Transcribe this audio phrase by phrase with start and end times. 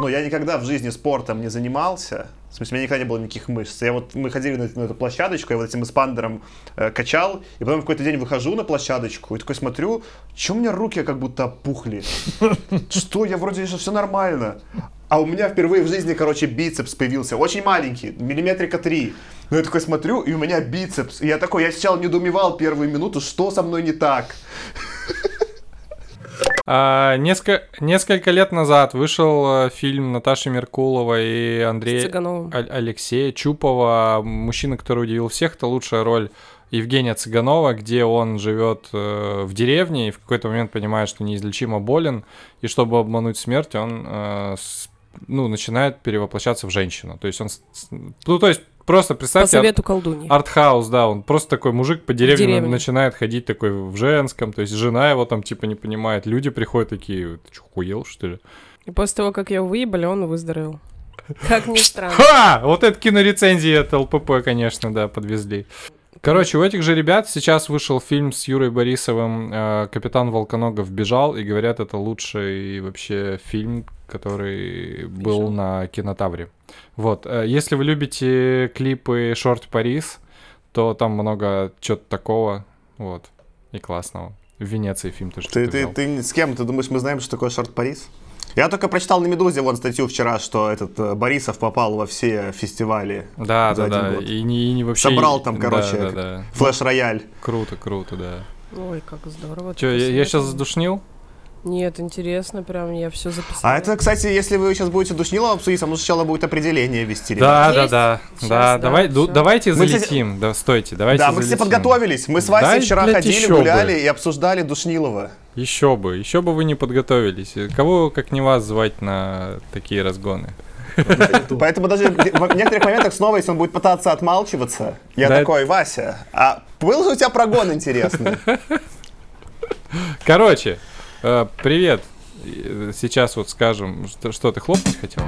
[0.00, 2.28] Ну, я никогда в жизни спортом не занимался.
[2.50, 3.82] В смысле, у меня никогда не было никаких мышц.
[3.82, 6.42] Я вот, мы ходили на, на эту площадочку, я вот этим эспандером
[6.76, 10.02] э, качал, и потом в какой-то день выхожу на площадочку и такой смотрю,
[10.34, 12.02] что у меня руки как будто опухли.
[12.88, 14.62] Что, я вроде еще все нормально.
[15.10, 17.36] А у меня впервые в жизни, короче, бицепс появился.
[17.36, 19.12] Очень маленький, миллиметрика 3.
[19.50, 21.20] Но я такой смотрю, и у меня бицепс.
[21.20, 24.34] И я такой, я сначала недоумевал первую минуту, что со мной не так.
[26.72, 32.08] А, несколько, несколько лет назад вышел э, фильм Наташи Меркулова и Андрея
[32.52, 35.56] Алексея Чупова «Мужчина, который удивил всех».
[35.56, 36.30] Это лучшая роль
[36.70, 41.80] Евгения Цыганова, где он живет э, в деревне и в какой-то момент понимает, что неизлечимо
[41.80, 42.24] болен,
[42.60, 44.88] и чтобы обмануть смерть, он э, с,
[45.26, 47.18] ну, начинает перевоплощаться в женщину.
[47.18, 47.48] То есть он...
[47.90, 49.56] Ну, то есть Просто представьте...
[49.56, 50.28] По совету колдуни.
[50.28, 54.62] Артхаус, да, он просто такой мужик по деревне, деревне начинает ходить такой в женском, то
[54.62, 58.38] есть жена его там типа не понимает, люди приходят такие, ты что, хуел, что ли?
[58.86, 60.80] И после того, как его выебали, он выздоровел.
[61.48, 62.14] Как ни странно.
[62.14, 62.60] Ха!
[62.64, 65.66] Вот это кинорецензии от ЛПП, конечно, да, подвезли.
[66.22, 71.34] Короче, у этих же ребят сейчас вышел фильм с Юрой Борисовым э, «Капитан Волконогов бежал»,
[71.34, 76.50] и говорят, это лучший вообще фильм, который был на кинотавре.
[76.96, 80.20] Вот, э, если вы любите клипы Шорт Парис,
[80.72, 82.66] то там много чего-то такого,
[82.98, 83.30] вот,
[83.72, 84.34] и классного.
[84.58, 85.48] В Венеции фильм тоже.
[85.48, 86.54] Ты, ты, ты с кем?
[86.54, 88.10] Ты думаешь, мы знаем, что такое Шорт Парис?
[88.56, 92.52] Я только прочитал на Медузе вон статью вчера, что этот э, Борисов попал во все
[92.52, 93.28] фестивали.
[93.36, 94.10] Да, да, да.
[94.12, 94.24] Год.
[94.24, 95.08] И не, и не вообще.
[95.08, 96.44] Собрал там, короче, да, да, да.
[96.52, 97.22] флеш-рояль.
[97.40, 98.44] Круто, круто, да.
[98.76, 99.74] Ой, как здорово.
[99.74, 101.00] Че, я, я сейчас задушнил?
[101.62, 103.74] Нет, интересно, прям я все записала.
[103.74, 107.34] А это, кстати, если вы сейчас будете Душнилова обсудить, там сначала будет определение вести.
[107.34, 111.32] Да, да, да, Сейчас, да, давай, ду, давайте мы, залетим, кстати, да, стойте, давайте Да,
[111.32, 114.00] мы, кстати, подготовились, мы с Васей да, вчера ходили, гуляли бы.
[114.00, 115.32] и обсуждали Душнилова.
[115.54, 117.54] Еще бы, еще бы вы не подготовились.
[117.76, 120.54] Кого, как не вас, звать на такие разгоны?
[121.58, 126.62] Поэтому даже в некоторых моментах снова, если он будет пытаться отмалчиваться, я такой, Вася, а
[126.80, 128.38] был же у тебя прогон интересный?
[130.24, 130.78] Короче,
[131.22, 132.02] Э, привет.
[132.94, 135.22] Сейчас вот скажем, что, что ты хлопнуть хотел?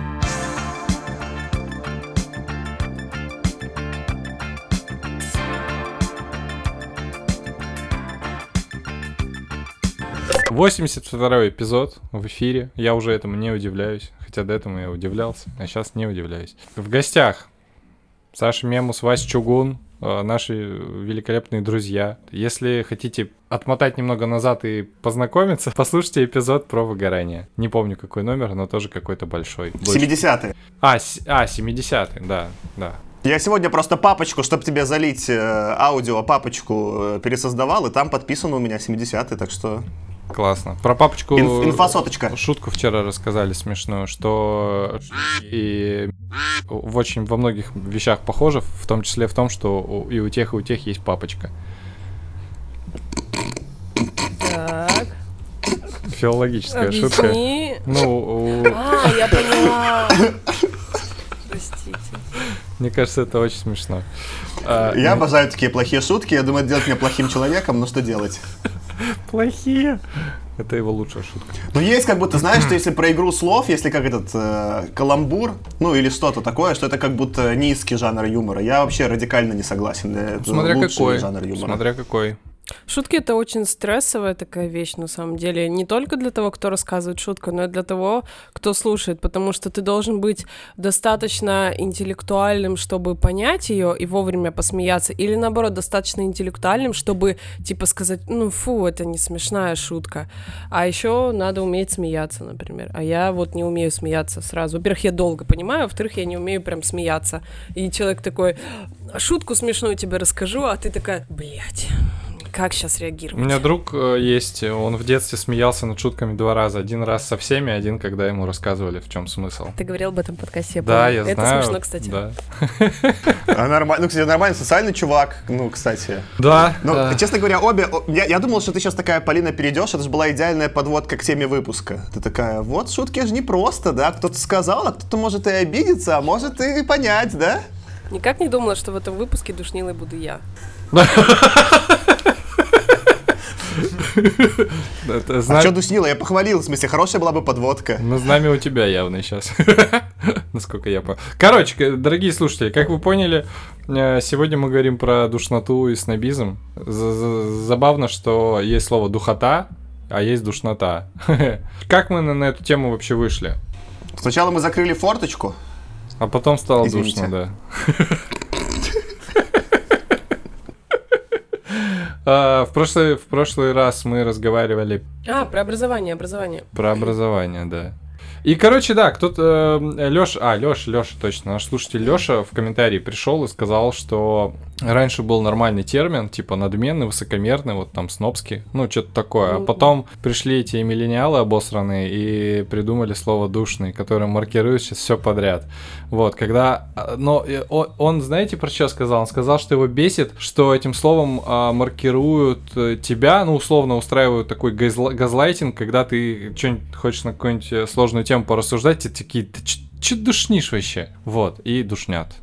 [10.48, 12.70] Восемьдесят второй эпизод в эфире.
[12.74, 14.12] Я уже этому не удивляюсь.
[14.20, 16.56] Хотя до этого я удивлялся, а сейчас не удивляюсь.
[16.74, 17.48] В гостях
[18.32, 22.18] Саша Мемус, Вась Чугун, наши великолепные друзья.
[22.30, 27.48] Если хотите отмотать немного назад и познакомиться, послушайте эпизод про выгорание.
[27.56, 29.70] Не помню, какой номер, но тоже какой-то большой.
[29.70, 30.54] 70-й.
[30.80, 31.20] А, с...
[31.26, 32.94] а 70-й, да, да.
[33.24, 38.52] Я сегодня просто папочку, чтобы тебе залить э, аудио, папочку э, пересоздавал, и там подписан
[38.52, 39.84] у меня 70-й, так что
[40.28, 40.76] Классно.
[40.82, 41.38] Про папочку...
[41.38, 42.34] Инф, инфосоточка.
[42.36, 44.98] Шутку вчера рассказали смешную, что
[45.42, 46.10] и
[46.68, 50.54] в очень во многих вещах похоже, в том числе в том, что и у тех,
[50.54, 51.50] и у тех есть папочка.
[54.40, 55.06] Так.
[56.16, 57.00] Филологическая Объясни.
[57.00, 57.34] шутка.
[57.86, 58.64] Ну, у...
[58.66, 60.08] А, я поняла.
[61.48, 61.98] Простите.
[62.78, 64.02] Мне кажется, это очень смешно.
[64.64, 65.16] А, я ну...
[65.16, 66.34] обожаю такие плохие шутки.
[66.34, 68.40] Я думаю, это делать меня плохим человеком, но что делать?
[69.30, 70.00] Плохие.
[70.58, 71.48] Это его лучшая шутка.
[71.74, 75.54] Ну, есть как будто, знаешь, что если про игру слов, если как этот э, каламбур,
[75.80, 78.60] ну, или что-то такое, что это как будто низкий жанр юмора.
[78.60, 80.14] Я вообще радикально не согласен.
[80.14, 81.18] Это Смотря какой.
[81.18, 81.68] жанр юмора.
[81.68, 82.36] Смотря какой.
[82.86, 85.68] Шутки это очень стрессовая такая вещь, на самом деле.
[85.68, 89.70] Не только для того, кто рассказывает шутку, но и для того, кто слушает, потому что
[89.70, 90.46] ты должен быть
[90.76, 98.20] достаточно интеллектуальным, чтобы понять ее и вовремя посмеяться, или наоборот, достаточно интеллектуальным, чтобы типа сказать,
[98.28, 100.30] ну фу, это не смешная шутка.
[100.70, 102.90] А еще надо уметь смеяться, например.
[102.94, 104.78] А я вот не умею смеяться сразу.
[104.78, 107.42] Во-первых, я долго понимаю, во-вторых, я не умею прям смеяться.
[107.74, 108.56] И человек такой,
[109.16, 111.88] шутку смешную тебе расскажу, а ты такая, блядь
[112.52, 113.42] как сейчас реагировать?
[113.42, 116.80] У меня друг э, есть, он в детстве смеялся над шутками два раза.
[116.80, 119.68] Один раз со всеми, один, когда ему рассказывали, в чем смысл.
[119.76, 121.58] Ты говорил об этом подкасте, я Да, я Это знаю.
[121.58, 122.10] Это смешно, кстати.
[122.10, 122.32] Да.
[123.54, 126.22] А нормально, ну, кстати, нормальный социальный чувак, ну, кстати.
[126.38, 126.76] Да.
[126.82, 127.14] Ну, да.
[127.14, 127.88] честно говоря, обе...
[128.06, 131.22] Я, я думал, что ты сейчас такая, Полина, перейдешь, это же была идеальная подводка к
[131.22, 132.04] теме выпуска.
[132.12, 134.12] Ты такая, вот шутки же не просто, да?
[134.12, 137.62] Кто-то сказал, а кто-то может и обидеться, а может и понять, да?
[138.10, 140.40] Никак не думала, что в этом выпуске душнилой буду я.
[145.48, 146.06] А что дуснила?
[146.06, 147.98] Я похвалил, в смысле, хорошая была бы подводка.
[148.00, 149.52] Ну, знамя у тебя явно сейчас.
[150.52, 151.18] Насколько я понял.
[151.38, 153.46] Короче, дорогие слушатели, как вы поняли,
[153.88, 156.58] э, сегодня мы говорим про душноту и снобизм.
[156.76, 159.68] Забавно, что есть слово духота,
[160.10, 161.08] а есть душнота.
[161.88, 163.54] Как мы на эту тему вообще вышли?
[164.18, 165.54] Сначала мы закрыли форточку.
[166.18, 167.22] А потом стало Извините.
[167.22, 167.94] душно, да.
[172.24, 176.64] А, В прошлый, в прошлый раз мы разговаривали А, про образование, образование.
[176.72, 177.92] про образование, да.
[178.44, 179.78] И, короче, да, кто-то...
[179.96, 180.38] Леша...
[180.42, 181.52] А, Леша, Леша, точно.
[181.52, 187.06] Наш слушатель Леша в комментарии пришел и сказал, что раньше был нормальный термин, типа надменный,
[187.06, 189.56] высокомерный, вот там снобский, ну, что-то такое.
[189.56, 195.16] А Ну, потом пришли эти миллениалы обосранные и придумали слово душный, которое маркирует сейчас все
[195.16, 195.66] подряд.
[196.10, 196.88] Вот, когда...
[196.96, 199.20] а, Но э, он, знаете, про что сказал?
[199.20, 204.48] Он сказал, что его бесит, что этим словом а, маркируют э, тебя, ну, условно устраивают
[204.48, 209.44] такой газла- газлайтинг, когда ты что-нибудь хочешь на какую-нибудь э, сложную тему порассуждать, тебе такие,
[209.44, 209.60] ты
[210.00, 211.10] что душнишь вообще?
[211.24, 212.34] Вот, и душнят,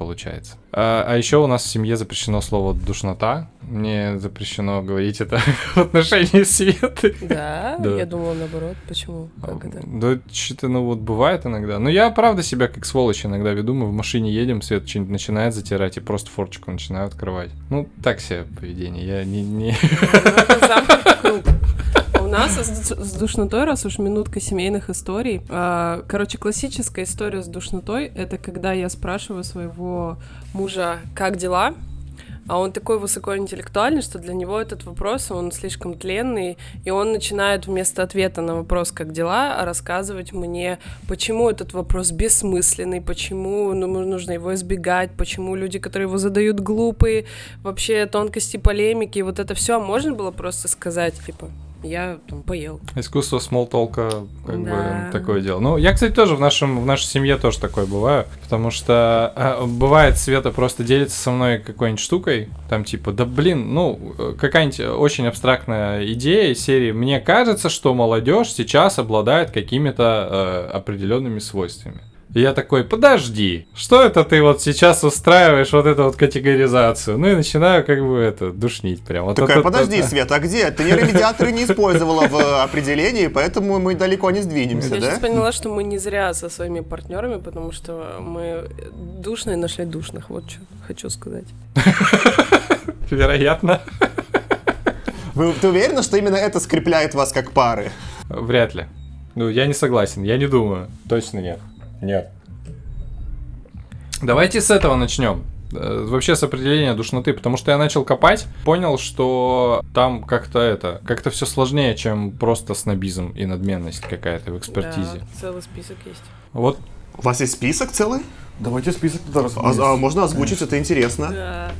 [0.00, 0.56] получается.
[0.72, 3.50] А, еще у нас в семье запрещено слово душнота.
[3.60, 5.36] Мне запрещено говорить это
[5.74, 7.14] в отношении Светы.
[7.20, 7.60] Да?
[7.80, 7.96] Да.
[7.96, 8.76] Я думала наоборот.
[8.88, 9.28] Почему?
[9.42, 9.82] Как это?
[9.86, 11.78] Да что-то, ну вот бывает иногда.
[11.78, 13.74] Но я правда себя как сволочь иногда веду.
[13.74, 17.50] Мы в машине едем, Свет что-нибудь начинает затирать и просто форчику начинаю открывать.
[17.68, 19.06] Ну, так себе поведение.
[19.06, 19.42] Я не...
[19.42, 19.76] не...
[20.12, 21.44] Это замкнутый круг.
[22.30, 25.42] Нас с, душнотой, раз уж минутка семейных историй.
[25.48, 30.16] а, Короче, классическая история с душнотой— это когда я спрашиваю своего
[30.54, 31.74] мужа, как дела,
[32.46, 37.66] а он такой высокоинтеллектуальный, что для него этот вопрос, он слишком тленный, и он начинает
[37.66, 40.78] вместо ответа на вопрос «как дела?» рассказывать мне,
[41.08, 47.24] почему этот вопрос бессмысленный, почему ну, нужно его избегать, почему люди, которые его задают, глупые,
[47.64, 51.50] вообще тонкости полемики, вот это все можно было просто сказать, типа,
[51.82, 52.80] я там поел.
[52.96, 54.10] Искусство смолтолка,
[54.46, 55.06] как Да.
[55.06, 55.60] бы, такое дело.
[55.60, 59.64] Ну, я, кстати, тоже в, нашем, в нашей семье тоже такое бываю, потому что э,
[59.66, 64.80] бывает, Света просто делится со мной какой-нибудь штукой, там типа, да блин, ну, э, какая-нибудь
[64.80, 70.28] очень абстрактная идея из серии «Мне кажется, что молодежь сейчас обладает какими-то
[70.70, 72.00] э, определенными свойствами».
[72.32, 77.18] И я такой, подожди, что это ты вот сейчас устраиваешь вот эту вот категоризацию?
[77.18, 79.24] Ну и начинаю как бы это, душнить прям.
[79.24, 80.70] Вот Такая, это- подожди, это- Света, а где?
[80.70, 85.26] Ты нейромедиаторы не использовала в определении, поэтому мы далеко не сдвинемся, Я сейчас да?
[85.28, 90.48] поняла, что мы не зря со своими партнерами, потому что мы душные нашли душных, вот
[90.48, 91.46] что хочу сказать.
[93.10, 93.80] Вероятно.
[95.34, 97.90] Вы, ты уверена, что именно это скрепляет вас как пары?
[98.28, 98.86] Вряд ли.
[99.34, 100.88] Ну, я не согласен, я не думаю.
[101.08, 101.58] Точно нет.
[102.00, 102.30] Нет.
[104.22, 105.44] Давайте с этого начнем.
[105.72, 111.00] Э, Вообще с определения душноты, потому что я начал копать, понял, что там как-то это,
[111.06, 115.20] как-то все сложнее, чем просто снобизм и надменность какая-то в экспертизе.
[115.20, 116.22] Да, целый список есть.
[116.52, 116.78] Вот
[117.16, 118.20] У вас есть список целый?
[118.58, 119.54] Давайте список туда раз.
[119.56, 121.28] А, а можно озвучить, это интересно.
[121.30, 121.72] Да.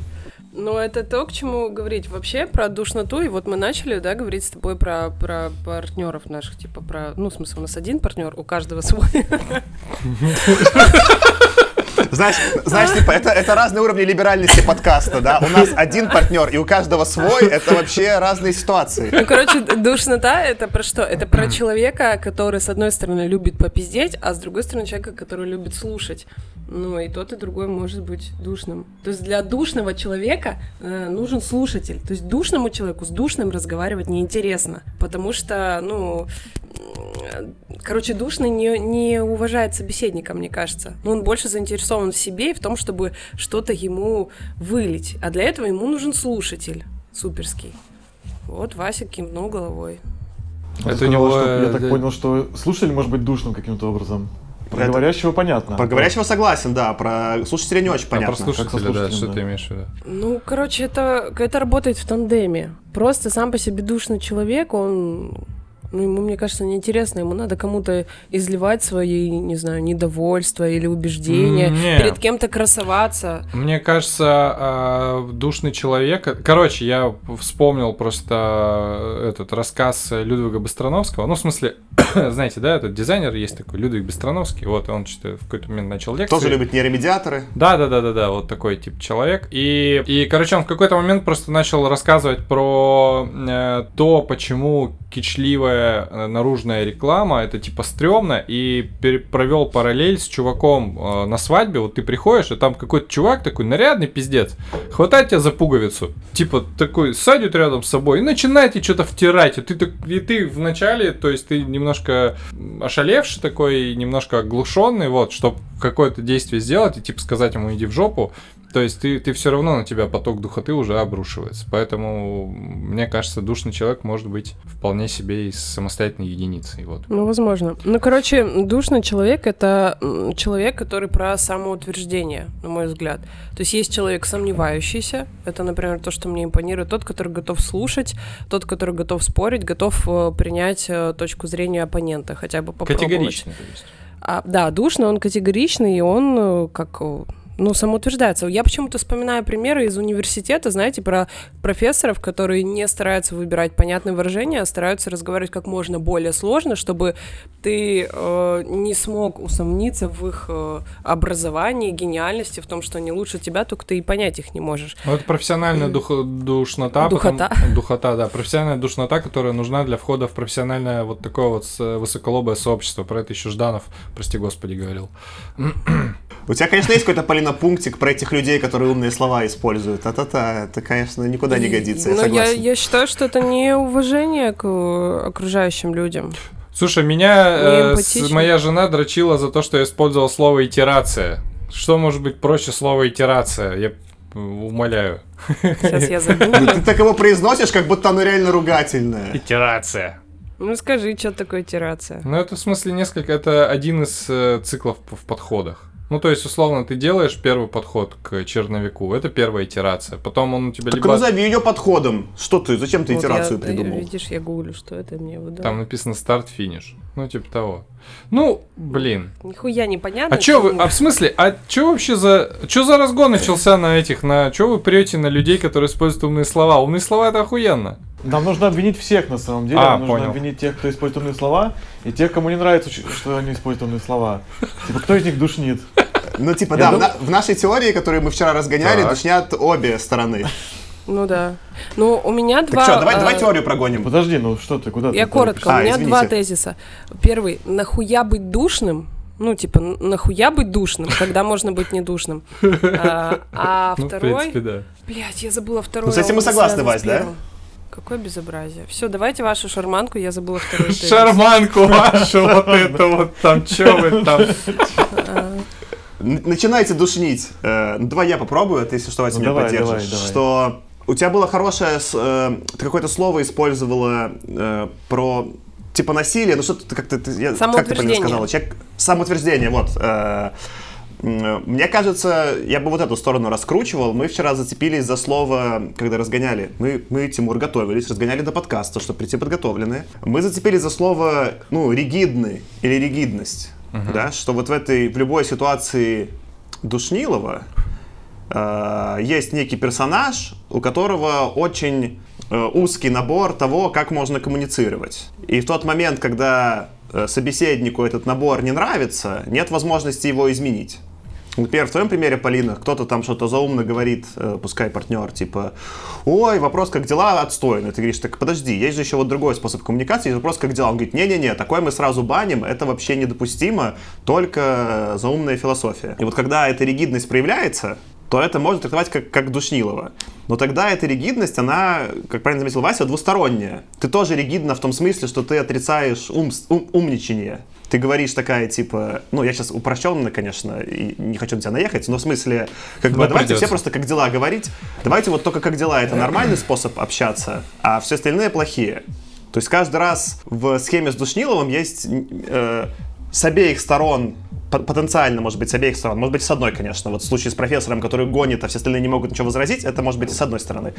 [0.52, 3.20] Но это то, к чему говорить вообще про душноту.
[3.20, 7.30] И вот мы начали, да, говорить с тобой про, про партнеров наших, типа про, ну,
[7.30, 9.06] в смысле, у нас один партнер, у каждого свой.
[12.10, 15.38] Знаешь, знаешь, типа, это, это разные уровни либеральности подкаста, да?
[15.40, 19.10] У нас один партнер, и у каждого свой, это вообще разные ситуации.
[19.12, 21.02] Ну, короче, душнота это про что?
[21.02, 25.46] Это про человека, который, с одной стороны, любит попиздеть, а с другой стороны, человека, который
[25.46, 26.26] любит слушать.
[26.68, 28.86] Ну, и тот, и другой может быть душным.
[29.02, 32.00] То есть для душного человека э, нужен слушатель.
[32.00, 36.28] То есть душному человеку с душным разговаривать неинтересно, потому что, ну,
[37.82, 40.94] короче, душный не, не уважает собеседника, мне кажется.
[41.04, 45.16] Но он больше заинтересован в себе и в том, чтобы что-то ему вылить.
[45.22, 47.72] А для этого ему нужен слушатель суперский.
[48.46, 50.00] Вот Вася кивнул головой.
[50.80, 51.88] Это у сказал, него, что- я так да.
[51.88, 54.28] понял, что слушатель может быть душным каким-то образом.
[54.70, 55.76] Про Это- говорящего понятно.
[55.76, 58.36] Про говорящего согласен, да, про слушателя не очень а понятно.
[58.36, 59.32] про слушателя, да, слушателем, что да.
[59.32, 59.86] ты имеешь в виду?
[60.04, 62.70] Ну, короче, это, это работает в тандеме.
[62.94, 65.44] Просто сам по себе душный человек, он...
[65.92, 67.20] Ну, ему, мне кажется, неинтересно.
[67.20, 71.98] Ему надо кому-то изливать свои, не знаю, недовольства или убеждения, не.
[71.98, 73.44] перед кем-то красоваться.
[73.52, 76.42] Мне кажется, а, душный человек.
[76.44, 81.26] Короче, я вспомнил просто этот рассказ Людвига Быстроновского.
[81.26, 81.76] Ну, в смысле,
[82.14, 84.66] знаете, да, этот дизайнер есть такой, Людвиг Быстроновский.
[84.66, 86.38] Вот, он что-то в какой-то момент начал лекцию.
[86.38, 87.44] Тоже любит нейромедиаторы.
[87.54, 89.48] Да, да, да, да, да, вот такой тип человек.
[89.50, 95.79] И, и короче, он в какой-то момент просто начал рассказывать про э, то, почему кичливая
[95.80, 98.88] э, наружная реклама это типа стрёмно, и
[99.30, 101.80] провел параллель с чуваком э, на свадьбе.
[101.80, 104.56] Вот ты приходишь, и там какой-то чувак такой нарядный пиздец,
[104.90, 109.58] хватает тебя за пуговицу, типа такой садит рядом с собой и начинает что-то втирать.
[109.58, 112.36] И ты, так, и ты вначале, то есть ты немножко
[112.80, 117.92] ошалевший такой, немножко оглушенный, вот, чтобы какое-то действие сделать и типа сказать ему иди в
[117.92, 118.32] жопу,
[118.72, 121.66] То есть ты, ты все равно на тебя поток духоты уже обрушивается.
[121.70, 126.84] Поэтому, мне кажется, душный человек может быть вполне себе и самостоятельной единицей.
[126.84, 127.02] Вот.
[127.08, 127.76] Ну, возможно.
[127.84, 129.98] Ну, короче, душный человек— это
[130.36, 133.20] человек, который про самоутверждение, на мой взгляд.
[133.52, 138.14] То есть есть человек сомневающийся, это, например, то, что мне импонирует, тот, который готов слушать,
[138.48, 143.00] тот, который готов спорить, готов э, принять э, точку зрения оппонента, хотя бы попробовать.
[143.00, 143.84] Категорично, то есть.
[144.20, 147.00] А, да, душный, он категоричный, и он э, как
[147.58, 148.46] ну, самоутверждается.
[148.46, 151.28] Я почему-то вспоминаю примеры из университета, знаете, про
[151.62, 157.16] профессоров, которые не стараются выбирать понятные выражения, а стараются разговаривать как можно более сложно, чтобы
[157.62, 163.38] ты э, не смог усомниться в их э, образовании, гениальности, в том, что они лучше
[163.38, 164.96] тебя, только ты и понять их не можешь.
[165.04, 167.08] Ну, это профессиональная дух- душнота.
[167.10, 167.54] потом- Духота.
[167.74, 168.28] Духота, да.
[168.28, 173.04] Профессиональная душнота, которая нужна для входа в профессиональное вот такое вот с- высоколобое сообщество.
[173.04, 173.82] Про это еще Жданов,
[174.14, 175.10] прости господи, говорил.
[176.48, 180.06] У тебя, конечно, есть какой-то, Полина, пунктик про этих людей, которые умные слова используют.
[180.06, 182.62] А-та-та, это, конечно, никуда не годится, я Но Ну, я, согласен.
[182.62, 186.32] я считаю, что это не уважение к э, окружающим людям.
[186.72, 187.46] Слушай, меня
[187.92, 191.40] э, с- моя жена дрочила за то, что я использовал слово итерация.
[191.72, 193.76] Что может быть проще слова итерация?
[193.76, 193.92] Я
[194.34, 195.20] умоляю.
[195.62, 196.66] Сейчас я Ну, загуглю.
[196.74, 199.30] Ты так его произносишь, как будто оно реально ругательное.
[199.34, 200.20] Итерация.
[200.58, 202.20] Ну скажи, что такое итерация?
[202.24, 205.89] Ну, это в смысле несколько, это один из э, циклов в подходах.
[206.10, 210.18] Ну, то есть, условно, ты делаешь первый подход к черновику, это первая итерация.
[210.18, 211.08] Потом он у тебя Так либо...
[211.08, 212.28] назови ее подходом.
[212.36, 213.98] Что ты, зачем ты Вот итерацию я- придумал?
[214.00, 215.62] Видишь, я гуглю, что это мне выдало.
[215.62, 216.96] Там написано старт-финиш.
[217.16, 217.84] Ну, типа того.
[218.30, 219.30] Ну, блин.
[219.44, 220.34] Нихуя непонятно.
[220.34, 223.96] А чё вы, а в смысле, а чё вообще за, чё за разгон начался на
[223.96, 226.78] этих, на, чё вы прете на людей, которые используют умные слова?
[226.80, 227.98] Умные слова это охуенно.
[228.24, 229.80] Нам нужно обвинить всех на самом деле.
[229.80, 230.30] А, Нам нужно понял.
[230.30, 234.00] обвинить тех, кто использует умные слова, и тех, кому не нравится, что они используют умные
[234.00, 234.42] слова.
[234.86, 235.80] Типа, кто из них душнит?
[236.38, 239.10] Ну, типа, Я да, в, дум- на- в нашей теории, которую мы вчера разгоняли, Так.
[239.10, 240.44] душнят обе стороны.
[241.06, 241.56] Ну да.
[241.96, 242.84] Ну, у меня Так два...
[242.84, 244.04] что, давай, э, давай теорию прогоним.
[244.04, 245.16] Подожди, ну что ты, куда ты?
[245.16, 246.08] Я коротко, А, у меня извините.
[246.08, 246.76] два тезиса.
[247.20, 249.08] Первый, нахуя быть душным?
[249.38, 252.42] Ну, типа, нахуя быть душным, когда можно быть недушным?
[252.62, 254.34] А, а Ну, в второй...
[254.34, 254.82] принципе, да.
[255.06, 256.06] Блять, я забыла второй.
[256.08, 257.24] Ну, с этим а мы согласны, Вась, да?
[258.02, 258.84] Какое безобразие.
[258.88, 261.08] Все, давайте вашу шарманку, я забыла второй тезис.
[261.08, 264.40] Шарманку вашу, вот это вот, там, чё вы там?
[266.20, 267.48] Н- Начинайте душнить.
[267.62, 270.08] Э, ну, давай я попробую, а ты, если что, Вася, Ну, меня поддержишь.
[270.26, 271.98] Что у тебя было хорошее...
[272.14, 275.48] э, ты какое-то слово использовала э, про...
[275.92, 277.18] Типа насилие, ну что ты как-то...
[277.18, 278.16] ты- как ты, Полина, Самоутверждение.
[278.20, 278.48] сказала?
[278.48, 278.76] Человек...
[278.96, 279.90] Самоутверждение, вот.
[281.22, 284.12] Э, Мне кажется, я бы вот эту сторону раскручивал.
[284.12, 286.70] Мы вчера зацепились за слово, когда разгоняли.
[286.78, 290.06] Мы, мы Тимур, готовились, разгоняли до подкаста, чтобы прийти подготовленные.
[290.24, 293.72] Мы зацепились за слово, ну, ригидный или ригидность.
[293.92, 296.30] Да, что вот в этой, в любой ситуации
[296.82, 297.64] Душнилова
[298.50, 305.30] э, есть некий персонаж, у которого очень э, узкий набор того, как можно коммуницировать.
[305.48, 311.00] И в тот момент, когда э, собеседнику этот набор не нравится, нет возможности его изменить.
[311.56, 315.72] Например, в твоем примере, Полина, кто-то там что-то заумно говорит, э, пускай партнер, типа,
[316.24, 317.90] ой, вопрос, как дела, отстойно.
[317.90, 320.88] Ты говоришь, так подожди, есть же еще вот другой способ коммуникации, есть вопрос, как дела.
[320.88, 326.16] Он говорит, не-не-не, такое мы сразу баним, это вообще недопустимо, только заумная философия.
[326.20, 327.98] И вот когда эта ригидность проявляется,
[328.30, 330.12] то это можно трактовать как, как душнилово.
[330.46, 333.82] Но тогда эта ригидность, она, как правильно заметил Вася, двусторонняя.
[333.98, 337.62] Ты тоже ригидна в том смысле, что ты отрицаешь ум, ум- умничание.
[337.90, 342.06] Ты говоришь такая, типа, ну, я сейчас упрощенно, конечно, и не хочу на тебя наехать,
[342.06, 342.68] но в смысле,
[343.02, 344.70] как бы, давайте все просто как дела говорить.
[345.02, 349.02] Давайте вот только как дела, это нормальный способ общаться, а все остальные плохие.
[349.52, 352.86] То есть каждый раз в схеме с Душниловым есть э,
[353.32, 354.36] с обеих сторон,
[354.70, 357.10] по- потенциально, может быть, с обеих сторон, может быть, с одной, конечно.
[357.10, 360.02] Вот в случае с профессором, который гонит, а все остальные не могут ничего возразить, это
[360.02, 360.94] может быть и с одной стороны.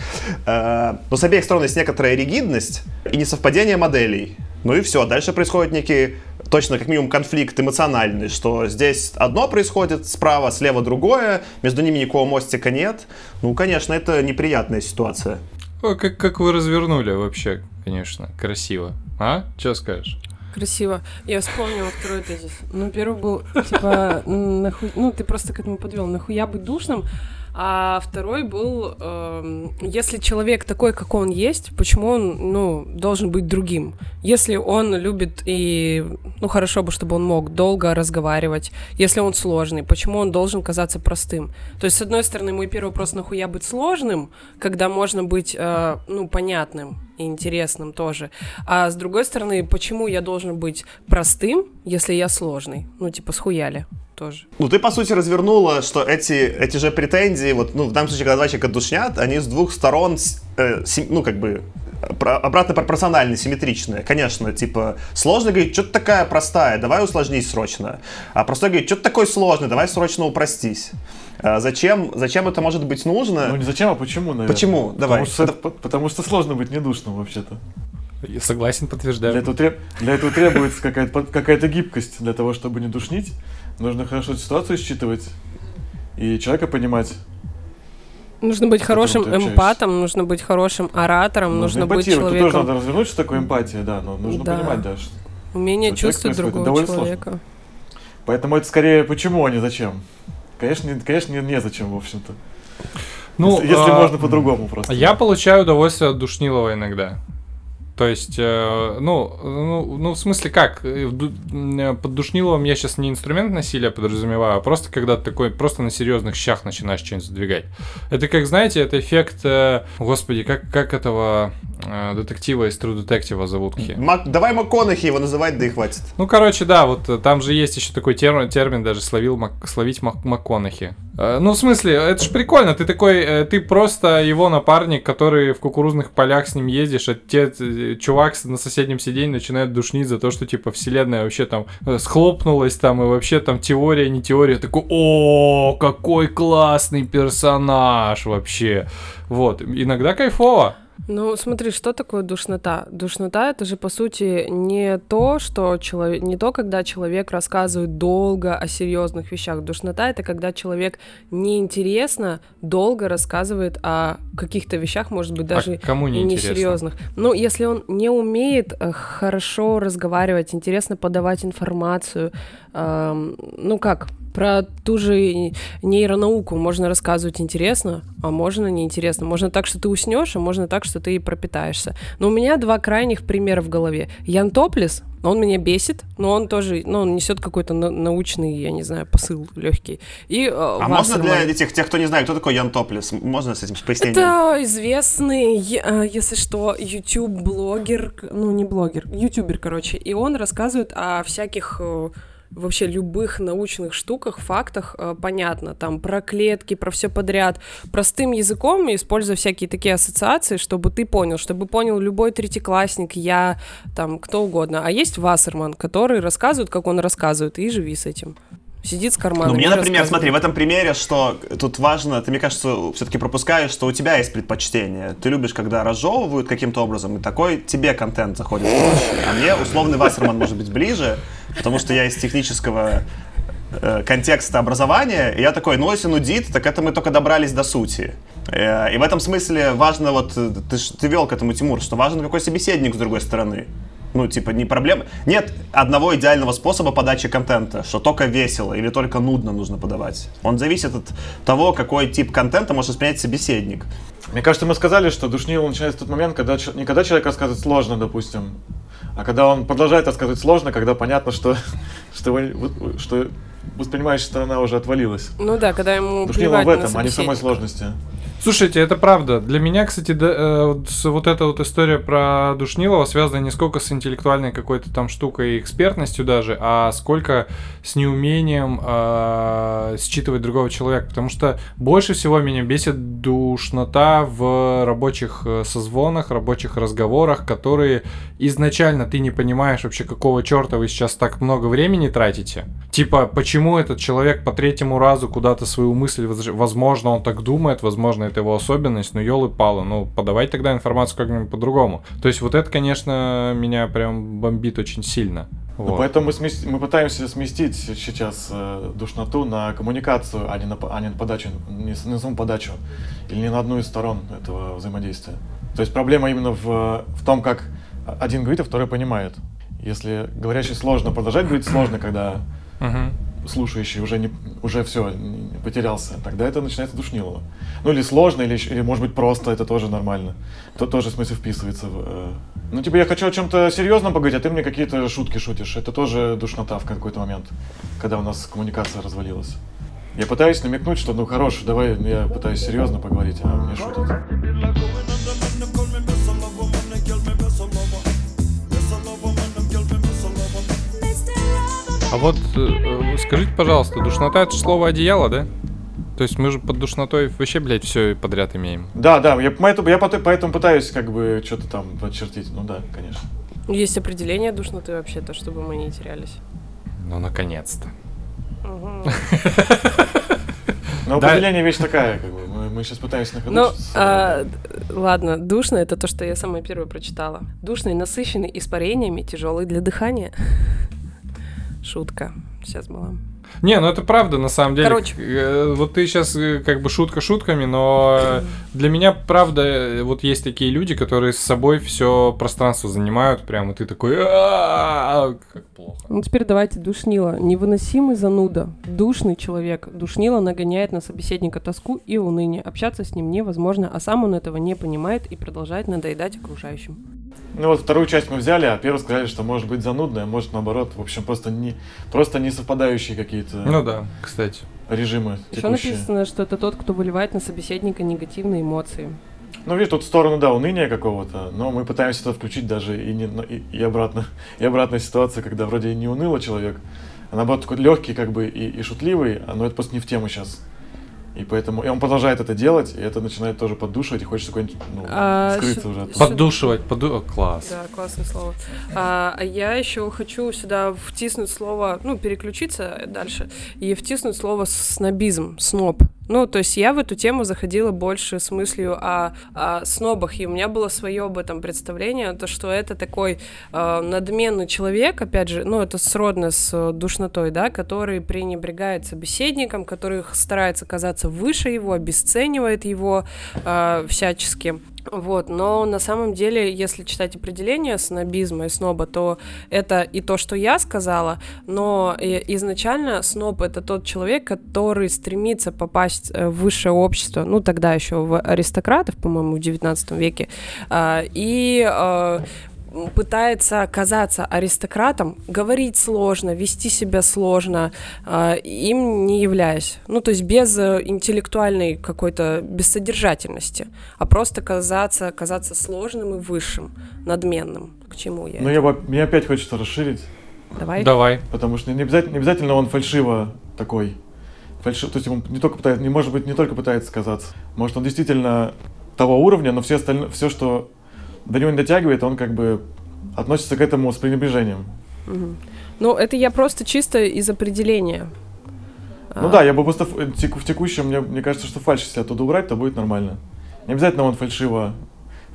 [0.45, 4.35] Э, но с обеих сторон есть некоторая ригидность и несовпадение моделей.
[4.63, 6.15] Ну и все, дальше происходит некий,
[6.51, 12.27] точно как минимум, конфликт эмоциональный, что здесь одно происходит, справа, слева другое, между ними никакого
[12.27, 13.07] мостика нет.
[13.41, 15.39] Ну, конечно, это неприятная ситуация.
[15.81, 18.93] О, как, как вы развернули вообще, конечно, красиво.
[19.17, 19.45] А?
[19.57, 20.17] Чё скажешь?
[20.53, 21.01] Красиво.
[21.25, 22.51] Я вспомнила второй тезис.
[22.73, 24.91] Ну, первый был, типа, нахуй...
[24.95, 26.05] Ну, ты просто к этому подвел.
[26.05, 27.05] Нахуя быть душным?
[27.53, 33.47] А второй был, эм, если человек такой, как он есть, почему он, ну, должен быть
[33.47, 33.93] другим?
[34.23, 36.05] Если он любит и,
[36.39, 38.71] ну, хорошо бы, чтобы он мог долго разговаривать.
[38.93, 41.51] Если он сложный, почему он должен казаться простым?
[41.79, 44.29] То есть, с одной стороны, мой первый вопрос, нахуя быть сложным,
[44.59, 48.29] когда можно быть, э, ну, понятным и интересным тоже.
[48.67, 52.87] А с другой стороны, почему я должен быть простым, если я сложный?
[52.99, 53.85] Ну, типа, схуяли
[54.15, 54.45] тоже.
[54.59, 58.25] Ну, ты, по сути, развернула, что эти, эти же претензии вот, ну, в данном случае,
[58.25, 60.17] когда два человека душнят, они с двух сторон,
[60.57, 61.61] э, сим- ну, как бы,
[62.19, 64.01] про- обратно пропорционально, симметричные.
[64.03, 67.99] Конечно, типа, сложно говорить, что ты такая простая, давай усложнись срочно.
[68.33, 70.91] А простой говорит, что ты такой сложный, давай срочно упростись.
[71.39, 73.47] А зачем, зачем это может быть нужно?
[73.47, 74.47] Ну не зачем, а почему, наверное?
[74.53, 74.93] Почему?
[74.97, 75.19] Давай.
[75.21, 77.57] Потому что, это- потому что сложно быть недушным вообще-то.
[78.39, 79.35] Согласен, Для подтверждаю.
[79.35, 82.17] этого, треб- для этого требуется какая-то, какая-то гибкость.
[82.19, 83.33] Для того, чтобы не душнить,
[83.79, 85.23] нужно хорошо ситуацию считывать
[86.17, 87.13] и человека понимать.
[88.41, 92.31] Нужно быть хорошим эмпатом, нужно быть хорошим оратором, нужно, быть эмпатировать.
[92.33, 92.59] Тут тоже человеком.
[92.67, 94.57] надо развернуть, что такое эмпатия, да, но нужно Да.
[94.57, 94.97] понимать, да.
[94.97, 95.11] что-
[95.53, 97.03] Умение что чувствовать другого довольно сложно.
[97.03, 97.39] человека.
[98.25, 100.01] Поэтому это скорее почему, а не зачем.
[100.59, 102.33] Конечно, не- конечно, не- незачем, в общем-то.
[103.37, 104.93] Ну, если если а, можно по-другому просто.
[104.93, 107.17] Я получаю удовольствие от Душнилова иногда.
[108.01, 110.79] То есть, э, ну, ну, ну, в смысле как?
[110.83, 115.51] Э, э, Под Душниловым я сейчас не инструмент насилия подразумеваю, а просто когда ты такой,
[115.51, 117.65] просто на серьезных щах начинаешь что-нибудь задвигать.
[118.09, 119.45] Это как, знаете, это эффект,
[119.99, 121.53] господи, как, как этого
[122.15, 123.75] детектива из True Detective зовут?
[123.97, 126.01] Мак- давай МакКонахи его называть, да и хватит.
[126.17, 130.01] Ну, короче, да, вот там же есть еще такой термин, термин даже словил Мак- словить
[130.01, 130.95] Мак- МакКонахи.
[131.21, 135.53] Э, Ну, в смысле, это ж прикольно, ты такой, э, ты просто его напарник, который
[135.53, 137.51] в кукурузных полях с ним ездишь, а те,
[137.99, 142.75] чувак на соседнем сиденье начинает душнить за то, что, типа, вселенная вообще там э, схлопнулась
[142.75, 148.87] там, и вообще там теория, не теория, такой, о, какой классный персонаж вообще.
[149.29, 150.75] Вот, иногда кайфово.
[151.07, 152.87] Ну, смотри, что такое душнота?
[152.91, 158.55] Душнота это же по сути не то, что человек, не то, когда человек рассказывает долго
[158.55, 159.61] о серьезных вещах.
[159.61, 160.99] Душнота это когда человек
[161.31, 166.95] неинтересно долго рассказывает о каких-то вещах, может быть, даже а кому не несерьезных.
[167.15, 172.31] Ну, если он не умеет э, хорошо разговаривать, интересно подавать информацию,
[172.73, 179.25] эм, ну как, про ту же нейронауку можно рассказывать интересно, а можно неинтересно.
[179.25, 181.95] Можно так, что ты уснешь, а можно так, что ты и пропитаешься.
[182.19, 184.09] Но у меня два крайних примера в голове.
[184.25, 188.71] Ян Топлис, он меня бесит, но он тоже, ну, он несет какой-то на- научный, я
[188.71, 189.99] не знаю, посыл легкий.
[190.27, 193.11] И, э, А можно для этих, тех, кто не знает, кто такой Ян Топлес?
[193.11, 194.17] Можно с этим пояснением?
[194.19, 201.21] Это известный, э, если что, YouTube-блогер, ну не блогер, ютубер, короче, и он рассказывает о
[201.23, 202.09] всяких э,
[202.51, 207.59] вообще любых научных штуках, фактах, э, понятно, там про клетки, про все подряд,
[207.91, 213.59] простым языком, используя всякие такие ассоциации, чтобы ты понял, чтобы понял любой третьеклассник, я,
[213.95, 214.81] там, кто угодно.
[214.85, 218.35] А есть Вассерман, который рассказывает, как он рассказывает, и живи с этим.
[218.83, 219.53] Сидит с карманом.
[219.53, 223.69] Ну, мне, например, смотри, в этом примере, что тут важно, ты, мне кажется, все-таки пропускаешь,
[223.69, 225.15] что у тебя есть предпочтение.
[225.21, 228.67] Ты любишь, когда разжевывают каким-то образом, и такой тебе контент заходит.
[229.29, 231.19] А мне условный Вассерман может быть ближе,
[231.55, 233.03] потому что я из технического
[233.81, 237.63] э, контекста образования, и я такой, ну, если нудит, так это мы только добрались до
[237.63, 238.13] сути.
[238.47, 241.95] Э, и в этом смысле важно, вот, э, ты, ты вел к этому, Тимур, что
[241.95, 243.67] важен какой собеседник с другой стороны.
[244.13, 245.05] Ну, типа, не проблема.
[245.25, 250.29] Нет одного идеального способа подачи контента, что только весело или только нудно нужно подавать.
[250.43, 251.05] Он зависит от
[251.45, 253.85] того, какой тип контента может воспринять собеседник.
[254.33, 257.61] Мне кажется, мы сказали, что душнило начинается в тот момент, когда не когда человек рассказывает
[257.61, 258.55] сложно, допустим,
[259.15, 261.55] а когда он продолжает рассказывать сложно, когда понятно, что,
[262.13, 263.27] что, его- вот- что
[263.77, 265.29] воспринимающая сторона уже отвалилась.
[265.39, 267.85] Ну да, когда ему Душнило плевать в этом, а не в самой сложности.
[268.43, 269.39] Слушайте, это правда.
[269.39, 270.73] Для меня, кстати, да, э,
[271.03, 275.59] вот эта вот история про Душнилова связана не сколько с интеллектуальной какой-то там штукой и
[275.59, 277.45] экспертностью даже, а сколько
[277.83, 281.05] с неумением э, считывать другого человека.
[281.09, 288.01] Потому что больше всего меня бесит душнота в рабочих э, созвонах, рабочих разговорах, которые
[288.39, 292.65] изначально ты не понимаешь вообще, какого черта вы сейчас так много времени тратите.
[292.89, 297.83] Типа, почему этот человек по третьему разу куда-то свою мысль, воз- возможно, он так думает,
[297.83, 302.03] возможно, это его особенность, но елы палы, ну, подавай тогда информацию как-нибудь по-другому.
[302.21, 305.47] То есть вот это, конечно, меня прям бомбит очень сильно.
[305.77, 305.97] Ну, Вот.
[305.97, 310.99] поэтому мы, смес- мы пытаемся сместить сейчас э, душноту на коммуникацию, а не на, а
[311.01, 312.71] не на подачу, не, на саму подачу,
[313.29, 315.33] или не на одну из сторон этого взаимодействия.
[315.75, 317.69] То есть проблема именно в, в том, как
[318.19, 319.35] один говорит, а второй понимает.
[319.81, 322.41] Если говорящий сложно, продолжать говорить сложно, когда
[322.79, 323.11] Мгм.
[323.47, 324.29] Слушающий уже, не,
[324.61, 325.13] уже все,
[325.63, 327.41] потерялся, тогда это начинается душнилово.
[327.83, 330.35] Ну или сложно, или, или может быть просто, это тоже нормально.
[330.77, 332.03] То тоже в смысле вписывается в...
[332.05, 332.33] э,
[332.71, 335.75] Ну типа я хочу о чем-то серьезном поговорить, а ты мне какие-то шутки шутишь.
[335.75, 337.45] Это тоже душнота в какой-то момент,
[337.99, 339.57] когда у нас коммуникация развалилась.
[340.17, 345.10] Я пытаюсь намекнуть, что ну хорош, давай я пытаюсь серьезно поговорить, а мне шутят.
[352.11, 355.45] А вот э, э, скажите, пожалуйста, душнота это ж слово одеяло, да?
[356.17, 358.87] То есть мы же под душнотой вообще, блядь, все подряд имеем.
[358.93, 362.51] Да, да, я поэтому, я поэтому пытаюсь как бы что-то там подчертить.
[362.53, 363.21] Ну да, конечно.
[363.67, 366.35] Есть определение душноты вообще-то, чтобы мы не терялись.
[367.07, 367.87] Ну, наконец-то.
[371.07, 371.27] Но Да.
[371.29, 372.41] определение вещь такая, как бы.
[372.47, 374.45] Мы, мы сейчас пытаемся на ходу Ну, а,
[374.89, 377.41] ладно, душно это то, что я самое первое прочитала.
[377.61, 380.31] Душный, насыщенный испарениями, тяжелый для дыхания.
[381.83, 382.33] Шутка.
[382.63, 383.15] Сейчас была.
[383.61, 384.87] Не, ну это правда, на самом деле.
[384.87, 385.15] Короче.
[385.17, 388.41] Э, Вот ты сейчас как бы шутка шутками, но э,
[388.73, 393.71] для меня, правда, э, вот есть такие люди, которые с собой все пространство занимают, прям,
[393.71, 395.97] и ты такой, как плохо.
[396.09, 397.37] Ну, теперь давайте душнила.
[397.39, 398.69] Невыносимый зануда.
[398.85, 399.89] Душный человек.
[399.91, 402.61] Душнила нагоняет на собеседника тоску и уныние.
[402.61, 406.97] Общаться с ним невозможно, а сам он этого не понимает и продолжает надоедать окружающим.
[407.53, 410.93] Ну вот вторую часть мы взяли, а первую сказали, что может быть занудная, может наоборот,
[410.95, 411.75] в общем, просто не,
[412.11, 414.61] просто не совпадающие какие-то Ну да, кстати.
[414.89, 415.93] режимы Еще текущие.
[415.93, 419.09] написано, что это тот, кто выливает на собеседника негативные эмоции.
[419.65, 423.13] Ну, видишь, тут в сторону, да, уныния какого-то, но мы пытаемся это включить даже и,
[423.13, 424.25] не, и, и обратно.
[424.59, 426.79] И обратная ситуация, когда вроде и не уныло человек,
[427.31, 430.05] а наоборот такой легкий как бы и, и шутливый, а, но это просто не в
[430.07, 430.61] тему сейчас.
[431.35, 434.77] И поэтому, и он продолжает это делать, и это начинает тоже поддушивать, и хочется какой-нибудь,
[434.95, 436.01] ну, А, скрыться ш- уже.
[436.01, 436.27] от- Сюда.
[436.27, 437.21] Поддушивать, поду...
[437.33, 437.67] Класс.
[437.69, 438.53] Да, классное слово.
[438.93, 445.57] А, а я еще хочу сюда втиснуть слово, ну, переключиться дальше, и втиснуть слово снобизм,
[445.57, 446.03] сноб.
[446.31, 450.47] Ну, то есть я в эту тему заходила больше с мыслью о, о снобах, и
[450.47, 453.37] у меня было свое об этом представление, то, что это такой
[453.73, 459.83] э, надменный человек, опять же, ну, это сродно с э, душнотой, да, который пренебрегает собеседником,
[459.83, 463.25] который старается казаться выше его, обесценивает его
[463.65, 464.79] э, всячески.
[465.11, 469.37] Вот, но на самом деле, если читать определение снобизма и сноба, то
[469.69, 475.71] это и то, что я сказала, но э, изначально сноб это тот человек, который стремится
[475.71, 480.47] попасть э, в высшее общество, ну тогда еще в аристократов, по-моему, в 19 веке,
[480.89, 482.43] а, и а,
[483.15, 487.91] пытается казаться аристократом, говорить сложно, вести себя сложно,
[488.25, 489.99] а, им не являясь.
[490.07, 496.91] Ну, то есть без э, интеллектуальной какой-то бессодержательности, а просто казаться, казаться сложным и высшим,
[497.25, 497.93] надменным.
[498.09, 498.61] К чему я?
[498.61, 500.21] Ну, я мне опять хочется расширить,
[500.77, 501.03] Давай.
[501.03, 501.39] Давай.
[501.51, 504.15] потому что не обязательно, не обязательно он фальшиво такой.
[504.81, 505.07] Фальши...
[505.07, 507.53] То есть он не только пытается, не может быть, не только пытается казаться.
[507.75, 508.73] Может, он действительно
[509.15, 510.89] того уровня, но все остальное, все, что
[511.45, 512.81] до него не дотягивает, он как бы
[513.35, 514.85] относится к этому с пренебрежением.
[515.27, 515.57] Мгм.
[515.99, 518.27] Ну, это я просто чисто из определения.
[519.33, 522.01] Ну А, да, я бы просто в, теку- в текущем, мне, мне кажется, что фальш,
[522.01, 523.37] если оттуда убрать, то будет нормально.
[523.87, 524.93] Не обязательно он фальшиво,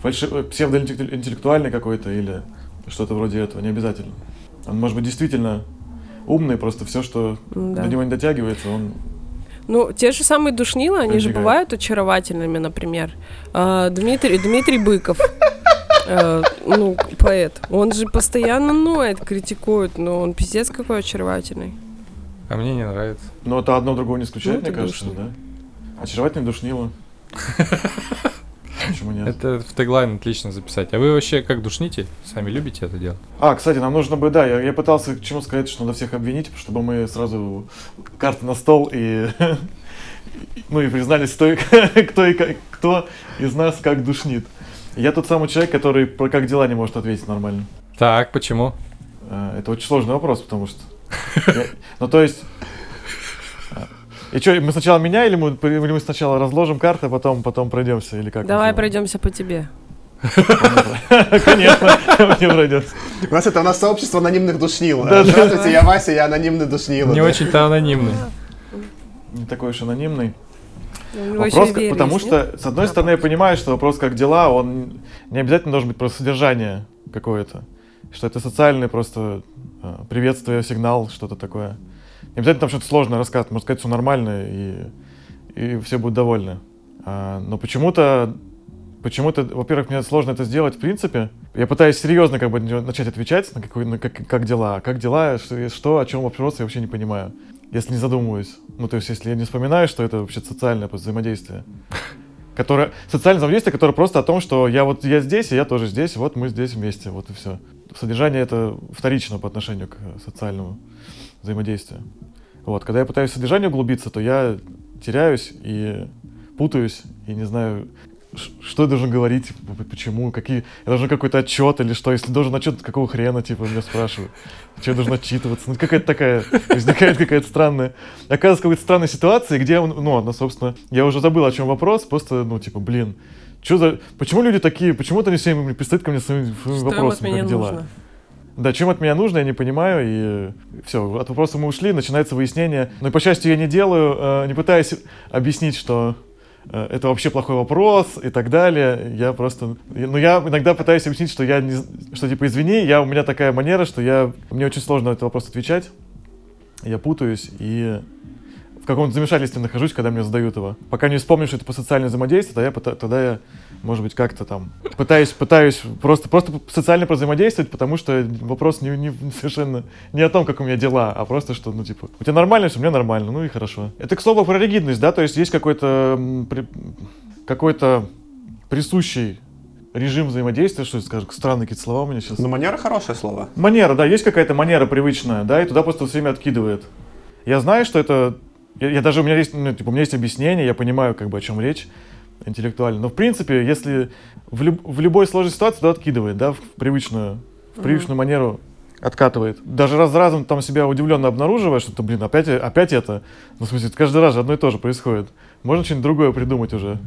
[0.01, 2.43] фальши, э, псевдоинтеллектуальный какой-то или
[2.87, 4.13] что-то вроде этого, не обязательно.
[4.67, 5.65] Он может быть действительно
[6.27, 7.83] умный, просто все, что м-да.
[7.83, 8.93] до него не дотягивается, он...
[9.69, 13.13] Ну, те же самые душнила, они же бывают очаровательными, например.
[13.53, 15.19] А, Дмитрий, Дмитрий Быков,
[16.07, 21.75] э, ну, поэт, он же постоянно ноет, критикует, но он пиздец какой очаровательный.
[22.49, 23.25] А мне не нравится.
[23.45, 25.33] Но это одно другого не исключает, Ну, мне кажется, душно.
[25.97, 26.03] да?
[26.03, 26.91] Очаровательный душнило.
[28.89, 29.29] Почему нет?
[29.29, 30.93] Это в теглайн отлично записать.
[30.93, 32.07] А вы вообще как душните?
[32.25, 33.19] Сами любите это делать?
[33.41, 36.15] А, кстати, нам нужно бы, да, я, я пытался к чему сказать, что надо всех
[36.15, 37.69] обвинить, чтобы мы сразу
[38.19, 39.29] карты на стол и
[40.69, 41.55] ну и признались, кто,
[42.09, 44.47] кто, и кто из нас как душнит.
[44.97, 47.65] Я тот самый человек, который про как дела не может ответить нормально.
[47.99, 48.75] Так, почему?
[49.29, 50.81] А, Это очень сложный вопрос, потому что...
[52.01, 52.43] Ну, то есть...
[54.37, 57.71] И что, мы сначала меня или мы, или мы сначала разложим карты, а потом, потом
[57.71, 58.47] пройдемся, или как?
[58.47, 59.67] Давай пройдемся по тебе.
[61.45, 61.99] Конечно,
[62.39, 62.95] не пройдется.
[63.31, 65.05] У нас это, у нас сообщество анонимных душнил.
[65.05, 67.15] Здравствуйте, я Вася, я анонимный душнил.
[67.15, 68.13] Не очень-то анонимный.
[69.33, 70.35] Не такой уж анонимный.
[71.15, 74.51] У него ещё Вопрос, потому что, с одной стороны, я понимаю, что вопрос как дела,
[74.51, 77.65] он не обязательно должен быть про содержание какое-то.
[78.13, 79.41] Что это социальный просто
[79.83, 81.79] э, приветствие, сигнал, что-то такое.
[82.37, 84.91] Не обязательно там что-то сложное рассказывать, можно сказать, все нормально, и,
[85.55, 86.59] и все будут довольны.
[87.03, 88.37] А, но почему-то,
[89.03, 91.31] почему-то, во-первых, мне сложно это сделать в принципе.
[91.55, 94.81] Я пытаюсь серьезно как бы начать отвечать на, какой, на как, как дела.
[94.81, 97.33] Как дела, что, о чем вопрос, я вообще не понимаю.
[97.73, 98.55] Если не задумываюсь.
[98.77, 101.65] Ну, то есть, если я не вспоминаю, что это вообще социальное взаимодействие.
[102.55, 105.87] Которое, социальное взаимодействие, которое просто о том, что я вот я здесь, и я тоже
[105.87, 107.59] здесь, вот мы здесь вместе, вот и все.
[107.99, 110.79] Содержание это вторично по отношению к социальному
[111.47, 112.03] взаимодействию.
[112.65, 114.59] Вот, когда я пытаюсь в содержание углубиться, то я
[115.05, 116.09] теряюсь и
[116.59, 117.89] путаюсь, и не знаю,
[118.61, 119.53] что я должен говорить,
[119.91, 123.83] почему, какие, я должен какой-то отчет или что, если должен отчет, какого хрена, типа, меня
[123.83, 124.33] спрашивают,
[124.81, 127.95] что я должен отчитываться, ну, какая-то такая, возникает какая-то странная,
[128.29, 132.05] оказывается, какой-то странной ситуации, где, он, ну, она, собственно, я уже забыл, о чем вопрос,
[132.05, 133.15] просто, ну, типа, блин,
[133.63, 137.41] что за, почему люди такие, почему-то они все время пристают ко мне своими, Что вопросами,
[137.41, 137.71] как дела?
[137.71, 137.87] нужно?
[138.57, 142.35] Да, чем от меня нужно, я не понимаю, и все, от вопроса мы ушли, начинается
[142.35, 142.91] выяснение.
[143.03, 144.95] Но, по счастью, я не делаю, э, не пытаюсь
[145.31, 146.15] объяснить, что
[146.71, 149.13] э, это вообще плохой вопрос и так далее.
[149.15, 151.83] Я просто, ну, я иногда пытаюсь объяснить, что я не,
[152.15, 155.25] что типа извини, я у меня такая манера, что я мне очень сложно на этот
[155.25, 155.91] вопрос отвечать,
[156.83, 158.01] я путаюсь и
[158.87, 160.77] в каком-то замешательстве нахожусь, когда мне задают его.
[160.91, 163.39] Пока не вспомню, что это по социальному взаимодействию, тогда я, тогда я,
[163.83, 169.13] может быть, как-то там пытаюсь, пытаюсь просто, просто социально взаимодействовать, потому что вопрос не, не-
[169.41, 172.33] совершенно не о том, как у меня дела, а просто, что, ну, типа, у тебя
[172.33, 173.91] нормально, все, у меня нормально, ну и хорошо.
[173.99, 176.47] Это, к слову, про ригидность, да, то есть есть какой-то
[177.45, 178.09] какой-то
[178.69, 179.41] присущий
[179.95, 182.39] режим взаимодействия, что скажем, странные какие-то слова у меня сейчас.
[182.39, 183.49] Ну, манера хорошее слово.
[183.57, 186.85] Манера, да, есть какая-то манера привычная, да, и туда просто все время откидывает.
[187.47, 188.37] Я знаю, что это...
[188.81, 191.29] Я, я даже, у меня есть, ну, типа, у меня есть объяснение, я понимаю, как
[191.29, 191.89] бы, о чем речь
[192.45, 193.01] интеллектуально.
[193.01, 194.11] Но, в принципе, если
[194.51, 197.39] в, люб- в любой сложной ситуации туда откидывает, да, в привычную,
[197.77, 198.61] в привычную манеру
[199.01, 199.59] откатывает.
[199.65, 203.23] Даже раз за разом там себя удивленно обнаруживая, что, блин, опять, опять это.
[203.59, 205.29] Ну, в смысле, каждый раз же одно и то же происходит.
[205.63, 206.99] Можно что-нибудь другое придумать уже.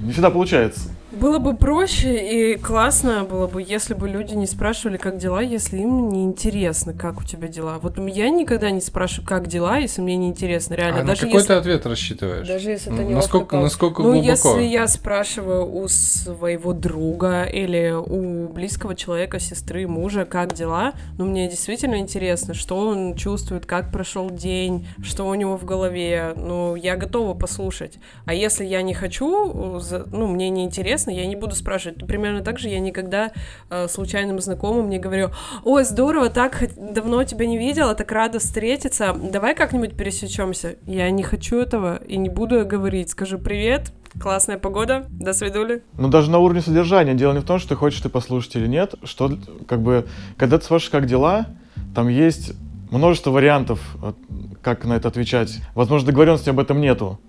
[0.00, 0.90] Не всегда получается.
[1.12, 5.78] Было бы проще и классно было бы, если бы люди не спрашивали, как дела, если
[5.78, 7.78] им не интересно, как у тебя дела.
[7.82, 11.00] Вот я никогда не спрашиваю, как дела, если мне не интересно, реально.
[11.00, 11.48] А на даже какой если...
[11.48, 12.46] ты ответ рассчитываешь?
[12.46, 14.30] Даже если это Ну, не насколько, насколько Ну, глубоко?
[14.30, 21.26] если я спрашиваю у своего друга или у близкого человека, сестры, мужа, как дела, ну,
[21.26, 26.76] мне действительно интересно, что он чувствует, как прошел день, что у него в голове, ну,
[26.76, 27.98] я готова послушать.
[28.26, 32.06] А если я не хочу, э, ну, мне не интересно, я не буду спрашивать.
[32.06, 33.32] Примерно так же я никогда
[33.70, 35.30] э, случайным знакомым не говорю,
[35.64, 40.76] ой, здорово, так давно тебя не видела, так рада встретиться, давай как-нибудь пересечемся.
[40.86, 43.10] Я не хочу этого и не буду говорить.
[43.10, 45.82] Скажу привет, классная погода, до свидули.
[45.96, 47.14] Ну, даже на уровне содержания.
[47.14, 50.58] Дело не в том, что ты хочешь ты послушать или нет, что, как бы, когда
[50.58, 51.46] ты спрашиваешь, как дела,
[51.94, 52.52] там есть
[52.90, 54.12] множество вариантов, э,
[54.62, 55.60] как на это отвечать.
[55.74, 57.20] Возможно, договоренности об этом нету.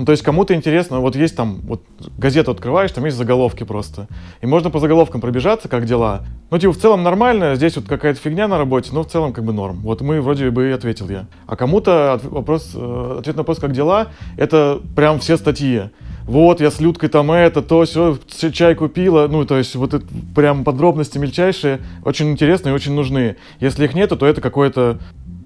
[0.00, 1.82] Ну, то есть кому-то интересно, вот есть там, вот
[2.16, 4.08] газету открываешь, там есть заголовки просто.
[4.40, 6.22] И можно по заголовкам пробежаться, как дела.
[6.50, 9.44] Ну, типа, в целом нормально, здесь вот какая-то фигня на работе, но в целом как
[9.44, 9.80] бы норм.
[9.80, 11.26] Вот мы вроде бы и ответил я.
[11.46, 14.06] А кому-то вопрос, э, ответ на вопрос, как дела,
[14.38, 15.90] это прям все статьи.
[16.24, 19.28] Вот, я с Людкой там это, то, все, чай купила.
[19.28, 23.36] Ну, то есть, вот это прям подробности мельчайшие, очень интересные и очень нужны.
[23.60, 24.98] Если их нету, то это какое-то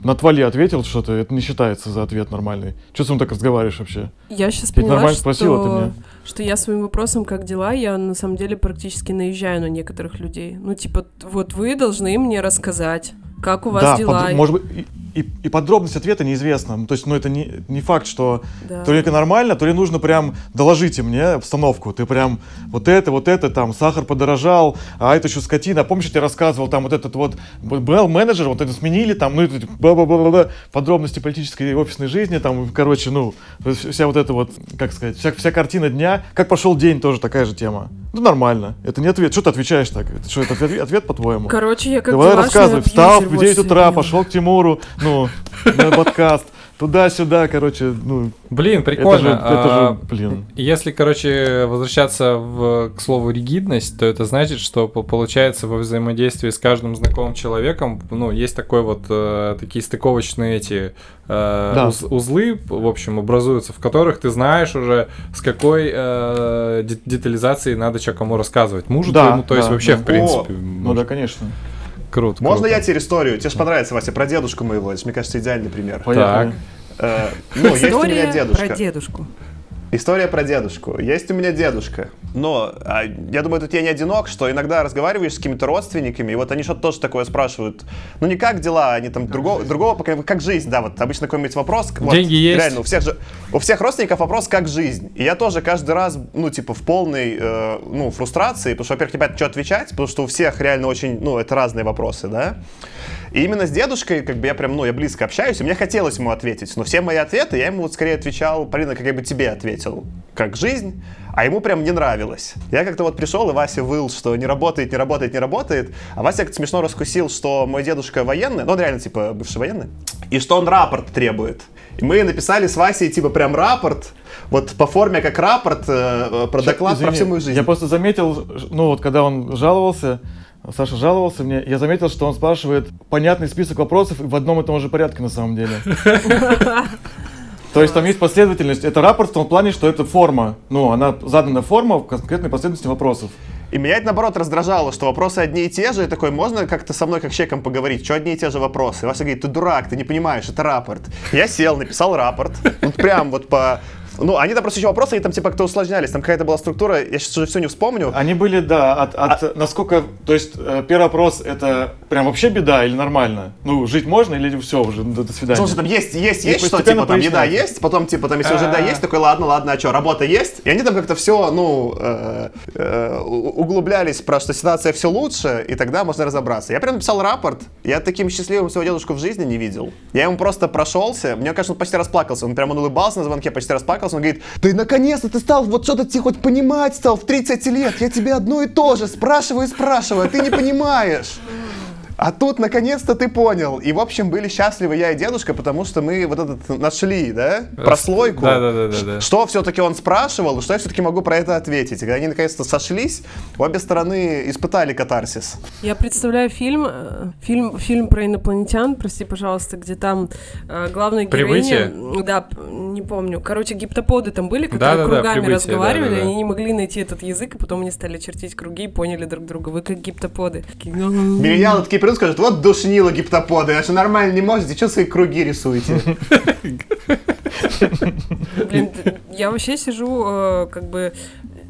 [0.04, 2.74] на твали ответил что-то, это не считается за ответ нормальный.
[2.94, 4.12] С ним так разговариваешь вообще?
[4.28, 5.92] Я сейчас поняла, нормально что, спросила, ты мне.
[6.24, 10.56] что я своим вопросом, как дела, я на самом деле практически наезжаю на некоторых людей.
[10.60, 14.24] Ну, типа, вот вы должны мне рассказать, как у вас да, дела.
[14.26, 16.76] под- может быть, и, и- подробность ответа неизвестна.
[16.76, 18.84] Ну, То есть, ну, это не, не факт, что Да.
[18.84, 21.92] то ли это нормально, то ли нужно прям доложите мне обстановку.
[21.92, 22.40] Ты прям
[22.72, 25.84] вот это, вот это, там, сахар подорожал, а это еще скотина.
[25.84, 29.42] Помнишь, я тебе рассказывал, там, вот этот вот был менеджер, вот это сменили, там, ну,
[29.42, 33.34] это, бла-бла-бла-бла, подробности политической и офисной жизни, там, короче, ну,
[33.90, 37.44] вся вот эта вот, как сказать, вся, вся картина дня, как прошел день, тоже такая
[37.44, 37.88] же тема.
[38.14, 38.76] Ну, нормально.
[38.84, 39.32] Это не ответ.
[39.32, 40.06] Что ты отвечаешь так?
[40.08, 41.48] Это что, это ответ, ответ по-твоему?
[41.48, 42.80] Короче, я как Давай рассказывай.
[42.80, 45.28] Встал в абьюзер, 9 вот утра, пошел к Тимуру, ну,
[45.64, 46.44] на подкаст.
[46.78, 49.28] Туда-сюда, короче, ну, Блин, это же, прикольно.
[49.28, 50.44] это А, же, блин.
[50.56, 56.50] Если, короче, возвращаться в, к слову ригидность, то это значит, что по- получается во взаимодействии
[56.50, 60.94] с каждым знакомым человеком, ну, есть такой вот э, такие стыковочные эти
[61.28, 61.88] э, Да.
[61.88, 67.76] уз- узлы, в общем, образуются, в которых ты знаешь уже, с какой э, де- детализацией
[67.76, 68.88] надо кому рассказывать.
[68.88, 70.02] Мужу Да, твоему, то есть да, вообще, да.
[70.02, 70.52] в принципе.
[70.54, 71.46] Ну да, конечно.
[72.14, 72.44] Круто.
[72.44, 72.76] Можно круто.
[72.76, 73.38] я теперь историю?
[73.38, 74.92] Тебе же понравится, Вася, про дедушку моего.
[74.92, 76.00] Это, мне кажется, идеальный пример.
[76.00, 76.54] Поехали.
[76.96, 78.66] Э, ну, есть у меня дедушка.
[78.66, 79.26] про дедушку.
[79.94, 80.98] История про дедушку.
[80.98, 82.10] Есть у меня дедушка.
[82.34, 86.34] Но а, я думаю, тут я не одинок, что иногда разговариваешь с какими-то родственниками, и
[86.34, 87.84] вот они что-то тоже такое спрашивают.
[88.18, 91.54] Ну не как дела, они там другого, другого пока, как жизнь, да, вот обычно какой-нибудь
[91.54, 91.92] вопрос.
[92.00, 92.58] вот, Деньги есть?
[92.58, 93.16] Реально, у всех же,
[93.52, 95.12] у всех родственников вопрос, как жизнь.
[95.14, 99.14] И я тоже каждый раз, ну типа в полной, э, ну, фрустрации, потому что, во-первых,
[99.14, 102.56] не понятно, что отвечать, потому что у всех реально очень, ну, это разные вопросы, да.
[103.34, 106.18] И именно с дедушкой, как бы я прям, ну, я близко общаюсь, и мне хотелось
[106.18, 106.76] ему ответить.
[106.76, 110.04] Но все мои ответы, я ему вот скорее отвечал, Полина, как я бы тебе ответил.
[110.34, 112.54] как жизнь, а ему прям не нравилось.
[112.70, 116.22] Я как-то вот пришел, и Вася выл, что не работает, не работает, не работает, а
[116.22, 119.86] Вася как-то смешно раскусил, что мой дедушка военный, ну он реально типа бывший военный,
[120.30, 121.62] и что он рапорт требует.
[121.98, 124.12] И мы написали с Васей типа прям рапорт,
[124.50, 127.56] вот по форме как рапорт э, про доклад Извини, про всю мою жизнь.
[127.56, 130.20] Я просто заметил, ну вот когда он жаловался,
[130.72, 134.80] Саша жаловался мне, я заметил, что он спрашивает понятный список вопросов в одном и том
[134.80, 135.76] же порядке на самом деле.
[137.74, 138.84] То есть там есть последовательность.
[138.84, 140.54] Это рапорт в том плане, что это форма.
[140.70, 143.30] Ну, она задана форма в конкретной последовательности вопросов.
[143.72, 146.92] И меня это, наоборот, раздражало, что вопросы одни и те же, и такой, можно как-то
[146.92, 149.04] со мной как с человеком поговорить, что одни и те же вопросы?
[149.04, 151.02] И Вася говорит, ты дурак, ты не понимаешь, это рапорт.
[151.32, 153.80] Я сел, написал рапорт, вот прям вот по...
[154.18, 157.00] Ну, они там просто еще вопросы, они там типа как-то усложнялись, там какая-то была структура,
[157.00, 158.12] я сейчас уже все не вспомню.
[158.14, 162.84] Они были, да, от, от насколько, то есть э, первый вопрос это прям вообще беда
[162.84, 163.52] или нормально?
[163.64, 165.56] Ну, жить можно или все уже, до, до свидания?
[165.56, 168.64] Слушай, там есть, есть, есть, что типа там еда есть, потом типа там если уже
[168.64, 168.80] еда А.
[168.80, 170.60] есть, такой ладно, ладно, а что, работа есть?
[170.64, 175.74] И они там как-то все, ну, э, э, углублялись про что ситуация все лучше, и
[175.74, 176.72] тогда можно разобраться.
[176.72, 179.92] Я прям написал рапорт, я таким счастливым своего дедушку в жизни не видел.
[180.12, 183.50] Я ему просто прошелся, мне кажется, он почти расплакался, он прям он улыбался на звонке,
[183.50, 187.24] почти расплакался, он говорит, ты наконец-то ты стал вот что-то тебе хоть понимать стал в
[187.24, 191.38] 30 лет, я тебе одно и то же спрашиваю и спрашиваю, а ты не понимаешь.
[192.16, 193.78] А тут, наконец-то, ты понял.
[193.78, 197.64] И, в общем, были счастливы я и дедушка, потому что мы вот этот нашли, да,
[197.76, 198.42] прослойку.
[198.42, 199.20] Да-да-да-да-да.
[199.20, 201.98] Что все-таки он спрашивал, и что я все-таки могу про это ответить.
[201.98, 203.22] И когда они наконец-то сошлись,
[203.58, 205.56] обе стороны испытали катарсис.
[205.82, 210.28] Я представляю фильм, э, фильм, фильм про инопланетян, прости, пожалуйста, где там
[210.68, 211.88] э, главная Прибытие?
[211.88, 216.22] героиня, да, не помню, короче, гиптоподы там были, которые Да-да-да, кругами «Прибытие», разговаривали, да-да-да.
[216.22, 219.44] они не могли найти этот язык, и потом они стали чертить круги и поняли друг
[219.44, 219.70] друга.
[219.70, 220.64] Вы как гиптоподы.
[220.72, 224.88] Такие, «Ну, Миллениалы такие придут, скажут, вот душнило гиптоподы, а что нормально не можете, что
[224.88, 226.02] свои круги рисуете?
[228.68, 228.90] Блин,
[229.30, 231.14] я вообще сижу, э, как бы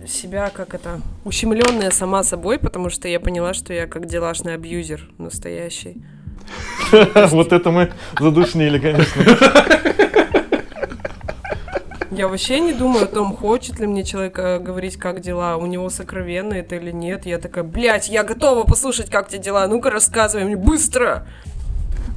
[0.08, 5.08] себя как это ущемленная сама собой, потому что я поняла, что я как делашный абьюзер
[5.18, 6.02] настоящий.
[7.30, 9.93] Вот это мы задушнили, конечно.
[12.16, 15.66] Я вообще не думаю о том, хочет ли мне человек э, говорить, как дела, у
[15.66, 17.26] него сокровенно это или нет.
[17.26, 21.26] Я такая, блядь, я готова послушать, как тебе дела, ну-ка рассказывай мне быстро.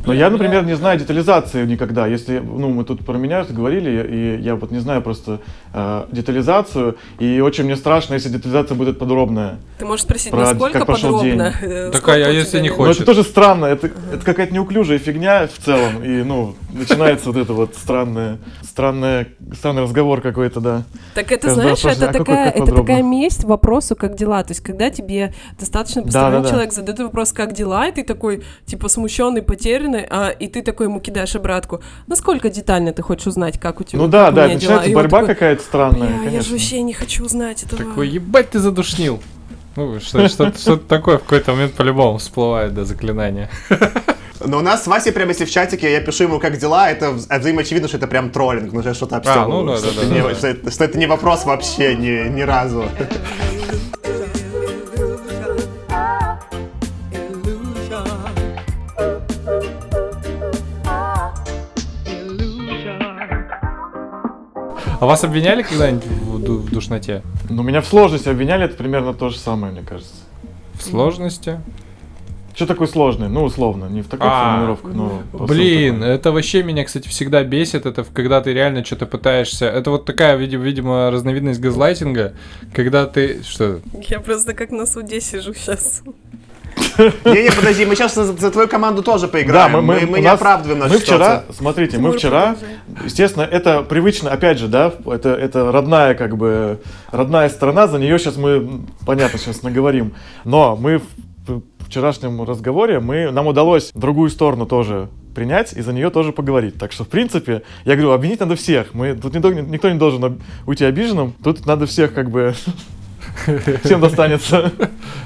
[0.06, 2.08] Но я, например, не знаю детализации никогда.
[2.08, 5.42] Если, ну, мы тут про меня говорили, и я вот не знаю просто
[5.74, 9.58] э, детализацию, и очень мне страшно, если детализация будет подробная.
[9.80, 11.54] Ты можешь спросить, Про- насколько как прошел подробно?
[11.62, 12.78] э, Так, сколько а если не лет?
[12.78, 13.02] Но Хочет.
[13.02, 17.54] это тоже странно, это, это какая-то неуклюжая фигня в целом, и, ну, начинается вот это
[17.54, 20.84] вот странное, странное, странный разговор какой-то, да.
[21.16, 24.44] Так это, Каждый знаешь, это а такая, как это такая месть вопросу, как дела.
[24.44, 26.50] То есть, когда тебе достаточно посторонний да.
[26.50, 30.88] человек задает вопрос, как дела, и ты такой, типа, смущенный, потерянный, а, и ты такой
[30.88, 31.82] ему кидаешь обратку.
[32.08, 34.72] Насколько детально ты хочешь узнать, как у тебя Ну да, да, меня дела?
[34.76, 36.52] начинается он борьба такой, какая-то странная, «Бля, я же конечно.
[36.52, 37.84] вообще не хочу узнать этого.
[37.84, 39.20] Такой, ебать ты задушнил.
[39.76, 43.50] Ну, что- что-то что такое в какой-то момент по-любому всплывает, да, заклинание.
[44.46, 47.08] Но у нас с Васей, прям если в чатике я пишу ему, как дела, это
[47.08, 50.02] вз- взаимоочевидно, что это прям троллинг, ну, что что-то А, ну да, что, да, это
[50.10, 50.36] да, не- да, да.
[50.36, 52.86] что это- что это не вопрос вообще ни, ни разу.
[65.00, 67.22] А вас обвиняли когда-нибудь в, ду- в душноте?
[67.50, 70.14] Ну, меня в сложности обвиняли, это примерно то же самое, мне кажется.
[70.74, 71.60] В сложности?
[72.58, 73.30] Что такое сложное?
[73.30, 75.22] Ну, условно, не в такой А, формулировке, но...
[75.46, 77.86] Блин, это вообще меня, кстати, всегда бесит.
[77.86, 79.68] Это когда ты реально что-то пытаешься.
[79.68, 82.34] Это вот такая, видимо, видимо, разновидность газлайтинга,
[82.74, 83.44] когда ты.
[83.44, 83.80] Что?
[84.10, 86.02] Я просто как на суде сижу сейчас.
[86.98, 89.74] Не-не, подожди, мы сейчас за, твою команду тоже Да, поиграем.
[89.74, 91.54] мы, мы, мы у не нас- оправдываем нашу Мы вчера, ситуацию.
[91.54, 92.56] смотрите, мы вчера,
[93.06, 96.80] естественно, это привычно, опять же, да, это, это родная, как бы,
[97.12, 101.02] родная сторона, за нее сейчас мы, понятно, сейчас наговорим, но мы
[101.88, 106.78] вчерашнем разговоре, мы, нам удалось другую сторону тоже принять и за нее тоже поговорить.
[106.78, 108.94] Так что, в принципе, я говорю, обвинить надо всех.
[108.94, 112.56] Мы, тут никто, никто не должен уйти обиженным, тут надо всех как бы...
[113.84, 114.72] Всем достанется.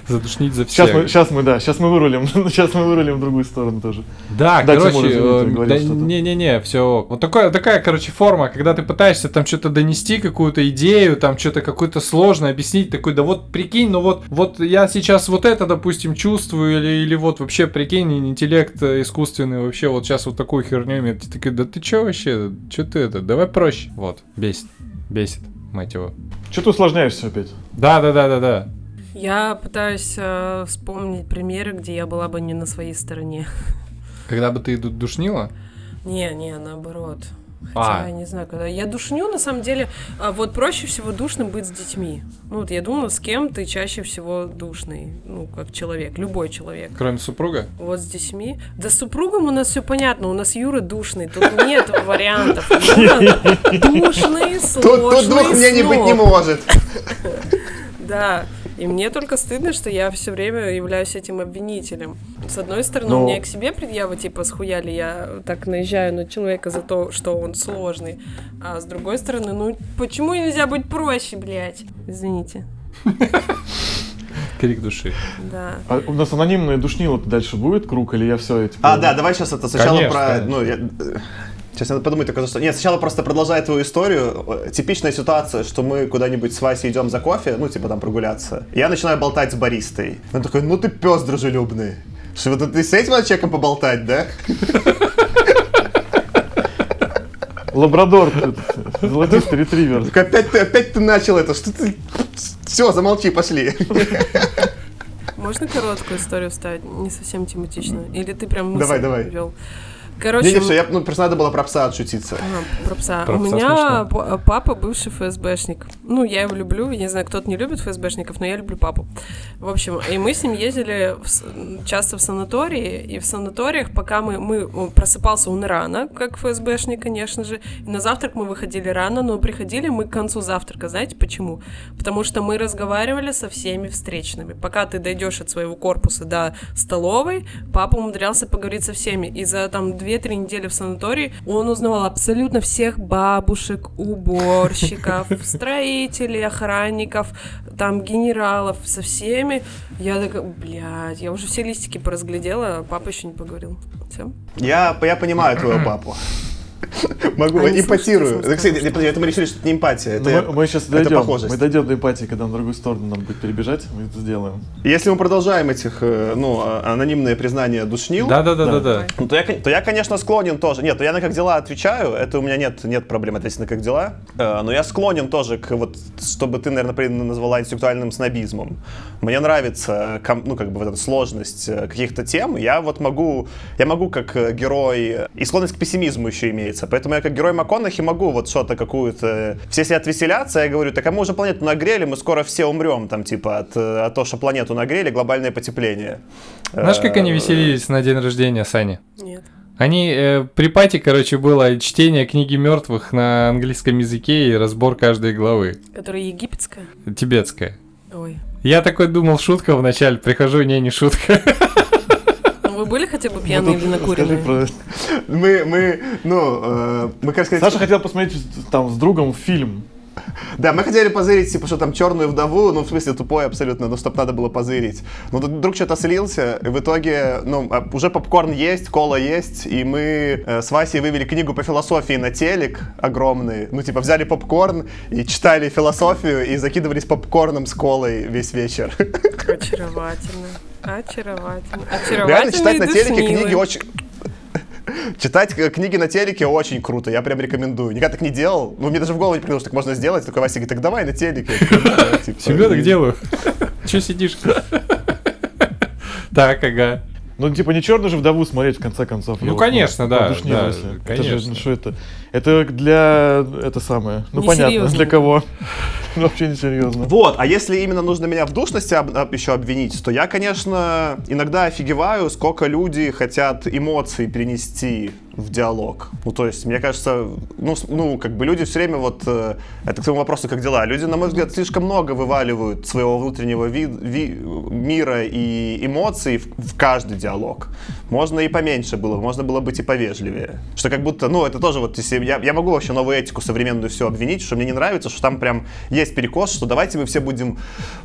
[0.08, 1.02] Задушнить за Сейчас всех.
[1.02, 2.28] мы, сейчас мы, да, сейчас мы вырулим.
[2.50, 4.04] Сейчас мы вырулим в другую сторону тоже.
[4.30, 7.06] Да, Да, короче, э, да не-не-не, все.
[7.08, 11.62] Вот такая, такая, короче, форма, когда ты пытаешься там что-то донести, какую-то идею, там что-то
[11.62, 16.16] какое-то сложное объяснить, такой, да вот прикинь, ну вот, вот я сейчас вот это, допустим,
[16.16, 21.00] чувствую, или, или вот вообще, прикинь, интеллект э, искусственный, вообще вот сейчас вот такую херню
[21.00, 21.22] имеет.
[21.22, 23.92] Ты такой, да ты чё вообще, чё ты это, давай проще.
[23.96, 24.66] Вот, бесит,
[25.10, 25.42] бесит,
[25.74, 26.14] мать его.
[26.52, 27.50] Что ты усложняешь все опять?
[27.74, 28.68] Да-да-да-да-да.
[29.14, 33.46] Я пытаюсь э, вспомнить примеры, где я была бы не на своей стороне.
[34.30, 35.50] Когда бы ты ду- душнила,
[36.06, 37.20] Не, не, наоборот.
[37.74, 38.08] Хотя, А.
[38.08, 38.66] я не знаю, когда.
[38.66, 39.88] Я душню, на самом деле,
[40.20, 42.24] а, вот проще всего душным быть с детьми.
[42.50, 45.14] Ну, вот я думаю, с кем ты чаще всего душный.
[45.26, 46.92] Ну, как человек, любой человек.
[46.98, 47.68] Кроме супруга?
[47.78, 48.60] Вот с детьми.
[48.78, 52.68] Да с супругом у нас все понятно, у нас Юра душный, тут нет вариантов.
[53.72, 56.62] Душный, Тут, тут двух сложный мнений быть не может.
[58.00, 58.46] Да,
[58.82, 62.18] и мне только стыдно, что я все время являюсь этим обвинителем.
[62.50, 66.16] С одной стороны, Ну- у меня и к себе предъява, типа, схуяли я так наезжаю
[66.16, 68.20] на человека за то, что он сложный.
[68.60, 71.84] А с другой стороны, ну почему нельзя быть проще, блядь?
[72.08, 72.66] Извините.
[74.60, 75.14] Крик души.
[75.52, 75.76] Да.
[75.88, 78.80] А у нас анонимные душнило дальше будет круг, или я все эти...
[78.82, 80.28] А, да, давай сейчас это сначала Конечно, про...
[80.28, 80.50] конечно.
[80.50, 80.80] Ну, я...
[81.82, 82.60] Сейчас надо подумать только за что.
[82.60, 84.46] Нет, сначала просто продолжая твою историю.
[84.72, 88.68] Типичная ситуация, что мы куда-нибудь с Васей идем за кофе, ну, типа там прогуляться.
[88.72, 90.20] Я начинаю болтать с баристой.
[90.32, 91.96] Он такой, ну ты пес дружелюбный.
[92.36, 94.28] Что вот ты с этим надо человеком поболтать, да?
[97.74, 98.32] Лабрадор,
[99.02, 100.06] золотистый ретривер.
[100.06, 101.96] Так опять ты, опять ты начал это, что ты...
[102.64, 103.76] Все, замолчи, пошли.
[105.36, 106.84] Можно короткую историю вставить?
[106.84, 108.06] Не совсем тематичную.
[108.14, 109.24] Или ты прям мысль Давай, давай.
[109.24, 109.52] ввёл?
[110.22, 112.36] Короче, Не, не, все, я, ну, просто надо было про пса отшутиться.
[112.36, 113.24] Ага, про пса.
[113.26, 114.42] Про У пса меня смешно.
[114.46, 115.88] папа бывший ФСБшник.
[116.04, 116.92] Ну, я его люблю.
[116.92, 119.08] Я не знаю, кто-то не любит ФСБшников, но я люблю папу.
[119.60, 123.04] В общем, и мы с ним ездили в часто в санатории.
[123.04, 124.40] И в санаториях, пока мы...
[124.40, 127.60] мы просыпался он рано, как ФСБшник, конечно же.
[127.86, 130.90] И на завтрак мы выходили рано, но приходили мы к концу завтрака.
[130.90, 131.62] Знаете почему?
[131.98, 134.54] Потому что мы разговаривали со всеми встречными.
[134.54, 139.28] Пока ты дойдешь от своего корпуса до столовой, папа умудрялся поговорить со всеми.
[139.28, 147.34] И за там 2-3 недели в санатории он узнавал абсолютно всех бабушек, уборщиков, строителей, охранников,
[147.78, 149.64] там генералов, со всеми.
[150.00, 153.78] Я такая, блядь, я уже все листики поразглядела, а папа еще не поговорил.
[154.12, 154.32] Все.
[154.58, 156.16] Я, я понимаю твоего папу.
[157.38, 158.76] Могу, А слушайте, Да, кстати,
[159.06, 160.20] это мы решили, что это не эмпатия.
[160.20, 161.18] Ну, Это, мы, мы сейчас это дойдем.
[161.18, 161.52] похожесть.
[161.52, 164.64] Мы дойдем до эмпатии, когда на другую сторону нам будет перебежать, мы это сделаем.
[164.84, 169.08] Если мы продолжаем этих, э, ну, а- анонимные признания душнил, Да-да-да-да-да.
[169.18, 170.84] ну, то, я, то я, конечно, склонен тоже.
[170.84, 173.68] Нет, то я на как дела отвечаю, это у меня нет, нет проблем ответить на
[173.68, 174.16] как дела.
[174.38, 178.78] Э, но я склонен тоже к вот, чтобы ты, наверное, назвала интеллектуальным снобизмом.
[179.22, 182.56] Мне нравится, ком- ну, как бы вот эта сложность э, каких-то тем.
[182.58, 186.88] Я вот могу, я могу как э, герой, и склонность к пессимизму еще имеется.
[186.88, 189.58] Поэтому я как герой МакКонахи могу вот что-то какую-то...
[189.70, 193.08] Все сидят веселятся, я говорю, так а мы уже планету нагрели, мы скоро все умрем,
[193.08, 196.20] там, типа, от, э, от того, что планету нагрели, глобальное потепление.
[196.74, 199.00] Знаешь, как они Э, веселились на день рождения Сани?
[199.18, 199.44] Нет.
[199.78, 205.34] Они э, при пати, короче, было чтение книги мертвых на английском языке и разбор каждой
[205.34, 205.80] главы.
[205.96, 206.86] Которая египетская?
[207.18, 207.78] Тибетская.
[208.14, 208.38] Ой.
[208.64, 211.42] Я такой думал, шутка вначале, прихожу, не, не шутка.
[212.92, 214.38] Ну были хотя бы пьяные или Скажи накуренные?
[214.44, 214.68] про-
[215.30, 218.36] Мы, мы, ну, э, мы, как сказать, Саша хотел посмотреть
[218.70, 219.84] там с другом фильм.
[220.58, 223.98] Да, мы хотели позырить, типа, что там черную вдову, ну, в смысле, тупой абсолютно, ну,
[223.98, 225.04] чтоб надо было позырить.
[225.32, 229.66] Но тут вдруг что-то слился, и в итоге, ну, а, уже попкорн есть, кола есть,
[229.66, 234.24] и мы э, с Васей вывели книгу по философии на телек огромный, ну, типа, взяли
[234.24, 238.96] попкорн и читали философию, и закидывались попкорном с колой весь вечер.
[239.48, 240.48] Очаровательно.
[240.82, 241.84] Очаровательно.
[241.90, 242.28] Очаровательно.
[242.28, 243.82] Реально читать на телеке книги очень...
[245.20, 247.92] Читать книги на телеке очень круто, я прям рекомендую.
[247.92, 248.76] Никогда так не делал.
[248.80, 250.26] Ну, мне даже в голову не пришло, что так можно сделать.
[250.26, 251.54] Такой Вася говорит, так давай на телеке.
[251.84, 253.16] «Да, Всегда так делаю.
[253.86, 254.38] Че сидишь?
[256.34, 257.04] Так, ага.
[257.38, 259.42] Ну, типа, не черную же вдову смотреть, в конце концов.
[259.42, 261.02] Ну, конечно, да, подушнил, да, если.
[261.06, 261.50] Это же, конечно.
[261.50, 261.96] ну, что это?
[262.32, 263.46] Это для...
[263.64, 264.26] Это самое...
[264.32, 265.44] Ну, понятно, для кого.
[266.18, 267.06] Ну, Вообще не серьезно.
[267.06, 271.18] Вот, а если именно нужно меня в душности об- об- еще обвинить, то я, конечно,
[271.30, 276.10] иногда офигеваю, сколько люди хотят эмоций перенести в диалог.
[276.26, 277.28] Ну, то есть, мне кажется,
[277.58, 279.56] ну, ну как бы люди все время вот, э,
[279.86, 283.68] это к тому вопросу, как дела, люди, на мой взгляд, слишком много вываливают своего внутреннего
[283.68, 284.38] ви- ви-
[284.70, 287.70] мира и эмоций в, в каждый диалог.
[288.12, 290.60] Можно и поменьше было, можно было быть и повежливее.
[290.76, 293.90] Что как будто, ну, это тоже вот, если я, я могу вообще новую этику современную
[293.90, 297.22] все обвинить, что мне не нравится, что там прям есть перекос, что давайте мы все
[297.22, 297.58] будем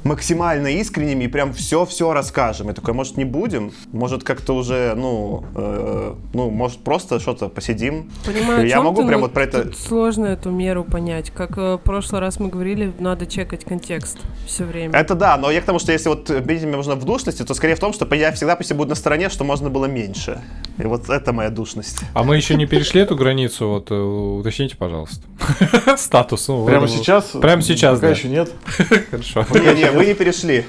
[0.04, 2.68] максимально искренними и прям все-все расскажем.
[2.68, 3.72] Я такой, может, не будем?
[3.92, 8.08] Может, как-то уже, ну, э, ну, может, просто что-то посидим?
[8.24, 9.72] Понимаю, я могу ты, прям вот про это...
[9.72, 11.30] сложно эту меру понять.
[11.30, 14.96] Как э, в прошлый раз мы говорили, надо чекать контекст все время.
[14.96, 17.54] Это да, но я к тому, что если вот видеть меня можно в душности, то
[17.54, 20.40] скорее в том, что я всегда по себе буду на стороне, что можно было меньше.
[20.78, 22.00] И вот это моя душность.
[22.12, 25.22] А мы еще не перешли эту границу, вот э, уточните, пожалуйста.
[25.96, 26.48] Статус.
[26.48, 27.24] ну, Прямо сейчас?
[27.40, 28.10] Прямо сейчас, да.
[28.10, 28.52] еще нет.
[29.10, 29.46] Хорошо.
[29.54, 30.66] Не-не, вы не перешли.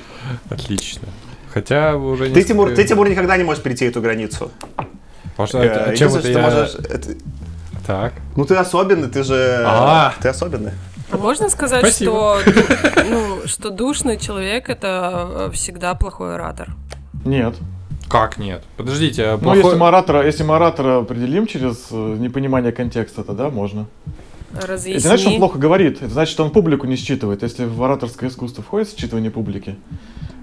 [0.50, 1.10] Отлично.
[1.54, 4.50] Хотя уже Ты, несколько- Тимур, ты, Тимур, никогда не можешь перейти эту границу.
[5.36, 6.68] Потому что- Э, чем это я...
[6.90, 7.16] это-
[7.86, 8.14] Так.
[8.38, 9.62] Ну ты особенный, ты же...
[9.66, 10.14] А.
[10.22, 10.72] Ты особенный.
[11.12, 12.40] Можно сказать, Спасибо.
[12.42, 16.76] что, ну, что душный человек это э, всегда плохой оратор.
[17.26, 17.56] Нет.
[18.10, 18.64] Как нет?
[18.78, 23.24] Подождите, а Ну, плохой- если мы оратора, если мы оратора определим через э, непонимание контекста,
[23.24, 23.86] тогда можно.
[24.54, 24.94] Разъясни.
[24.94, 25.98] Это значит, что он плохо говорит.
[26.02, 27.44] Это значит, что он публику не считывает.
[27.44, 29.76] Если в ораторское искусство входит считывание публики,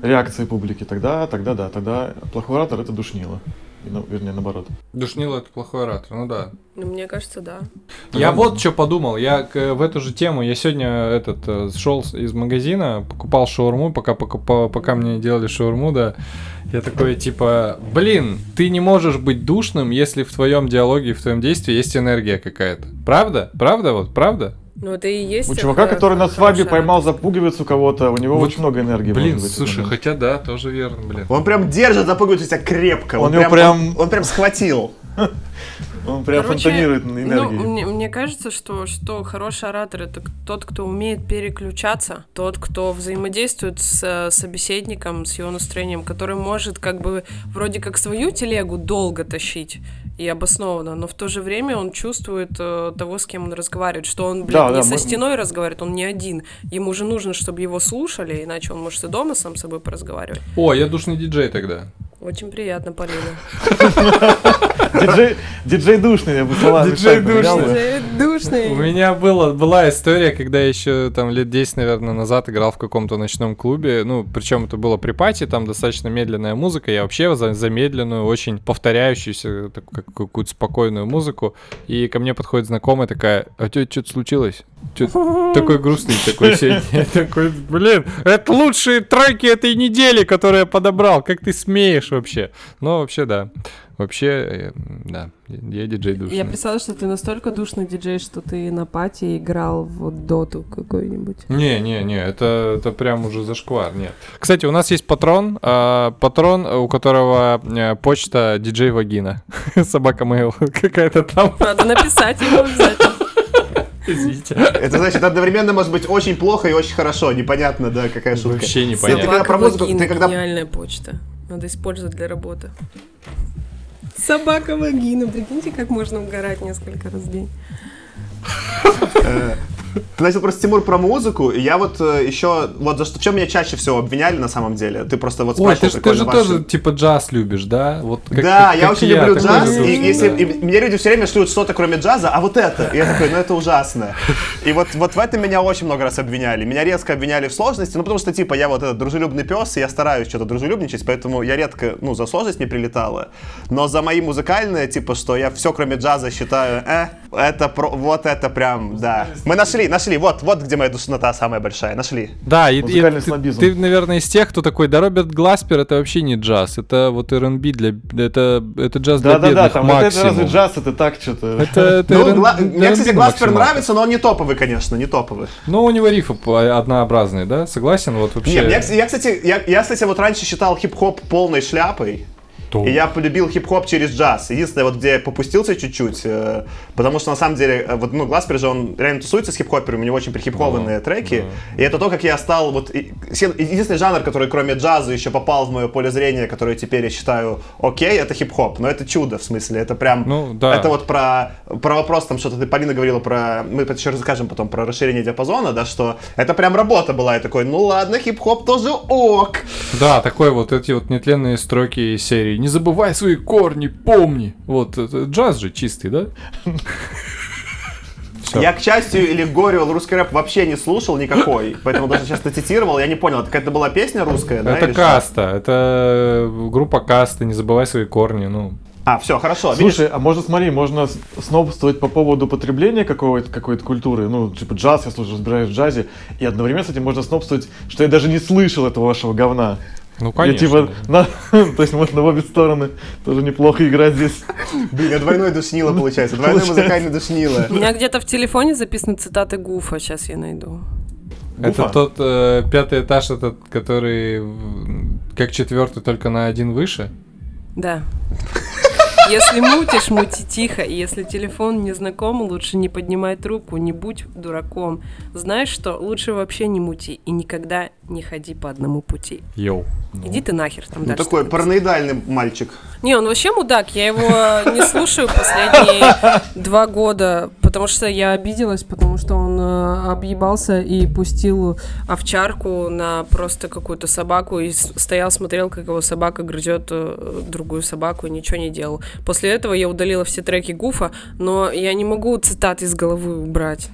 [0.02, 3.40] реакции публики, тогда, тогда да, тогда плохой оратор это душнило.
[3.86, 4.66] И, ну, вернее, наоборот.
[4.92, 6.50] Душнило это плохой оратор, ну да.
[6.74, 7.60] Ну, мне кажется, да.
[8.12, 12.32] Я вот что подумал, я к- в эту же тему, я сегодня этот шел из
[12.32, 16.14] магазина, покупал шаурму, пока, пока, пока мне делали шаурму, да,
[16.72, 21.40] я такой типа, блин, ты не можешь быть душным, если в твоем диалоге, в твоем
[21.40, 22.88] действии есть энергия какая-то.
[23.04, 23.50] Правда?
[23.58, 24.54] Правда вот, правда?
[24.84, 25.48] Ну, это и есть...
[25.48, 29.14] У чувака, который на свадьбе поймал за пуговицу кого-то, у него Вот, очень много энергии.
[29.14, 29.94] Блин, быть, слушай, момент.
[29.94, 31.24] хотя да, тоже верно, блин.
[31.30, 33.18] Он прям держит за пуговицу тебя крепко.
[33.18, 34.92] Он его прям- Он, он прям схватил.
[36.06, 37.58] Он прям Короче, фонтанирует Ну, энергией.
[37.60, 43.80] мне, мне кажется, что, что хороший оратор это тот, кто умеет переключаться, тот, кто взаимодействует
[43.80, 49.24] с э, собеседником, с его настроением, который может как бы вроде как свою телегу долго
[49.24, 49.78] тащить
[50.18, 54.06] и обоснованно, но в то же время он чувствует э, того, с кем он разговаривает,
[54.06, 56.42] что он, блядь, Да, не да, со мы- стеной разговаривает, он не один.
[56.70, 60.40] Ему же нужно, чтобы его слушали, иначе он может и дома сам с собой поразговаривать.
[60.56, 61.86] О, я душный диджей тогда.
[62.20, 63.18] Очень приятно, Полина.
[65.00, 67.20] Диджей, диджей душный, я бы слова Диджей.
[67.20, 68.70] Диджей Душный.
[68.70, 72.78] У меня было, была история, когда я еще там лет 10, наверное, назад играл в
[72.78, 74.04] каком-то ночном клубе.
[74.04, 76.90] Ну, причем это было при пати, там достаточно медленная музыка.
[76.92, 81.54] Я вообще за, за медленную, очень повторяющуюся, так, как, какую-то спокойную музыку.
[81.86, 84.64] И ко мне подходит знакомая такая, а что-то случилось?
[84.94, 86.82] Чё такой грустный такой сегодня.
[87.12, 91.22] Такой, блин, это лучшие треки этой недели, которые я подобрал.
[91.22, 92.50] Как ты смеешь вообще?
[92.80, 93.50] Ну, вообще, да.
[93.96, 94.72] Вообще, э,
[95.04, 96.36] да, я диджей душный.
[96.36, 101.48] Я представила, что ты настолько душный диджей, что ты на пати играл в доту какой-нибудь.
[101.48, 104.12] Не, не, не, это, это прям уже зашквар, нет.
[104.40, 109.42] Кстати, у нас есть патрон, а, патрон, у которого э, почта диджей Вагина.
[109.84, 111.54] Собака Mail какая-то там.
[111.60, 113.03] Надо написать ему обязательно.
[114.06, 114.54] Извините.
[114.54, 117.32] Это значит одновременно может быть очень плохо и очень хорошо.
[117.32, 118.58] Непонятно, да, какая шутка.
[118.58, 119.26] Вообще Ты непонятно.
[119.26, 121.16] когда про музыку, ты когда гениальная почта.
[121.48, 122.70] Надо использовать для работы.
[124.16, 125.26] Собака вагина.
[125.26, 127.48] Прикиньте, как можно угорать несколько раз в день.
[130.16, 133.22] Ты начал просто, Тимур, про музыку, и я вот э, еще, вот за что, в
[133.22, 135.04] чем меня чаще всего обвиняли на самом деле?
[135.04, 138.00] Ты просто вот Ой, спрашивал ты, ты же прикольно тоже ваши- типа джаз любишь, да?
[138.02, 140.36] Вот как- да, как- я как очень люблю такой джаз, люблю, и, если, да.
[140.36, 143.30] и мне люди все время шлют что-то кроме джаза, а вот это, и я такой,
[143.30, 144.14] ну это ужасно.
[144.64, 146.64] И вот, вот в этом меня очень много раз обвиняли.
[146.64, 149.80] Меня резко обвиняли в сложности, ну потому что, типа, я вот этот дружелюбный пес, и
[149.80, 153.28] я стараюсь что-то дружелюбничать, поэтому я редко, ну, за сложность не прилетала.
[153.70, 158.26] Но за мои музыкальные, типа, что я все кроме джаза считаю, э, это про, вот
[158.26, 159.26] это прям, да.
[159.44, 162.30] Мы нашли, нашли, вот, вот где моя душнота самая большая, нашли.
[162.42, 163.60] Да, и, и ты, снобизм.
[163.60, 167.32] ты, наверное, из тех, кто такой, да, Роберт Гласпер это вообще не джаз, это вот
[167.32, 171.16] R&B для, это, это джаз для Да-да-да, бедных там вот это разве джаз, это так
[171.20, 171.58] что-то.
[171.58, 175.06] Это, это Ну, R&B Гла- мне, кстати, Гласпер нравится, но он не топовый, конечно, не
[175.06, 175.48] топовый.
[175.66, 177.66] Ну, у него рифы однообразные, да?
[177.66, 178.14] Согласен?
[178.14, 178.54] Вот вообще.
[178.54, 182.26] Не, мне, я, кстати, я, я, кстати, вот раньше считал хип-хоп полной шляпой.
[182.74, 184.50] То- И я полюбил хип-хоп через джаз.
[184.50, 186.64] Единственное, вот где я попустился чуть-чуть, э,
[186.96, 190.02] потому что на самом деле, э, вот, ну, Гласпер же, он реально тусуется с хип-хоперами,
[190.02, 191.44] у него очень прихип-хованные треки.
[191.78, 195.66] И это то, как я стал, вот, и- единственный жанр, который кроме джаза еще попал
[195.66, 198.78] в мое поле зрения, который теперь я считаю окей, это хип-хоп.
[198.80, 200.74] Но это чудо, в смысле, это прям, Ну, да.
[200.74, 201.52] это вот про,
[201.82, 205.72] про вопрос, там, что-то ты, Полина, говорила про, мы еще расскажем потом про расширение диапазона,
[205.72, 209.58] да, что это прям работа была, и такой, ну ладно, хип-хоп тоже ок.
[210.00, 212.58] Да, такой вот эти вот нетленные строки серии.
[212.64, 214.54] Не забывай свои корни, помни.
[214.66, 216.26] Вот, это джаз же чистый, да?
[218.42, 218.62] Всё.
[218.62, 222.50] Я, к счастью или к горю, русский рэп вообще не слушал никакой, поэтому даже часто
[222.50, 224.78] цитировал, я не понял, это какая-то была песня русская, да?
[224.78, 225.02] Это или что?
[225.02, 228.72] каста, это группа каста, не забывай свои корни, ну.
[229.04, 229.74] А, все, хорошо.
[229.74, 229.96] видишь?
[229.96, 231.06] Слушай, а можно, смотри, можно
[231.38, 236.06] снобствовать по поводу потребления какой-то какой культуры, ну, типа джаз, я слушаю, разбираюсь в джазе,
[236.40, 239.76] и одновременно с этим можно снобствовать, что я даже не слышал этого вашего говна.
[240.20, 240.66] Ну, Я конечно.
[240.66, 242.90] типа, на- то есть можно в обе стороны
[243.24, 244.44] тоже неплохо играть здесь.
[244.92, 247.66] Блин, я двойной душнило получается, двойной музыкальный душнило.
[247.68, 250.80] У меня где-то в телефоне записаны цитаты Гуфа, сейчас я найду.
[251.58, 251.88] Это Гуфа?
[251.88, 254.42] тот э, пятый этаж, этот, который
[255.36, 257.10] как четвертый, только на один выше.
[257.76, 258.02] Да.
[259.30, 260.82] Если мутишь, мути тихо.
[260.82, 265.02] И если телефон не знаком, лучше не поднимай трубку, не будь дураком.
[265.32, 265.96] Знаешь что?
[265.96, 269.42] Лучше вообще не мути и никогда не ходи по одному пути.
[269.56, 269.84] Йоу.
[270.24, 272.70] Иди ты нахер там Ну, дальше такой параноидальный мальчик.
[273.02, 273.94] Не, он вообще мудак.
[273.94, 280.10] Я его не слушаю последние два года, потому что я обиделась, потому что он э,
[280.10, 286.88] объебался и пустил овчарку на просто какую-то собаку и стоял, смотрел, как его собака грызет
[286.90, 289.02] э, другую собаку и ничего не делал.
[289.24, 293.88] После этого я удалила все треки Гуфа, но я не могу цитаты из головы убрать.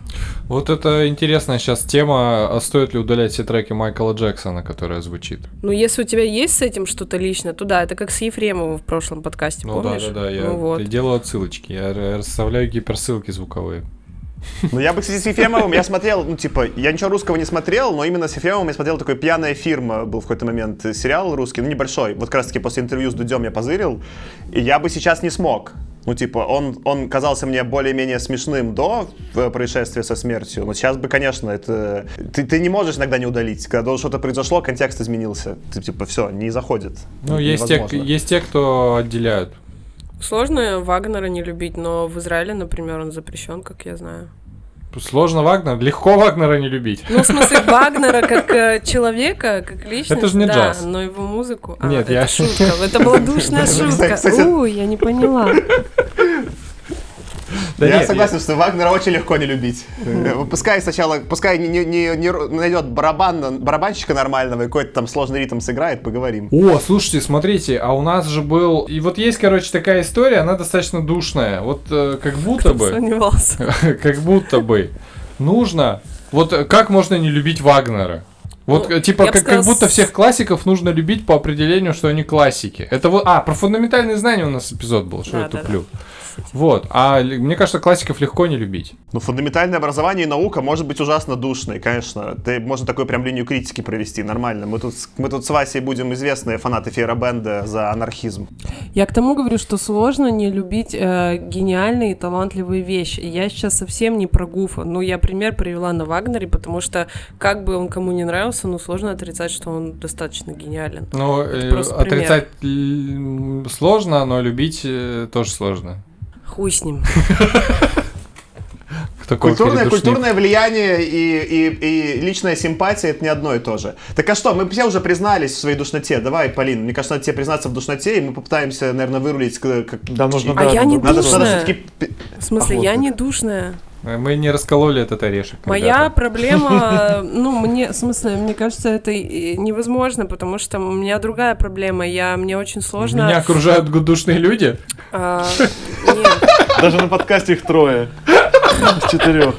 [0.44, 5.40] Вот это интересная сейчас тема, а стоит ли удалять все треки Майкла Джексона, которая звучит.
[5.62, 8.78] Ну, если у тебя есть с этим что-то личное, то да, это как с Ефремовым
[8.78, 10.04] в прошлом подкасте, Ну да, помнишь?
[10.06, 10.82] да, да, я Ну вот.
[10.84, 13.84] делаю отсылочки, я расставляю гиперссылки звуковые.
[14.72, 17.92] Ну, я бы, кстати, с Ефремовым, я смотрел, ну, типа, я ничего русского не смотрел,
[17.92, 21.34] но именно с Ефремовым я смотрел такой «Пьяная фирма», был в какой-то момент э, сериал
[21.34, 22.14] русский, ну, небольшой.
[22.14, 24.02] Вот как раз-таки после интервью с Дудем я позырил,
[24.52, 25.72] и я бы сейчас не смог.
[26.06, 30.96] Ну, типа, он, он казался мне более-менее смешным до э, происшествия со смертью, но сейчас
[30.96, 32.06] бы, конечно, это...
[32.32, 33.66] Ты, ты не можешь иногда не удалить.
[33.66, 35.58] Когда что-то произошло, контекст изменился.
[35.72, 36.92] Ты, типа, все, не заходит.
[37.22, 39.52] Ну, есть те, есть те, кто отделяют.
[40.20, 44.28] Сложно Вагнера не любить, но в Израиле, например, он запрещен, как я знаю.
[44.98, 47.04] Сложно Вагнер, легко Вагнера не любить.
[47.08, 50.82] Ну, в смысле, Вагнера как э, человека, как личность, Это же не да, джаз.
[50.84, 51.76] но его музыку...
[51.78, 54.18] А, Нет, это я- шутка, это была душная шутка.
[54.46, 55.52] У, я не поняла.
[57.78, 59.84] Да я нет, согласен, что Вагнера очень легко не любить.
[60.04, 65.40] Э, Пускай сначала, пускай не, не, не- найдет барабан, барабанщика нормального и какой-то там сложный
[65.40, 66.48] ритм сыграет, поговорим.
[66.50, 68.82] О, слушайте, смотрите, а у нас же был...
[68.82, 71.60] И вот есть, короче, такая история, она достаточно душная.
[71.60, 72.88] Вот э, как будто бы...
[72.90, 73.74] Сомневался.
[74.02, 74.90] как будто бы
[75.38, 76.02] нужно...
[76.32, 78.24] Вот как можно не любить Вагнера?
[78.66, 82.08] Вот Ну, типа как, как сказала, будто с- всех классиков нужно любить по определению, что
[82.08, 82.86] они классики.
[82.90, 83.24] Это вот...
[83.26, 85.84] А, про фундаментальные знания у нас эпизод был, что Да, я да, туплю.
[86.52, 86.86] Вот.
[86.90, 88.92] А мне кажется, классиков легко не любить.
[89.12, 92.36] Ну, фундаментальное образование и наука может быть ужасно душной, конечно.
[92.44, 94.66] Ты, можно такую прям линию критики провести, нормально.
[94.66, 98.48] Мы тут, с- мы тут с Васей будем известные фанаты Фейербенда за анархизм.
[98.94, 103.20] Я к тому говорю, что сложно не любить э, гениальные и талантливые вещи.
[103.20, 104.84] Я сейчас совсем не про Гуфа.
[104.84, 107.06] Ну, я пример привела на Вагнере, потому что,
[107.38, 111.06] как бы он кому не нравился, ну, сложно отрицать, что он достаточно гениален.
[111.12, 111.84] Ну, э, пример.
[111.98, 116.02] отрицать л- сложно, но любить э, тоже сложно.
[116.60, 117.02] Хуй с ним.
[119.38, 123.94] Культурное, культурное влияние и, и, и личная симпатия это не одно и то же.
[124.14, 126.18] Так а что, мы все уже признались в своей душноте.
[126.18, 129.58] Давай, Полин, мне кажется, надо тебе признаться в душноте, и мы попытаемся, наверное, вырулить.
[129.58, 130.02] Как...
[130.02, 131.38] Да, нужно, А да, я не надо- Надо, Душная.
[131.38, 132.14] надо все-таки...
[132.36, 133.00] В смысле, я Охотно.
[133.00, 133.74] не душная.
[134.02, 135.66] Э, Мы не раскололи этот орешек.
[135.66, 136.10] Моя ребята.
[136.10, 142.06] проблема, ну, мне, в смысле, мне кажется, это невозможно, потому что у меня другая проблема.
[142.06, 143.26] Я, мне очень сложно...
[143.26, 144.76] Меня окружают душные люди.
[145.12, 145.46] а,
[146.06, 146.48] нет.
[146.80, 148.08] Даже на подкасте их трое.
[148.26, 149.54] С четырех.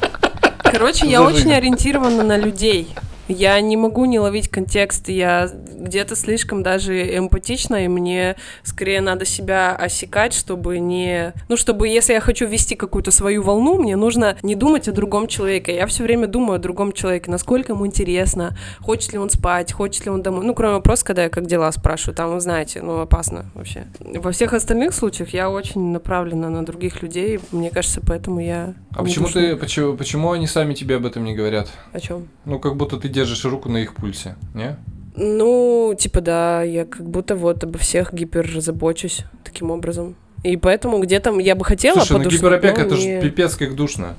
[0.64, 2.88] Короче, я очень ориентирована на людей.
[3.32, 5.50] Я не могу не ловить контекст, я
[5.82, 11.34] где-то слишком даже эмпатична, и мне скорее надо себя осекать, чтобы не...
[11.48, 15.28] Ну, чтобы, если я хочу вести какую-то свою волну, мне нужно не думать о другом
[15.28, 15.74] человеке.
[15.76, 20.06] Я все время думаю о другом человеке, насколько ему интересно, хочет ли он спать, хочет
[20.06, 20.46] ли он домой.
[20.46, 23.86] Ну, кроме вопроса, когда я как дела спрашиваю, там, вы знаете, ну, опасно вообще.
[24.00, 28.74] Во всех остальных случаях я очень направлена на других людей, мне кажется, поэтому я...
[28.92, 29.40] А почему душу.
[29.40, 31.70] ты, почему, почему они сами тебе об этом не говорят?
[31.94, 32.28] О чем?
[32.46, 34.78] Ну, как будто ты держишь руку на их пульсе, не?
[35.16, 40.16] Ну, типа, да, я как будто вот обо всех гиперзабочусь таким образом.
[40.44, 44.16] И поэтому где-то я бы хотела Слушай, ну гиперопека это не- же пипец как душно.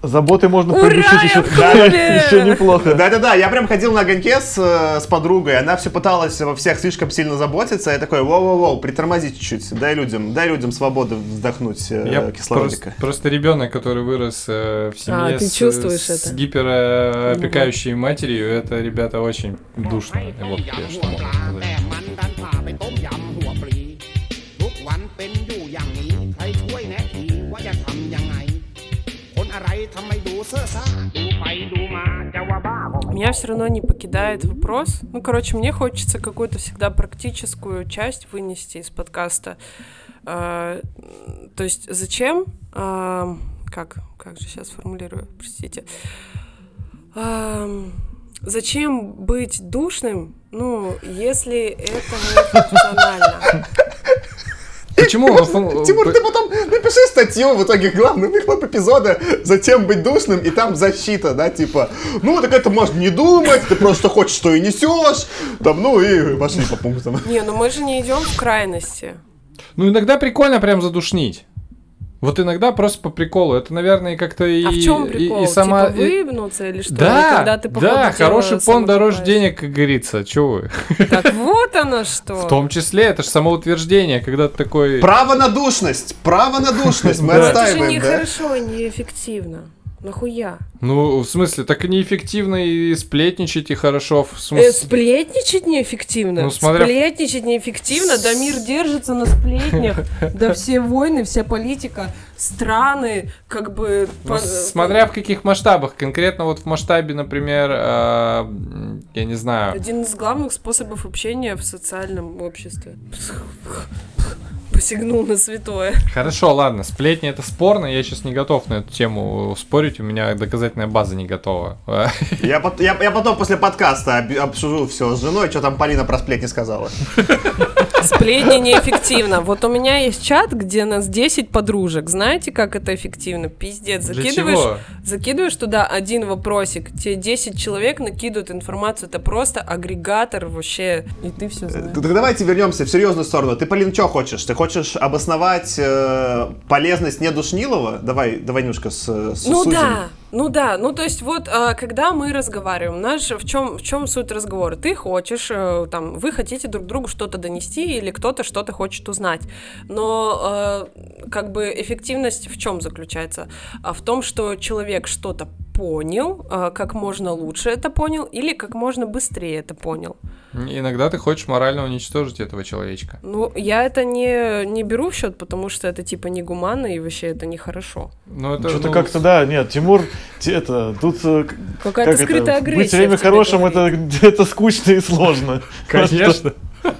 [0.00, 2.22] Заботы можно Ура, придушить еще, курсе!
[2.26, 2.94] еще неплохо.
[2.94, 6.78] Да-да-да, я прям ходил на огоньке с, э, с подругой, она все пыталась во всех
[6.78, 12.08] слишком сильно заботиться, я такой, воу-воу-воу, притормози чуть-чуть, дай людям, дай людям свободу вздохнуть э,
[12.12, 12.82] Я кислородика.
[12.90, 16.34] просто, просто ребенок, который вырос э, в семье А, ты с, чувствуешь с это?
[16.34, 20.32] гиперопекающей матерью, это ребята очень душные.
[20.40, 22.07] Вот я что могу сказать.
[33.12, 35.00] Меня все равно не покидает вопрос.
[35.02, 39.58] Ну, короче, мне хочется какую-то всегда практическую часть вынести из подкаста.
[40.24, 40.80] А,
[41.54, 42.46] то есть зачем...
[42.72, 43.36] а,
[43.66, 43.98] как?
[44.16, 45.28] Как же сейчас формулирую?
[45.38, 45.84] Простите.
[47.14, 47.92] Ам,
[48.40, 53.66] зачем быть душным, ну, если это не функционально?
[54.98, 55.28] Почему?
[55.84, 60.76] Тимур, ты потом напиши статью в итоге главный выхлоп эпизода «Затем быть душным» и там
[60.76, 61.90] защита, да, типа,
[62.22, 65.26] ну, так это можно не думать, ты просто хочешь, что и несешь,
[65.62, 67.20] там, ну, и пошли по пунктам.
[67.26, 69.14] Не, ну мы же не идем в крайности.
[69.76, 71.44] Ну, иногда прикольно прям задушнить.
[72.20, 73.54] Вот иногда просто по приколу.
[73.54, 74.64] Это, наверное, как-то и...
[74.64, 75.44] А в чем и- прикол?
[75.44, 75.86] И, сама...
[75.86, 76.94] Типа и- выебнуться или что?
[76.94, 80.24] Да, Или когда ты по ходу да, хороший пон дороже денег, как говорится.
[80.24, 80.70] Чё вы?
[81.10, 82.34] Так вот оно что.
[82.34, 84.98] В том числе, это же самоутверждение, когда ты такой...
[84.98, 86.16] Право на душность!
[86.24, 87.20] Право на душность!
[87.20, 87.38] Мы Да.
[87.38, 89.70] Это же отстаиваем, нехорошо, неэффективно.
[90.00, 90.58] Нахуя?
[90.80, 94.22] Ну, в смысле, так и неэффективно и сплетничать, и хорошо.
[94.22, 94.72] В Э, смысле...
[94.72, 96.42] сплетничать неэффективно.
[96.42, 98.16] Ну, смотря- Сплетничать неэффективно.
[98.18, 99.98] Да мир держится на сплетнях.
[100.34, 104.08] Да все войны, вся политика, страны, как бы...
[104.24, 105.96] Ну, по- смотря в каких масштабах.
[105.96, 107.74] Конкретно вот в масштабе, например, э,
[108.42, 112.96] м, я не знаю, Один из главных способов общения в социальном обществе.
[114.78, 115.94] Посягнул на святое.
[116.14, 120.32] Хорошо, ладно, сплетни это спорно, я сейчас не готов на эту тему спорить, у меня
[120.36, 121.78] доказательная база не готова.
[122.42, 126.18] Я, я- я потом после подкаста об- обсужу все с женой, что там Полина про
[126.20, 126.90] сплетни сказала.
[128.02, 129.40] Сплетни неэффективно.
[129.40, 132.08] Вот у меня есть чат, где нас 10 подружек.
[132.08, 133.48] Знаете, как это эффективно?
[133.48, 134.04] Пиздец.
[134.06, 134.76] Для Закидываешь, чего?
[135.04, 139.08] закидываешь туда один вопросик, тебе 10 человек накидывают информацию.
[139.08, 141.04] Это просто агрегатор вообще.
[141.22, 141.86] И ты все знаешь.
[141.94, 143.56] Так давайте вернемся в серьезную сторону.
[143.56, 144.44] Ты, Полин, что хочешь?
[144.44, 147.98] Ты хочешь обосновать э, полезность недушнилого?
[147.98, 149.72] Давай, давай немножко с, с- Ну сузим.
[149.72, 153.82] да, ну да, ну то есть вот, а, когда мы разговариваем, наш в чем в
[153.82, 154.76] чем суть разговора?
[154.76, 159.42] Ты хочешь, э, там, вы хотите друг другу что-то донести или кто-то что-то хочет узнать,
[159.88, 163.48] но э, как бы эффективность в чем заключается?
[163.82, 165.48] А в том, что человек что-то
[165.78, 170.16] понял, э, как можно лучше это понял или как можно быстрее это понял.
[170.52, 173.20] Иногда ты хочешь морально уничтожить этого человечка.
[173.22, 177.28] Ну, я это не, не беру в счет, потому что это типа негуманно и вообще
[177.28, 178.10] это нехорошо.
[178.26, 180.02] Ну, это, Что-то ну, как-то, да, нет, Тимур,
[180.44, 181.16] это, тут...
[181.24, 181.44] э,
[181.82, 182.78] Какая-то как это, скрытая агрессия.
[182.78, 184.14] Быть все время хорошим, говорит.
[184.16, 185.62] это, это скучно и сложно.
[185.86, 186.54] Конечно.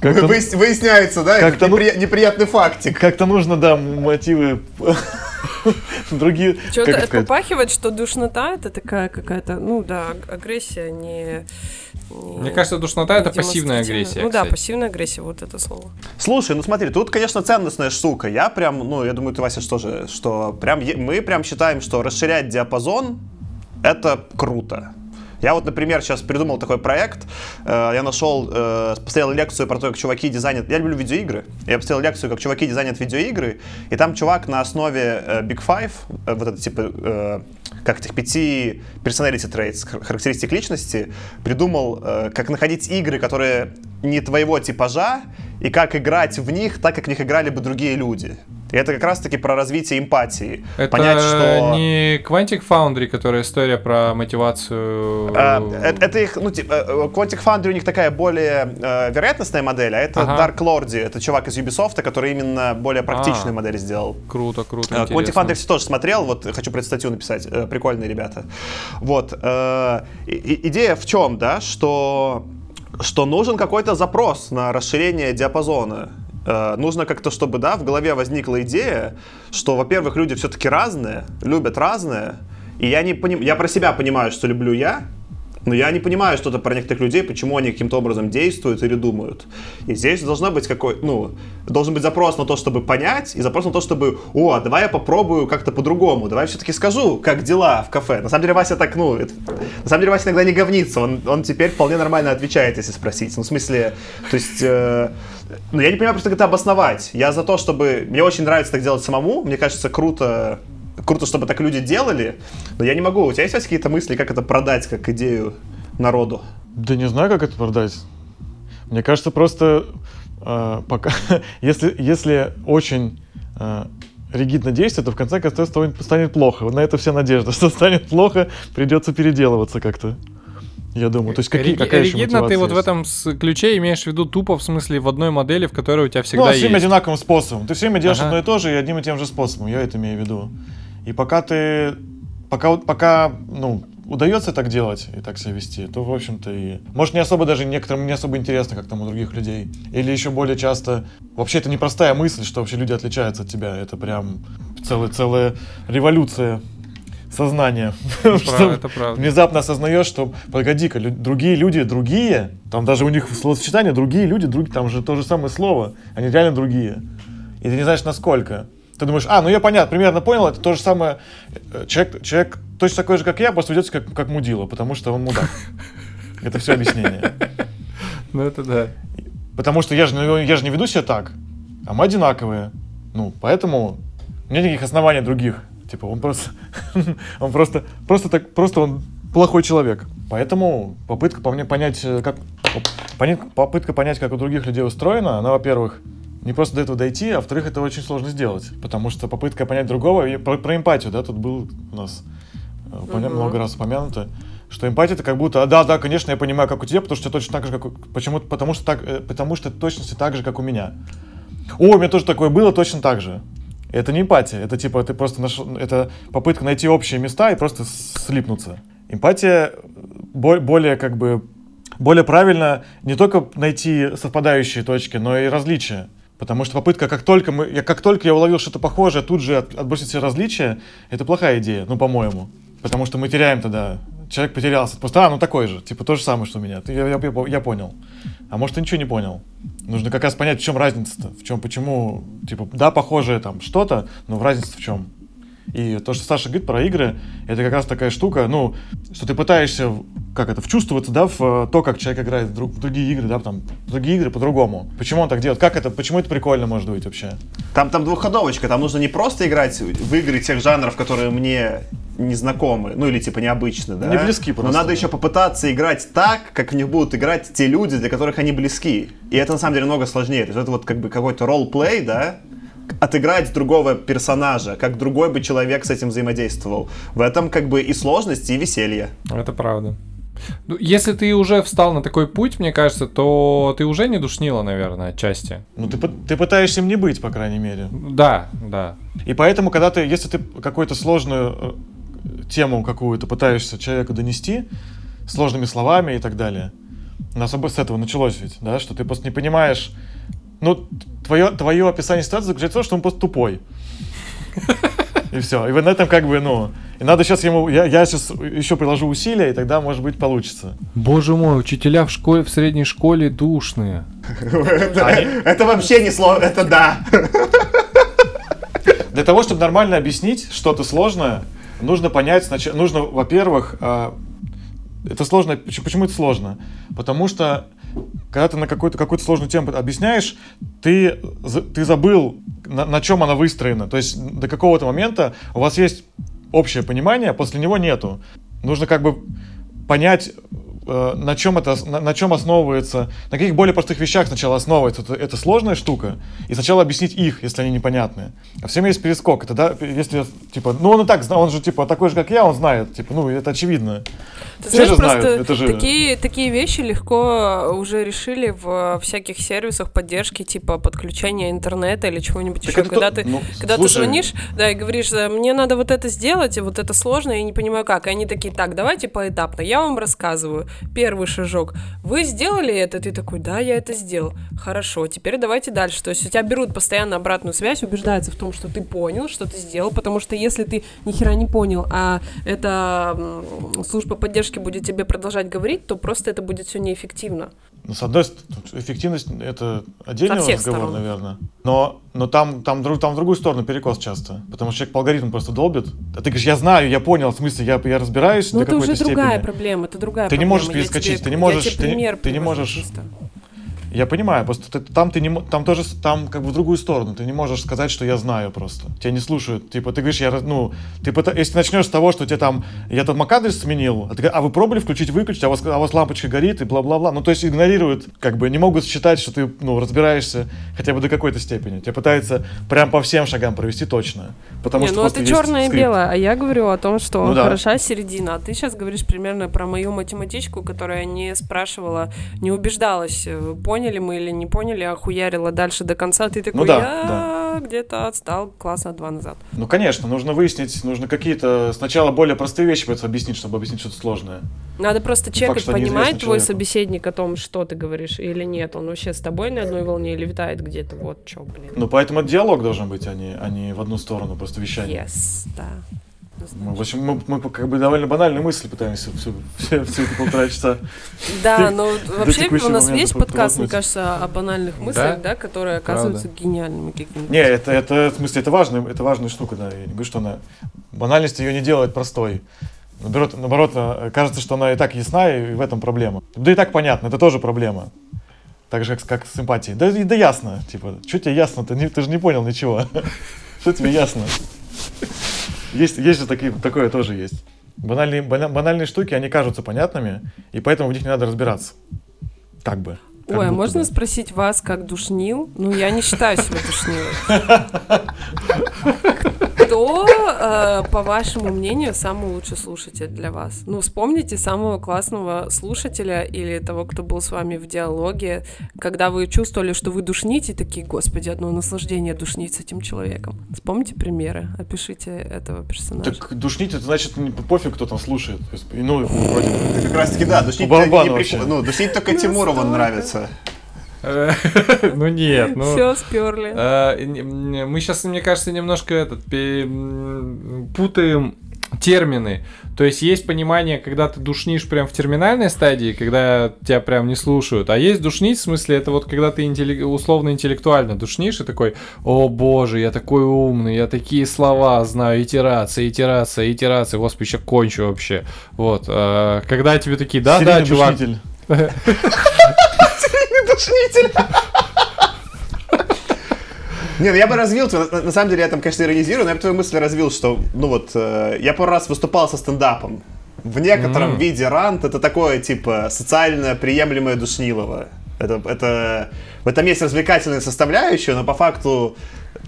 [0.00, 1.40] Как-то, Выяс- Выясняется, да?
[1.40, 2.98] как-то, это ну- непри- неприятный фактик.
[2.98, 4.60] как-то нужно, да, мотивы
[6.10, 6.56] другие...
[6.72, 11.44] Что-то попахивает, что душнота это такая какая-то, ну да, аг- агрессия не.
[12.10, 14.22] не- Мне кажется, душнота это пассивная агрессия.
[14.22, 14.50] Ну да, кстати.
[14.50, 15.90] пассивная агрессия, вот это слово.
[16.18, 18.28] Слушай, ну смотри, тут, конечно, ценностная штука.
[18.28, 22.02] Я прям, ну, я думаю, ты, Вася, что же, что прям мы прям считаем, что
[22.02, 23.18] расширять диапазон
[23.82, 24.94] это круто.
[25.40, 27.26] Я вот, например, сейчас придумал такой проект.
[27.64, 30.68] Э, Я нашел, э, посмотрел лекцию про то, как чуваки дизайнят.
[30.68, 31.44] Я люблю видеоигры.
[31.66, 33.60] Я посмотрел лекцию, как чуваки дизайнят видеоигры.
[33.90, 35.92] И там чувак на основе э, Big Five,
[36.26, 37.42] вот это типа,
[37.84, 41.12] как этих пяти personality traits, хар- характеристик личности,
[41.44, 45.22] придумал, э, как находить игры, которые не твоего типажа,
[45.60, 48.36] и как играть в них так, как в них играли бы другие люди.
[48.70, 50.64] И это как раз-таки про развитие эмпатии.
[50.76, 51.72] Это Понять, что...
[51.74, 55.32] не Quantic Foundry, которая история про мотивацию.
[55.34, 59.62] Э, Это, это их, ну, типа, э, Quantic Foundry у них такая более э, вероятностная
[59.62, 60.36] модель, а это Ага.
[60.52, 63.52] Dark Lordi, это чувак из Ubisoft, который именно более практичную А.
[63.54, 64.16] модель сделал.
[64.28, 64.94] Круто, круто.
[64.94, 65.40] Э, Quantic интересно.
[65.40, 68.44] Foundry тоже смотрел, вот хочу про эту статью написать, э, прикольные ребята.
[69.00, 72.46] Вот, э, идея в чем, да, что,
[73.00, 76.10] что нужен какой-то запрос на расширение диапазона.
[76.46, 79.16] Э, нужно как-то, чтобы, да, в голове возникла идея,
[79.50, 82.36] что, во-первых, люди все-таки разные, любят разное,
[82.78, 83.40] и я не поним...
[83.40, 85.02] я про себя понимаю, что люблю я,
[85.68, 89.46] но я не понимаю что-то про некоторых людей, почему они каким-то образом действуют или думают.
[89.86, 91.32] И здесь должна быть какой, ну,
[91.66, 94.82] должен быть запрос на то, чтобы понять, и запрос на то, чтобы, о, а давай
[94.82, 98.20] я попробую как-то по-другому, давай все-таки скажу, как дела в кафе.
[98.20, 99.34] На самом деле Вася так, ну, это-
[99.84, 103.36] на самом деле Вася иногда не говнится, он, он теперь вполне нормально отвечает, если спросить.
[103.36, 103.94] Ну, в смысле,
[104.30, 105.10] то есть, э,
[105.72, 107.10] ну, я не понимаю просто, как это обосновать.
[107.12, 110.60] Я за то, чтобы, мне очень нравится так делать самому, мне кажется, круто,
[111.04, 112.38] круто, чтобы так люди делали,
[112.78, 113.24] но я не могу.
[113.24, 115.54] У тебя есть какие-то мысли, как это продать как идею
[115.98, 116.42] народу?
[116.74, 117.96] Да не знаю, как это продать.
[118.90, 119.86] Мне кажется, просто
[120.40, 121.10] э, пока,
[121.60, 123.20] если, если очень
[123.58, 123.84] э,
[124.32, 126.64] ригидно действовать, то в конце концов станет, станет плохо.
[126.64, 130.16] Вот на это вся надежда, что станет плохо, придется переделываться как-то.
[130.94, 133.26] Я думаю, то есть какие, Риги- какая еще Ригидно ты мотивация вот в есть?
[133.26, 136.22] этом ключе имеешь в виду тупо в смысле в одной модели, в которой у тебя
[136.22, 136.84] всегда ну, время есть.
[136.84, 137.66] одинаковым способом.
[137.66, 138.28] Ты все время делаешь Ага.
[138.28, 139.68] одно и то же и одним и тем же способом.
[139.68, 140.50] Я это имею в виду.
[141.08, 141.96] И пока ты,
[142.50, 146.80] пока, пока, ну, удается так делать и так себя вести, то, в общем-то, и...
[146.92, 149.72] Может, не особо даже некоторым не особо интересно, как там у других людей.
[149.90, 151.06] Или еще более часто...
[151.34, 153.74] Вообще, это непростая мысль, что вообще люди отличаются от тебя.
[153.74, 154.40] Это прям
[154.84, 155.54] целая, целая
[155.88, 156.60] революция
[157.34, 157.94] сознания.
[158.22, 159.18] Что это правда.
[159.18, 164.46] Внезапно осознаешь, что, погоди-ка, лю- другие люди другие, там даже у них словосочетание другие люди,
[164.46, 167.02] друг, там же то же самое слово, они реально другие.
[167.60, 168.66] И ты не знаешь, насколько.
[168.98, 171.18] Ты думаешь, а, ну я понятно, примерно понял, это то же самое.
[171.72, 175.12] э, Человек, человек точно такой же, как я, просто ведется как, как мудила, потому что
[175.12, 175.48] он мудак.
[176.42, 177.32] Это все объяснение.
[178.32, 178.86] Ну это да.
[179.56, 181.32] Потому что я же, ну, я же не веду себя так,
[181.86, 182.70] а мы одинаковые.
[183.14, 183.96] Ну, поэтому
[184.48, 185.64] нет никаких оснований других.
[185.90, 186.50] Типа, он просто,
[187.40, 190.06] он просто, просто так, просто он плохой человек.
[190.30, 192.36] Поэтому попытка по мне понять, э, как,
[193.18, 196.00] понять, попытка понять, как у других людей устроено, она, во-первых,
[196.42, 198.70] не просто до этого дойти, а во-вторых, это очень сложно сделать.
[198.80, 202.24] Потому что попытка понять другого, и про, про эмпатию, да, тут был у нас
[202.92, 204.28] э, поня- много раз упомянуто,
[204.70, 207.16] что эмпатия это как будто, а, да, да, конечно, я понимаю, как у тебя, потому
[207.16, 210.36] что точно так же, как у, почему, потому что так, э, потому что точности так
[210.36, 210.92] же, как у меня.
[211.78, 213.42] О, у меня тоже такое было, точно так же.
[213.90, 217.84] Это не эмпатия, это типа ты просто нашел, это попытка найти общие места и просто
[217.84, 218.80] слипнуться.
[219.08, 219.72] Эмпатия
[220.34, 221.42] бо- более как бы
[221.98, 226.08] более правильно не только найти совпадающие точки, но и различия.
[226.38, 229.56] Потому что попытка, как только, мы, я, как только я уловил что-то похожее, тут же
[229.56, 230.78] от- отбросить все различия,
[231.10, 232.48] это плохая идея, ну, по-моему.
[232.80, 233.98] Потому что мы теряем тогда.
[234.30, 234.98] Человек потерялся.
[234.98, 235.80] Просто, а, ну такой же.
[235.80, 236.82] Типа то же самое, что у меня.
[236.86, 237.94] Я, я, я, я понял.
[238.50, 239.40] А может, ты ничего не понял.
[239.80, 241.28] Нужно как раз понять, в чем разница-то.
[241.28, 245.08] В чем, почему, типа, да, похожее там что-то, но в разница в чем.
[245.74, 247.16] И то, что Саша говорит про игры,
[247.46, 248.74] это как раз такая штука, ну,
[249.12, 249.92] что ты пытаешься,
[250.34, 253.28] как это, вчувствоваться, да, в э, то, как человек играет в, друг- в другие игры,
[253.28, 254.90] да, там, в другие игры по-другому.
[254.98, 255.60] Почему он так делает?
[255.60, 257.36] Как это, почему это прикольно может быть вообще?
[257.74, 261.80] Там, там двухходовочка, там нужно не просто играть в игры тех жанров, которые мне
[262.18, 264.08] не знакомы, ну или типа необычны, да?
[264.08, 264.92] Не близки Но просто, надо да.
[264.94, 269.10] еще попытаться играть так, как в них будут играть те люди, для которых они близки.
[269.30, 270.42] И это на самом деле много сложнее.
[270.42, 272.40] То есть это вот как бы какой-то ролл-плей, да?
[273.00, 276.88] Отыграть другого персонажа, как другой бы человек с этим взаимодействовал.
[277.14, 279.10] В этом как бы и сложность, и веселье.
[279.30, 279.96] Это правда.
[280.66, 284.62] Ну, если ты уже встал на такой путь, мне кажется, то ты уже не душнила,
[284.62, 285.64] наверное, отчасти.
[285.76, 287.88] Ну, ты, ты пытаешься им не быть, по крайней мере.
[287.90, 288.96] Да, да.
[289.26, 291.78] И поэтому, когда ты, если ты какую-то сложную
[292.24, 294.68] э, тему какую-то пытаешься человеку донести,
[295.26, 296.72] сложными словами и так далее,
[297.34, 299.92] у нас с этого началось ведь, да, что ты просто не понимаешь,
[300.60, 300.88] ну,
[301.28, 303.60] твое, твое описание ситуации заключается в том, что он просто тупой.
[305.30, 305.68] И все.
[305.68, 308.76] И вот на этом как бы, ну, и надо сейчас ему, я, я сейчас еще
[308.76, 310.74] приложу усилия, и тогда, может быть, получится.
[310.94, 314.04] Боже мой, учителя в школе, в средней школе душные.
[315.44, 317.00] Это вообще не сложно, это да.
[319.12, 321.42] Для того, чтобы нормально объяснить что-то сложное,
[321.82, 324.14] нужно понять сначала, нужно, во-первых, а,
[325.04, 326.56] это сложно, поч- почему это сложно?
[326.96, 327.66] Потому что,
[328.30, 330.36] когда ты на какую-то какую сложную тему объясняешь,
[330.82, 331.20] ты,
[331.74, 333.88] ты забыл, на, на чем она выстроена.
[333.88, 336.04] То есть до какого-то момента у вас есть
[336.52, 338.20] общее понимание, а после него нету.
[338.62, 339.22] Нужно как бы
[339.86, 340.32] понять,
[340.88, 345.14] на чем это, на, на чем основывается, на каких более простых вещах сначала основывается это,
[345.14, 346.18] это сложная штука,
[346.48, 348.32] и сначала объяснить их, если они непонятные.
[348.62, 349.44] А всем есть перескок.
[349.44, 352.44] Это да, если типа, ну он и так он же типа такой же, как я,
[352.44, 354.02] он знает, типа, ну это очевидно.
[354.62, 359.38] Ты Все знаешь, же знают, это же- такие, такие вещи легко уже решили в всяких
[359.38, 362.82] сервисах поддержки, типа подключения интернета или чего-нибудь Так еще.
[362.82, 363.94] Когда то- ты, ну, когда слушай.
[363.94, 367.32] ты звонишь, да, и говоришь, «Э, мне надо вот это сделать, и вот это сложно,
[367.32, 368.06] я не понимаю как.
[368.06, 370.66] И они такие, так, давайте поэтапно, я вам рассказываю.
[370.94, 371.74] Первый шажок.
[372.02, 373.00] Вы сделали это?
[373.00, 374.32] Ты такой, да, я это сделал.
[374.56, 376.02] Хорошо, теперь давайте дальше.
[376.02, 379.48] То есть у тебя берут постоянно обратную связь, убеждаются в том, что ты понял, что
[379.48, 383.42] ты сделал, потому что если ты ни хера не понял, а эта
[383.86, 387.50] служба поддержки будет тебе продолжать говорить, то просто это будет все неэффективно.
[387.88, 390.92] Ну, с одной стороны, эффективность это отдельный разговор, сторон.
[390.92, 391.38] наверное.
[391.64, 394.42] Но, но там, там, друг- там в другую сторону перекос часто.
[394.50, 395.86] Потому что человек по алгоритму просто долбит.
[396.14, 398.76] А ты говоришь, я знаю, я понял, в смысле, я, я разбираюсь Но до это
[398.76, 399.44] уже какой-то другая степени.
[399.44, 400.50] проблема, это другая Ты не проблема.
[400.54, 402.84] можешь Я перескочить, тебе- ты не я можешь- тебе ты не- пример ты не можешь-.
[403.92, 407.14] Я понимаю, просто ты- там ты не там тоже там как бы в другую сторону.
[407.14, 408.86] Ты не можешь сказать, что я знаю просто.
[409.00, 409.70] Тебя не слушают.
[409.70, 410.72] Типа ты говоришь, я ну
[411.02, 414.40] ты если начнешь с того, что тебе там я там MAC-адрес сменил, а, ты а
[414.40, 417.12] вы пробовали включить, выключить, а у вас а у вас лампочка горит и бла-бла-бла.
[417.12, 421.00] Ну то есть игнорируют, как бы не могут считать, что ты ну разбираешься хотя бы
[421.00, 421.80] до какой-то степени.
[421.80, 425.72] Тебя пытаются прям по всем шагам провести точно, потому Не, что ну это черное и
[425.72, 427.44] белое, а я говорю о том, что Ну да.
[427.44, 428.34] хороша середина.
[428.34, 433.98] А ты сейчас говоришь примерно про мою математичку, которая не спрашивала, не убеждалась, э, поняли
[433.98, 436.28] мы или не поняли, а хуярила дальше до конца.
[436.28, 436.78] Ты такой, Ну да,
[437.54, 439.36] я где-то отстал класса два назад.
[439.52, 443.96] Ну, конечно, нужно выяснить, нужно какие-то сначала более простые вещи пытаться объяснить, чтобы объяснить что-то
[443.96, 444.40] сложное.
[444.78, 446.46] Надо просто факт, чекать, неизвестно понимает твой человеку.
[446.46, 448.76] собеседник о том, что ты говоришь или нет.
[448.76, 450.96] Он вообще с тобой на одной волне или витает где-то.
[450.96, 451.72] Вот что, блин.
[451.76, 455.04] Ну, поэтому это диалог должен быть, а не, а не в одну сторону, просто вещание.
[455.06, 455.68] Yes, да.
[456.60, 460.14] Мы, в общем, мы, мы как бы довольно банальную мысль пытаемся всю, все, все эти
[460.16, 460.78] полтора часа.
[461.42, 466.28] Да, но вообще у нас по- подкаст, мне кажется, о банальных мыслях, да, которые оказываются
[466.28, 467.32] гениальными какими-то.
[467.32, 469.70] Не, это, это, в смысле, это важная, это важная штука, да.
[469.70, 470.38] Я не говорю, что она...
[470.92, 472.42] Банальность ее не делает простой.
[473.00, 476.22] Наоборот, наоборот, э, кажется, что она и так ясна, и в этом проблема.
[476.34, 477.90] Да и так понятно, это тоже проблема.
[478.70, 479.76] Так же, как, с- как с симпатией.
[479.76, 481.64] Да, да ясно, типа, что тебе ясно?
[481.64, 482.82] Ты, не- ты же не понял ничего.
[483.60, 484.22] Что тебе ясно?
[485.72, 487.44] Есть, есть же такие, такое тоже есть.
[487.76, 490.20] Банальные, бана- банальные штуки, они кажутся понятными,
[490.52, 491.74] и поэтому в них не надо разбираться.
[492.64, 492.98] Так бы.
[493.28, 493.86] Как Ой, а можно бы.
[493.86, 495.50] спросить вас, как душнил?
[495.56, 498.08] Ну, я не считаю себя душнилой.
[499.68, 503.62] Кто, э, по вашему мнению, самый лучший слушатель для вас?
[503.66, 508.44] Ну, вспомните самого классного слушателя или того, кто был с вами в диалоге,
[508.80, 513.34] когда вы чувствовали, что вы душните, такие, господи, одно наслаждение душнить с этим человеком.
[513.52, 516.12] Вспомните примеры, опишите этого персонажа.
[516.14, 518.40] Так душнить, это значит не пофиг, кто там слушает.
[518.72, 519.48] Ну, вроде
[519.82, 520.76] как раз таки, да, душнить не
[521.10, 521.36] вообще.
[521.36, 522.70] прикол- Ну, душнить только Тимурову Настолько.
[522.78, 523.28] нравится.
[524.02, 525.64] Ну нет, ну...
[525.72, 527.04] Все сперли.
[527.04, 529.24] Не- Мы сейчас, мне кажется, немножко этот
[530.74, 531.36] путаем
[531.80, 532.44] термины.
[532.78, 537.14] То есть есть понимание, когда ты душнишь прям в терминальной стадии, когда тебя прям не
[537.16, 537.68] слушают.
[537.68, 541.74] А есть душнить, в смысле, это вот когда ты интелли- условно-интеллектуально душнишь и такой,
[542.04, 547.86] о боже, я такой умный, я такие слова знаю, итерация, итерация, итерация, господи, сейчас кончу
[547.88, 548.24] вообще.
[548.52, 548.84] Вот.
[548.88, 550.94] э, Когда тебе такие, да, да, чувак,
[553.48, 554.12] душнитель.
[557.00, 559.34] Не, ну я бы развил, на, на самом деле я там, конечно, иронизирую, но я
[559.36, 563.02] бы твою мысль развил, что, ну вот, э, я пару раз выступал со стендапом.
[563.44, 564.18] В некотором Мгм.
[564.18, 567.86] виде рант это такое, типа, социально приемлемое душнилово.
[568.18, 569.10] Это, это,
[569.44, 571.96] в этом есть развлекательная составляющая, но по факту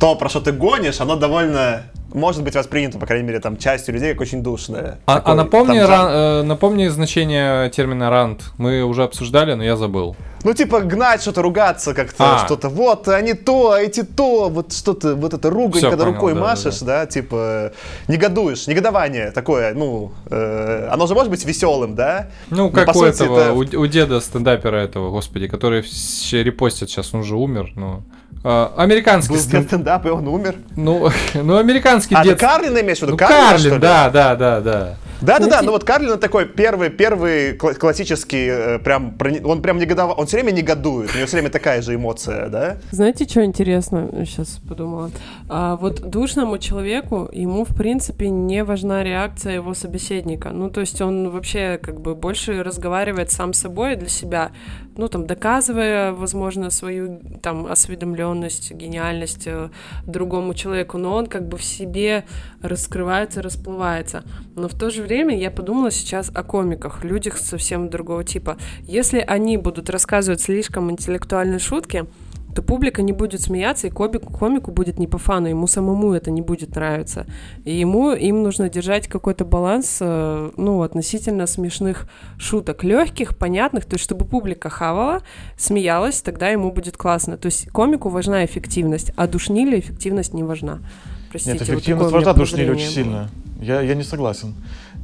[0.00, 3.94] то, про что ты гонишь, оно довольно может быть воспринято, по крайней мере, там, частью
[3.94, 4.98] людей, как очень душное.
[5.06, 8.50] А, Такой, а напомни, там, ран- э, напомни значение термина рант.
[8.58, 10.16] Мы уже обсуждали, но я забыл.
[10.42, 12.44] Ну, типа, гнать что-то, ругаться как-то, А.
[12.46, 16.14] что-то, вот, они то, а эти то, вот что-то, вот это ругань, Всё, когда понял,
[16.16, 17.72] рукой да, машешь, да, типа,
[18.08, 22.30] негодуешь, негодование такое, ну, э, оно же может быть веселым, да?
[22.48, 26.88] Ну, Но, как у этого, это- у, у деда стендапера этого, господи, который все репостит
[26.88, 28.02] сейчас, он же умер, ну.
[28.42, 30.54] А, американский Был стен- стендап, и он умер.
[30.76, 32.38] Ну, ну, американский А, дед.
[32.40, 33.12] Карлина имеешь в виду?
[33.12, 33.80] Ну, Карлина, что Карлин, ли?
[33.80, 34.96] да, да, да, да.
[35.20, 40.14] Да-да-да, Знаете- ну вот Карлин такой первый, первый кла- классический, э, прям, он прям негодовал,
[40.18, 42.78] он все время негодует, у него все время такая же эмоция, да?
[42.90, 44.08] Знаете, что интересно?
[44.24, 45.10] Сейчас подумала.
[45.50, 50.52] А, вот душному человеку, ему, в принципе, не важна реакция его собеседника.
[50.52, 54.52] Ну, то есть он вообще как бы больше разговаривает сам с собой для себя,
[55.00, 59.70] ну, там, доказывая, возможно, свою там осведомленность, гениальность э,
[60.06, 62.24] другому человеку, но он как бы в себе
[62.60, 64.24] раскрывается, расплывается.
[64.56, 68.58] Но в то же время я подумала сейчас о комиках, людях совсем другого типа.
[68.82, 72.04] Если они будут рассказывать слишком интеллектуальные шутки,
[72.54, 76.30] то публика не будет смеяться, и комику, комику будет не по фану, ему самому это
[76.30, 77.26] не будет нравиться.
[77.64, 82.06] И ему, им нужно держать какой-то баланс, э, ну, относительно смешных
[82.38, 85.22] шуток, легких, понятных, то есть чтобы публика хавала,
[85.56, 87.36] смеялась, тогда ему будет классно.
[87.36, 90.80] То есть комику важна эффективность, а душнили эффективность не важна.
[91.30, 92.94] Простите, Нет, вот эффективность меня важна, душнили очень было.
[92.94, 93.30] сильно.
[93.60, 94.54] Я, я не согласен.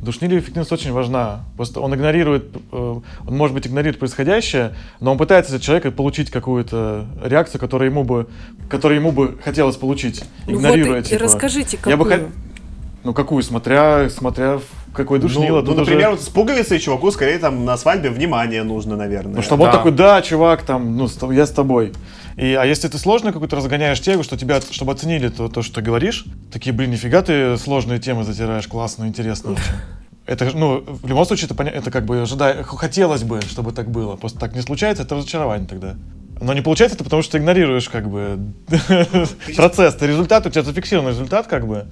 [0.07, 1.41] Душнили эффективность очень важна.
[1.57, 2.77] Просто он игнорирует, э,
[3.27, 8.05] он может быть игнорирует происходящее, но он пытается от человека получить какую-то реакцию, которую ему
[8.05, 8.29] бы,
[8.71, 11.25] которую ему бы хотелось получить, Ну игнорируя вот, и, типа.
[11.25, 11.91] расскажите, какую.
[11.91, 12.31] Я бы хот-
[13.03, 15.61] Ну какую, смотря, смотря в какой душнило.
[15.61, 19.37] ну, ну, уже- например, вот с пуговицей чуваку скорее там на свадьбе внимание нужно, наверное.
[19.37, 19.77] Ну, чтобы он Да.
[19.77, 21.93] такой, да, чувак, там, ну, я с тобой.
[22.37, 25.77] И, а если ты сложно какую-то разгоняешь тему, что тебя, чтобы оценили то, то, что
[25.77, 29.63] ты говоришь, такие, блин, нифига ты сложные темы затираешь, классно, интересно очень.
[30.27, 33.73] Это, ну, в любом случае, это, поня- это как бы ожидая, х- хотелось бы, чтобы
[33.73, 34.17] так было.
[34.17, 35.95] Просто так не случается, это разочарование тогда.
[36.41, 38.39] Но не получается это потому, что ты игнорируешь как бы
[39.57, 39.95] процесс.
[39.95, 41.87] Ты результат, у тебя зафиксирован результат как бы.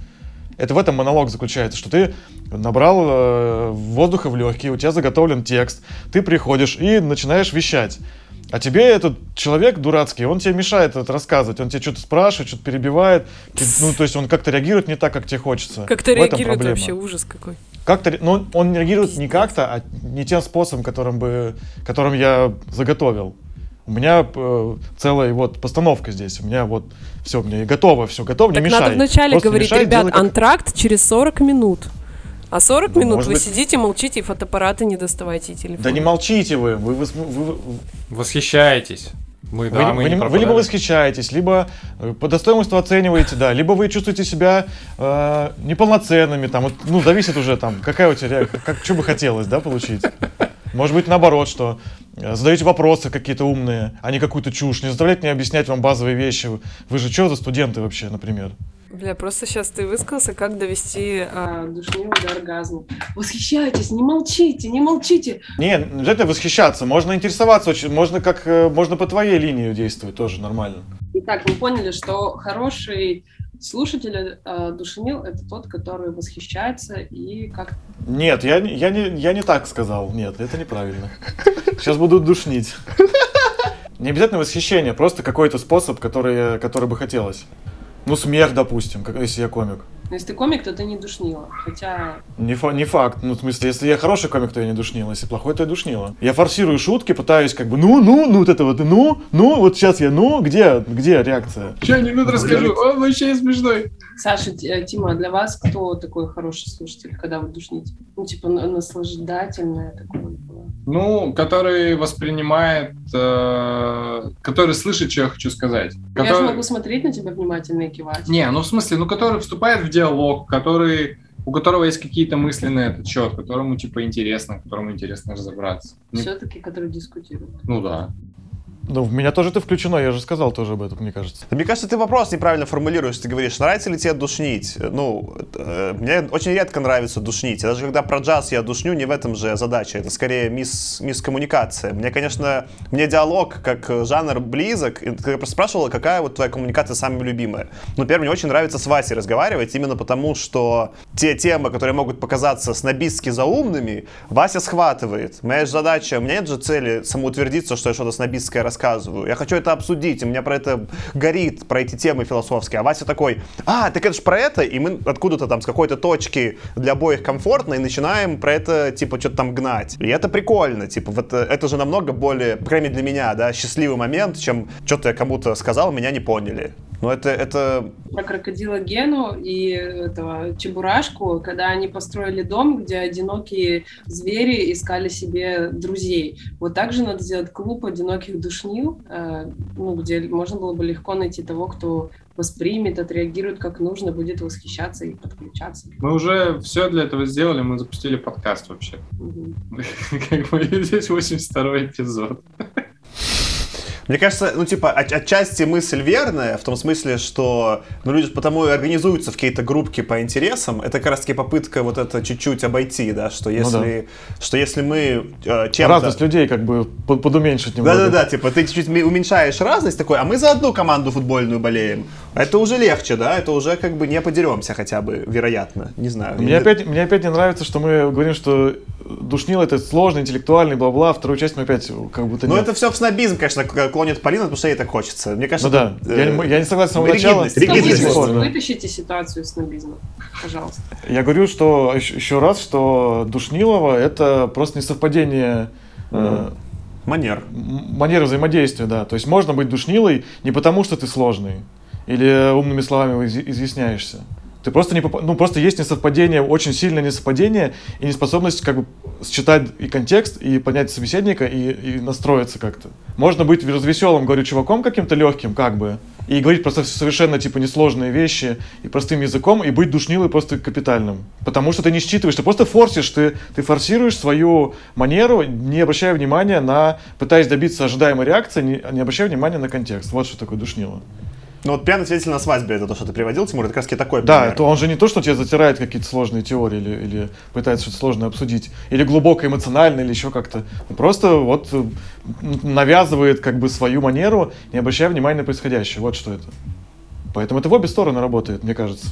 [0.57, 2.15] Это в этом монолог заключается, что ты
[2.53, 5.83] набрал э, воздуха в легкие, у тебя заготовлен текст,
[6.13, 7.99] ты приходишь и начинаешь вещать.
[8.53, 12.63] А тебе этот человек дурацкий, он тебе мешает это рассказывать, он тебе что-то спрашивает, что-то
[12.63, 13.27] перебивает,
[13.81, 15.87] ну, то есть он как-то реагирует не так, как тебе хочется.
[15.87, 17.57] Как-то реагирует вообще ужас какой.
[17.85, 21.55] Как-то, ре- ну, он не реагирует не как-то, а не тем способом, которым, бы,
[21.85, 23.35] которым я заготовил.
[23.87, 26.41] У меня э, целая вот постановка здесь.
[26.41, 26.85] У меня вот
[27.25, 28.81] все, у меня и готово, все готово, не Так мешай.
[28.81, 31.81] надо вначале Просто говорить, мешай, ребят, делай как- антракт через 40 минут.
[32.51, 35.83] А 40 Ну, минут вы быть- сидите, молчите, и фотоаппараты не доставайте, и телефон.
[35.83, 37.59] Да не молчите вы, вы, вы, вы-
[38.11, 39.11] Восхищаетесь.
[39.55, 41.69] Мы, вы да, не- мы вы не вы либо восхищаетесь, либо
[42.01, 44.67] э, по достоинству оцениваете, да, либо вы чувствуете себя
[44.99, 49.47] э, неполноценными, там, вот, ну, зависит уже там, какая у тебя, как, что бы хотелось,
[49.47, 50.03] да, получить.
[50.73, 51.79] Может быть, наоборот, что
[52.17, 56.17] э, задаете вопросы какие-то умные, а не какую-то чушь, не заставляйте меня объяснять вам базовые
[56.17, 56.51] вещи.
[56.89, 58.51] Вы же что за студенты вообще, например?
[58.95, 62.85] Бля, просто сейчас ты высказался, как довести а, душнилу до оргазма.
[63.17, 65.41] Восхищайтесь, не молчите, не молчите.
[65.59, 70.15] Не, не обязательно восхищаться, можно интересоваться, очень, можно как, э, можно по твоей линии действовать,
[70.15, 70.85] тоже нормально.
[71.15, 73.25] Итак, мы поняли, что хороший
[73.61, 77.75] слушатель э, душнил— это тот, который восхищается и как
[78.07, 81.11] Нет, я, не- я, не, я не так сказал, нет, это неправильно.
[81.79, 82.77] Сейчас буду душнить.
[83.99, 87.47] Не обязательно восхищение, просто какой-то способ, который, который бы хотелось.
[88.07, 89.79] Ну, смех, допустим, как, если я комик.
[90.11, 91.49] Ну, Если ты комик, то ты не душнила.
[91.51, 93.19] Хотя Не, фа- не факт.
[93.23, 95.11] Ну, в смысле, если я хороший комик, то я не душнила.
[95.11, 96.15] Если плохой, то я душнила.
[96.21, 99.77] Я форсирую шутки, пытаюсь как бы, ну, ну, ну, вот это вот, ну, ну, вот
[99.77, 101.75] сейчас я, ну, где, где реакция?
[101.81, 102.75] Че, анекдот расскажу?
[102.75, 103.91] Он вообще смешной.
[104.17, 107.95] Саша, Т- э, Тима, а для вас кто такой хороший слушатель, когда вы душните?
[108.17, 110.65] Ну, типа, на- наслаждательное такое было.
[110.87, 115.95] Ну, который воспринимает, э, который слышит, что я хочу сказать.
[116.17, 118.29] Я же Который- могу смотреть на тебя внимательно и кивать.
[118.29, 122.69] Не, ну в смысле, ну который вступает в диалог, который у которого есть какие-то мысли
[122.69, 125.97] на этот счет, которому типа интересно, которому интересно разобраться.
[126.13, 127.51] Все-таки, которые дискутируют.
[127.65, 128.11] Ну да.
[128.89, 131.47] Ну, в меня тоже это включено, я же сказал тоже об этом, мне кажется.
[131.51, 133.19] Мне кажется, ты вопрос неправильно формулируешь.
[133.19, 134.77] Ты говоришь, нравится ли тебе душнить?
[134.79, 137.63] Ну, э, мне очень редко нравится душнить.
[137.63, 139.99] Даже когда про джаз я душню, не в этом же задача.
[139.99, 141.95] Это скорее мисс, мисс-коммуникация.
[141.95, 145.03] Мне, конечно, мне диалог как жанр близок.
[145.03, 147.69] И Ты просто спрашивала, какая вот твоя коммуникация самая любимая.
[147.97, 152.21] Ну, первое, мне очень нравится с Васей разговаривать, именно потому, что те темы, которые могут
[152.21, 155.43] показаться снобистски заумными, Вася схватывает.
[155.43, 159.27] Моя же задача, у меня нет же цели самоутвердиться, что я что-то снобистское рассказываю.
[159.27, 162.81] Я хочу это обсудить, у меня про это горит, про эти темы философские.
[162.81, 165.97] А Вася такой, а, так это же про это, и мы откуда-то там с какой-то
[165.97, 169.97] точки для обоих комфортно и начинаем про это, типа, что-то там гнать.
[170.01, 173.35] И это прикольно, типа, вот э, это же намного более, по крайней мере для меня,
[173.35, 176.73] да, счастливый момент, чем что-то я кому-то сказал, меня не поняли.
[177.05, 183.85] Но это, это Про крокодила Гену и этого Чебурашку, когда они построили дом, где одинокие
[184.07, 186.39] звери искали себе друзей.
[186.61, 188.64] Вот так же надо сделать клуб одиноких душнил,
[189.09, 194.41] э, ну, где можно было бы легко найти того, кто воспримет, отреагирует как нужно, будет
[194.41, 195.89] восхищаться и подключаться.
[195.99, 198.99] Мы уже все для этого сделали, мы запустили подкаст вообще.
[199.13, 199.55] Мгм.
[200.31, 202.41] Как бы здесь 82 эпизод.
[204.09, 208.67] Мне кажется, ну, типа, от- отчасти мысль верная, в том смысле, что, ну, люди потому
[208.67, 210.81] и организуются в какие-то группки по интересам.
[210.81, 214.09] Это как раз-таки попытка вот это чуть-чуть обойти, да, что если,
[214.41, 215.89] что если мы э, чем-то...
[215.89, 217.99] Разность людей как бы под- подуменьшить немного.
[217.99, 222.07] Да-да-да, типа, ты чуть-чуть уменьшаешь разность такой, а мы за одну команду футбольную болеем.
[222.35, 226.41] Это уже легче, да, это уже как бы не подеремся хотя бы, вероятно, не знаю.
[226.41, 228.75] Мне опять, мне опять не нравится, что мы говорим, что
[229.05, 231.13] душнил это сложный, интеллектуальный, бла-бла.
[231.13, 234.57] Вторую часть мы опять как будто Ну, это все в снобизм, конечно, клонит Полина, потому
[234.57, 235.37] что ей так хочется.
[235.37, 237.45] Мне кажется, Ну да, я, э, не- я не согласен с самого начала.
[237.45, 238.17] ригидность.
[238.35, 239.95] Вытащите ситуацию с снобизма,
[240.43, 240.83] пожалуйста.
[241.09, 245.71] Я говорю, что еще, еще раз, что Душнилова это просто несовпадение
[246.11, 246.51] э,
[247.07, 247.45] манер.
[247.53, 249.05] манеры взаимодействия, да.
[249.05, 251.61] То есть можно быть душнилой не потому, что ты сложный
[252.09, 254.19] или умными словами из- изъясняешься.
[254.65, 258.87] Ты просто не попа- ну просто есть несовпадение, очень сильное несовпадение и неспособность как бы
[259.23, 262.89] считать и контекст, и понять собеседника, и, и настроиться как-то.
[263.19, 265.99] Можно быть развеселым, говорю, чуваком каким-то легким, как бы,
[266.29, 271.25] и говорить просто совершенно типа несложные вещи и простым языком, и быть душнилой просто капитальным.
[271.45, 276.15] Потому что ты не считываешь, ты просто форсишь, ты, ты форсируешь свою манеру, не обращая
[276.15, 280.13] внимания на, пытаясь добиться ожидаемой реакции, не, не обращая внимания на контекст.
[280.13, 281.03] Вот что такое душнило.
[281.65, 283.99] Ну вот пьяный свидетель на свадьбе, это то, что ты приводил, Тимур, это как раз
[283.99, 284.53] такой Да, пример.
[284.55, 287.99] это он же не то, что тебе затирает какие-то сложные теории или, или пытается что-то
[287.99, 290.65] сложное обсудить, или глубоко эмоционально, или еще как-то.
[290.95, 291.83] Просто вот э,
[292.63, 296.03] навязывает как бы свою манеру, не обращая внимания на происходящее.
[296.03, 296.45] Вот что это.
[297.33, 299.07] Поэтому это в обе стороны работает, мне кажется.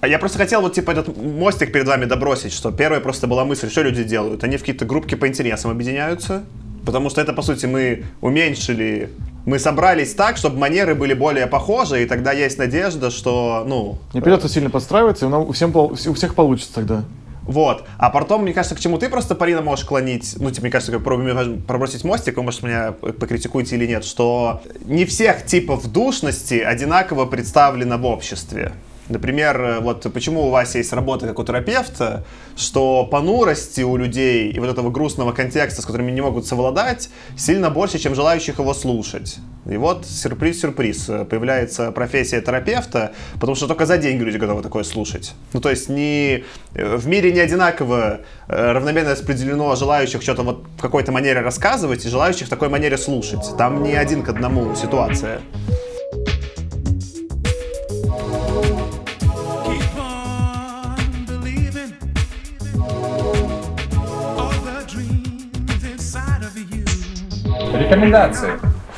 [0.00, 3.44] А Я просто хотел вот типа этот мостик перед вами добросить, что первая просто была
[3.44, 4.44] мысль, что люди делают.
[4.44, 6.44] Они в какие-то группки по интересам объединяются,
[6.84, 9.10] потому что это, по сути, мы уменьшили,
[9.48, 13.98] мы собрались так, чтобы манеры были более похожи, и тогда есть надежда, что, ну...
[14.12, 17.04] Не придется сильно подстраиваться, и у, всем у всех получится тогда.
[17.44, 17.84] Вот.
[17.96, 20.92] А потом, мне кажется, к чему ты просто, Полина, можешь клонить, ну, типа, мне кажется,
[20.92, 27.24] как пробросить мостик, вы, может, меня покритикуете или нет, что не всех типов душности одинаково
[27.24, 28.72] представлено в обществе.
[29.08, 32.24] Например, э, вот почему у вас есть работа как у терапевта,
[32.56, 37.70] что понурости у людей и вот этого грустного контекста, с которыми не могут совладать, сильно
[37.70, 39.38] больше, чем желающих его слушать.
[39.66, 44.84] И вот сюрприз-сюрприз, э, появляется профессия терапевта, потому что только за деньги люди готовы такое
[44.84, 45.34] слушать.
[45.52, 50.80] Ну, то есть не, э, в мире не одинаково равномерно распределено желающих что-то вот в
[50.80, 53.56] какой-то манере рассказывать и желающих в такой манере слушать.
[53.56, 55.40] Там не один к одному ситуация.
[67.78, 68.50] Рекомендации.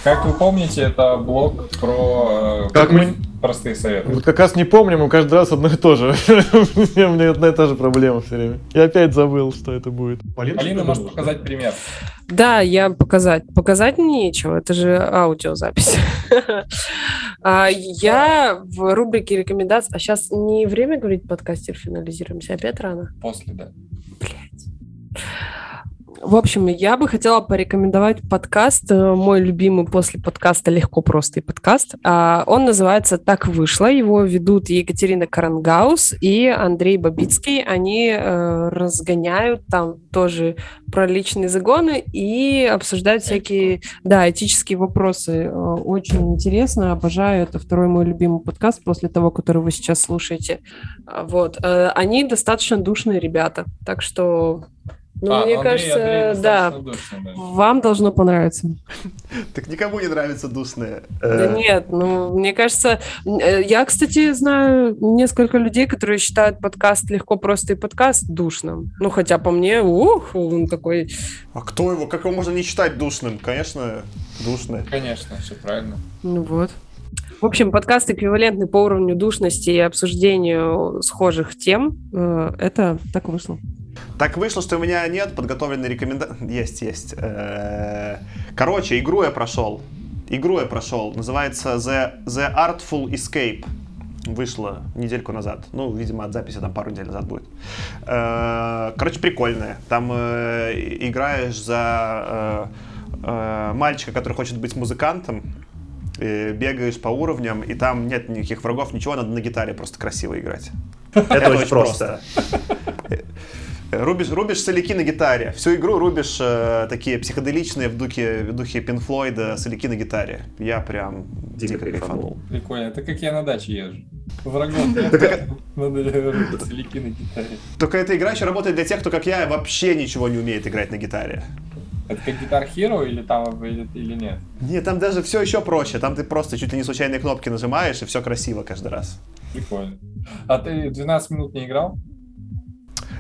[0.02, 4.08] Как вы помните, это блог про э, Как мы- простые советы.
[4.10, 6.14] Вот как раз не помним, и каждый раз одно и то же.
[6.52, 8.58] У меня одна и та же проблема все время.
[8.72, 10.20] Я опять забыл, что это будет.
[10.34, 11.74] Полина может показать пример.
[12.28, 13.44] Да, я показать.
[13.54, 15.96] Показать нечего, это же аудиозапись.
[17.42, 19.90] А, Я в рубрике рекомендаций...
[19.94, 23.14] А сейчас не время говорить подкастер финализируемся, опять рано?
[23.22, 23.68] После, да.
[26.22, 31.42] В общем, я бы хотела порекомендовать подкаст, э, мой любимый после подкаста «Легко, просто» и
[31.42, 31.94] подкаст.
[32.04, 33.86] А, Он называется «Так вышло».
[33.86, 37.62] Его ведут Екатерина Карангаус и Андрей Бабицкий.
[37.62, 40.56] Они э, разгоняют там тоже
[40.92, 45.44] про личные загоны и обсуждают всякие, да, этические вопросы.
[45.44, 47.44] Э, Очень интересно, обожаю.
[47.44, 50.60] Это второй мой любимый подкаст после того, который вы сейчас слушаете.
[51.06, 51.56] Вот.
[51.62, 54.66] Они достаточно душные ребята, так что...
[55.22, 57.30] Ну, А, мне Андрей- кажется, Андрей да, душный, да.
[57.36, 58.68] вам должно понравиться.
[59.54, 61.02] Так никому не нравится душные.
[61.20, 67.10] Да Э, нет, ну, мне кажется, э, я, кстати, знаю несколько людей, которые считают подкаст
[67.10, 68.92] легко, просто и подкаст душным.
[68.98, 71.10] Ну, хотя по мне, ух, он такой...
[71.52, 72.06] А кто его?
[72.06, 73.38] Как его можно не считать душным?
[73.38, 74.02] Конечно,
[74.44, 74.84] душные.
[74.90, 75.96] Конечно, все правильно.
[76.22, 76.70] Ну вот.
[77.40, 81.98] В общем, подкаст эквивалентный по уровню душности и обсуждению схожих тем.
[82.12, 83.58] Э, Это так вышло.
[84.18, 86.52] Так вышло, что у меня нет подготовленной рекомендации.
[86.52, 87.14] Есть, есть.
[87.16, 88.18] Э,
[88.54, 89.80] Короче, игру я прошел.
[90.28, 91.12] Игру я прошел.
[91.14, 93.64] Называется The, The Artful Escape.
[94.26, 95.64] Вышла недельку назад.
[95.72, 97.44] Ну, видимо, от записи там пару недель назад будет.
[98.06, 99.78] Э, Короче, прикольная.
[99.88, 102.68] Там э, играешь за
[103.74, 105.42] мальчика, который хочет быть музыкантом.
[106.18, 110.70] Бегаешь по уровням, и там нет никаких врагов, ничего, надо на гитаре просто красиво играть.
[111.14, 112.20] Это очень просто.
[113.92, 115.50] Рубишь, рубишь соляки на гитаре.
[115.52, 120.42] Всю игру рубишь э, такие психоделичные в духе, в духе Пин Флойда соляки на гитаре.
[120.60, 121.26] Я прям
[121.56, 122.38] дико кайфанул.
[122.48, 122.84] Прикольно.
[122.84, 124.02] Это как я на даче езжу.
[124.44, 125.48] Врагов нет.
[125.74, 127.58] Надо рубить целики на гитаре.
[127.80, 130.92] Только эта игра еще работает для тех, кто, как я, вообще ничего не умеет играть
[130.92, 131.42] на гитаре.
[132.08, 134.38] Это как Guitar Hero или там или, или нет?
[134.60, 135.98] Нет, там даже все еще проще.
[135.98, 139.20] Там ты просто чуть ли не случайные кнопки нажимаешь, и все красиво каждый раз.
[139.52, 139.98] Прикольно.
[140.46, 141.98] А ты 12 минут не играл?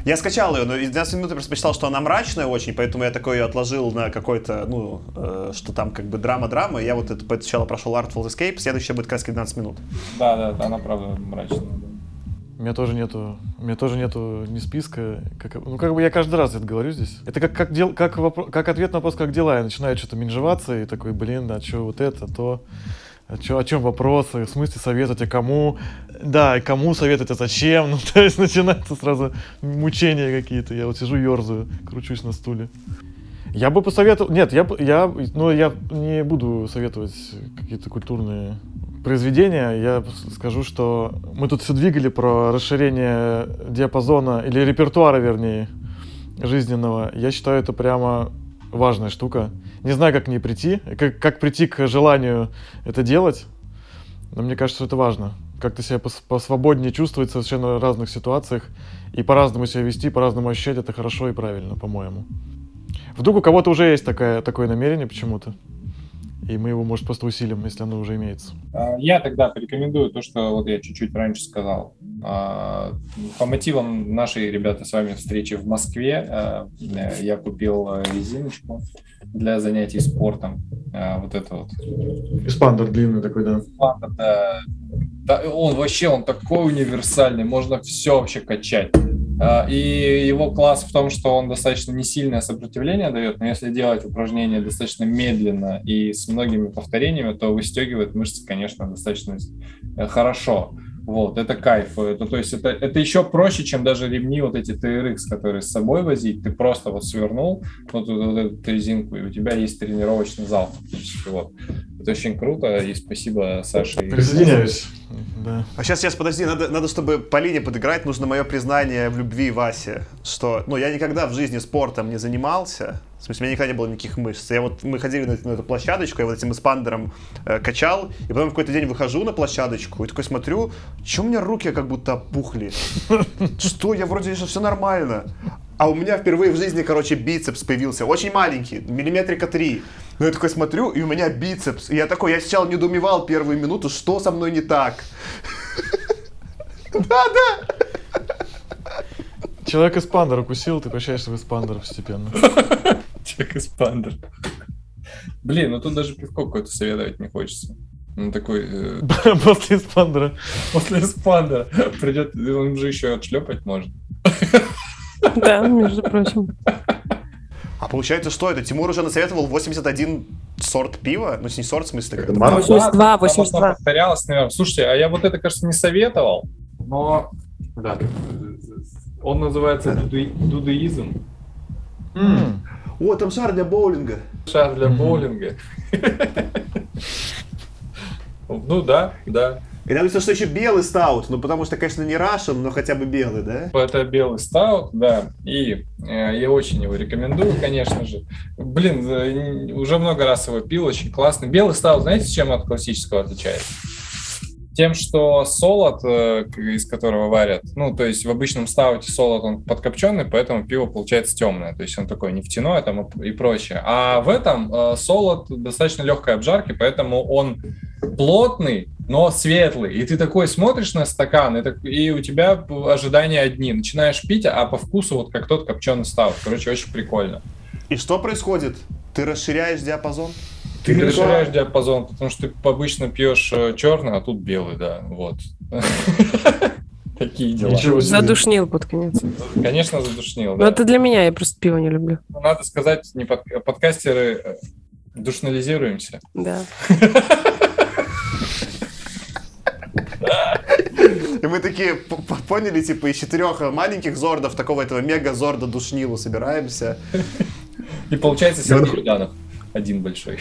[0.04, 3.04] Я скачал ее, но из 12 минут я просто посчитал, что она мрачная очень, поэтому
[3.04, 6.80] я такой ее отложил на какой-то, ну, э, что там как бы драма-драма.
[6.80, 9.76] Я вот это сначала прошел Artful Escape, следующая будет как раз 12 минут.
[10.18, 11.60] Да, да, она правда мрачная.
[11.60, 11.86] да.
[12.58, 15.22] У меня тоже нету, у меня тоже нету ни списка.
[15.38, 17.18] Как, ну, как бы я каждый раз это говорю здесь.
[17.24, 19.56] Это как, как, дел, как, вопро- как ответ на вопрос, как дела.
[19.56, 22.62] Я начинаю что-то менжеваться и такой, блин, да, что вот это, то.
[23.32, 24.44] А чё, о чем вопросы?
[24.44, 25.78] В смысле советовать, а кому?
[26.20, 27.90] Да, кому советовать, а зачем?
[27.90, 29.32] Ну, то есть начинаются сразу
[29.62, 30.74] мучения какие-то.
[30.74, 32.68] Я вот сижу, ерзаю, кручусь на стуле.
[33.54, 34.32] Я бы посоветовал...
[34.32, 37.14] Нет, я, я, ну, я не буду советовать
[37.56, 38.56] какие-то культурные
[39.04, 39.80] произведения.
[39.80, 40.04] Я
[40.34, 45.68] скажу, что мы тут все двигали про расширение диапазона, или репертуара, вернее,
[46.42, 47.12] жизненного.
[47.14, 48.32] Я считаю, это прямо
[48.72, 49.50] важная штука.
[49.82, 52.50] Не знаю, как к ней прийти, как, как прийти к желанию
[52.84, 53.46] это делать,
[54.34, 55.32] но мне кажется, что это важно.
[55.60, 58.68] Как-то себя пос- посвободнее чувствовать в совершенно разных ситуациях
[59.12, 62.24] и по-разному себя вести, по-разному ощущать это хорошо и правильно, по-моему.
[63.16, 65.54] Вдруг у кого-то уже есть такое, такое намерение почему-то,
[66.48, 68.54] и мы его, может, просто усилим, если оно уже имеется.
[68.72, 71.94] А, Я тогда порекомендую то, что вот я чуть-чуть раньше сказал.
[72.22, 72.92] А,
[73.38, 76.66] По мотивам нашей, ребята, с вами встречи в Москве э,
[77.20, 78.80] я купил э, резиночку
[79.24, 80.62] для занятий спортом.
[80.92, 81.70] А, Вот это вот.
[82.46, 83.60] Эспандер длинный такой, да.
[83.78, 84.60] Ладно, да.
[85.24, 88.90] Да, он вообще, он такой универсальный, можно все вообще качать.
[89.70, 94.04] И его класс в том, что он достаточно не сильное сопротивление дает, но если делать
[94.04, 99.38] упражнения достаточно медленно и с многими повторениями, то выстегивает мышцы, конечно, достаточно
[99.96, 100.74] э, хорошо.
[101.06, 101.98] Вот, это кайф.
[101.98, 105.70] Это, то есть это, это еще проще, чем даже ремни вот эти TRX, которые с
[105.70, 106.42] собой возить.
[106.42, 110.72] Ты просто вот свернул вот, эту- вот эту резинку, и у тебя есть тренировочный зал.
[111.26, 111.52] Вот.
[112.00, 114.00] Это очень круто, и спасибо Саше.
[114.00, 114.86] Присоединяюсь.
[115.44, 115.64] Да.
[115.76, 120.04] А сейчас, сейчас, подожди, надо, надо, чтобы Полине подыграть, нужно мое признание в любви Васе,
[120.22, 123.76] что, ну, я никогда в жизни спортом не занимался, в смысле, у меня никогда не
[123.76, 124.50] было никаких мышц.
[124.50, 127.12] Я вот, мы ходили на, на эту площадочку, я вот этим эспандером
[127.44, 130.72] э, качал, и потом в какой-то день выхожу на площадочку и такой смотрю,
[131.04, 132.72] что у меня руки как будто опухли?
[133.58, 135.24] Что, я вроде все нормально.
[135.76, 139.82] А у меня впервые в жизни, короче, бицепс появился, очень маленький, миллиметрика три.
[140.20, 141.88] Но я такой смотрю, и у меня бицепс.
[141.88, 145.02] И я такой, я сначала недоумевал первую минуту, что со мной не так.
[149.64, 152.30] Человек эспандер укусил, ты превращаешься в эспандер постепенно.
[153.24, 154.12] Человек эспандер.
[155.42, 157.74] Блин, ну тут даже пивко какое-то советовать не хочется.
[158.14, 159.00] Ну такой э,
[159.44, 160.36] После спандера.
[160.74, 161.64] после спандера
[161.98, 163.90] придет, он же еще отшлепать может.
[165.36, 166.48] Да, между прочим.
[167.80, 168.62] А получается, что это?
[168.62, 170.26] Тимур уже насоветовал 81
[170.58, 171.38] сорт пива?
[171.40, 172.56] Ну, не сорт, в смысле, как Марка.
[172.56, 173.74] 82, Там одна 82.
[173.74, 174.50] повторялась, наверное.
[174.50, 176.44] Слушайте, а я вот это, кажется, не советовал,
[176.78, 177.30] но...
[177.76, 177.96] Да.
[179.22, 181.24] Он называется дуду- дудеизм.
[182.14, 182.62] М.
[183.00, 184.16] О, там шар для боулинга.
[184.46, 185.56] Шар для боулинга.
[188.48, 189.60] Ну да, да.
[189.86, 191.30] И там написано, что еще белый стаут.
[191.30, 193.70] Ну, потому что, конечно, не Russian, но хотя бы белый, да?
[193.72, 195.32] Это белый стаут, да.
[195.44, 198.24] И э, я очень его рекомендую, конечно же.
[198.56, 201.48] Блин, э, уже много раз его пил, очень классный.
[201.48, 203.72] Белый стаут, знаете, чем от классического отличается?
[204.72, 209.62] Тем, что солод, э, из которого варят, ну, то есть в обычном стауте солод, он
[209.64, 213.82] подкопченный, поэтому пиво получается темное, то есть он такое нефтяное там и и прочее.
[213.84, 217.60] А в этом э, солод достаточно легкой обжарки, поэтому он
[218.16, 219.92] плотный, но светлый.
[219.94, 223.72] И ты такой смотришь на стакан, и, так- и у тебя ожидания одни.
[223.72, 226.36] Начинаешь пить, а по вкусу вот как тот копченый стаут.
[226.44, 227.42] Короче, очень прикольно.
[227.88, 228.76] И что происходит?
[229.12, 230.30] Ты расширяешь диапазон?
[230.84, 235.38] Ты Ты расширяешь диапазон, потому что ты обычно пьешь черный, а тут белый, да, вот.
[237.18, 237.70] Такие дела.
[237.70, 238.10] Ничего себе.
[238.10, 239.20] Задушнил под конец.
[239.60, 240.68] Конечно, задушнил, Но да.
[240.68, 242.18] это для меня, я просто пиво не люблю.
[242.28, 244.54] Надо сказать, не под- подкастеры э,
[245.16, 246.20] душнализируемся.
[246.32, 246.60] Да.
[251.42, 251.94] И мы такие
[252.48, 256.98] поняли, типа, из четырех маленьких зордов, такого этого мега-зорда душнилу собираемся.
[258.10, 259.30] И получается Сергей Жданов.
[259.72, 260.38] Один большой.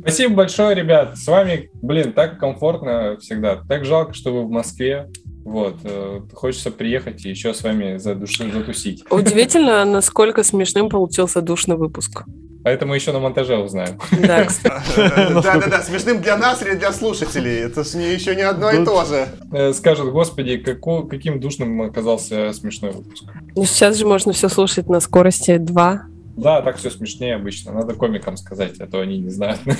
[0.00, 1.16] Спасибо большое, ребят.
[1.16, 3.62] С вами, блин, так комфортно всегда.
[3.68, 5.08] Так жалко, что вы в Москве.
[5.44, 5.78] Вот.
[5.84, 9.04] э, Хочется приехать и еще с вами задуши, затусить.
[9.10, 12.24] Удивительно, насколько смешным получился душный выпуск.
[12.64, 13.98] А это мы еще на монтаже узнаем.
[14.22, 14.82] Да, кстати.
[14.96, 17.58] Да-да-да, смешным для нас или для слушателей.
[17.60, 19.26] Это ж не- еще не одно и то же.
[19.52, 23.24] Э, Скажут, господи, каким душным оказался смешной выпуск.
[23.56, 26.02] Ну, сейчас же можно все слушать на скорости 2.
[26.36, 27.72] Да, так все смешнее обычно.
[27.72, 29.60] Надо комикам сказать, а то они не знают.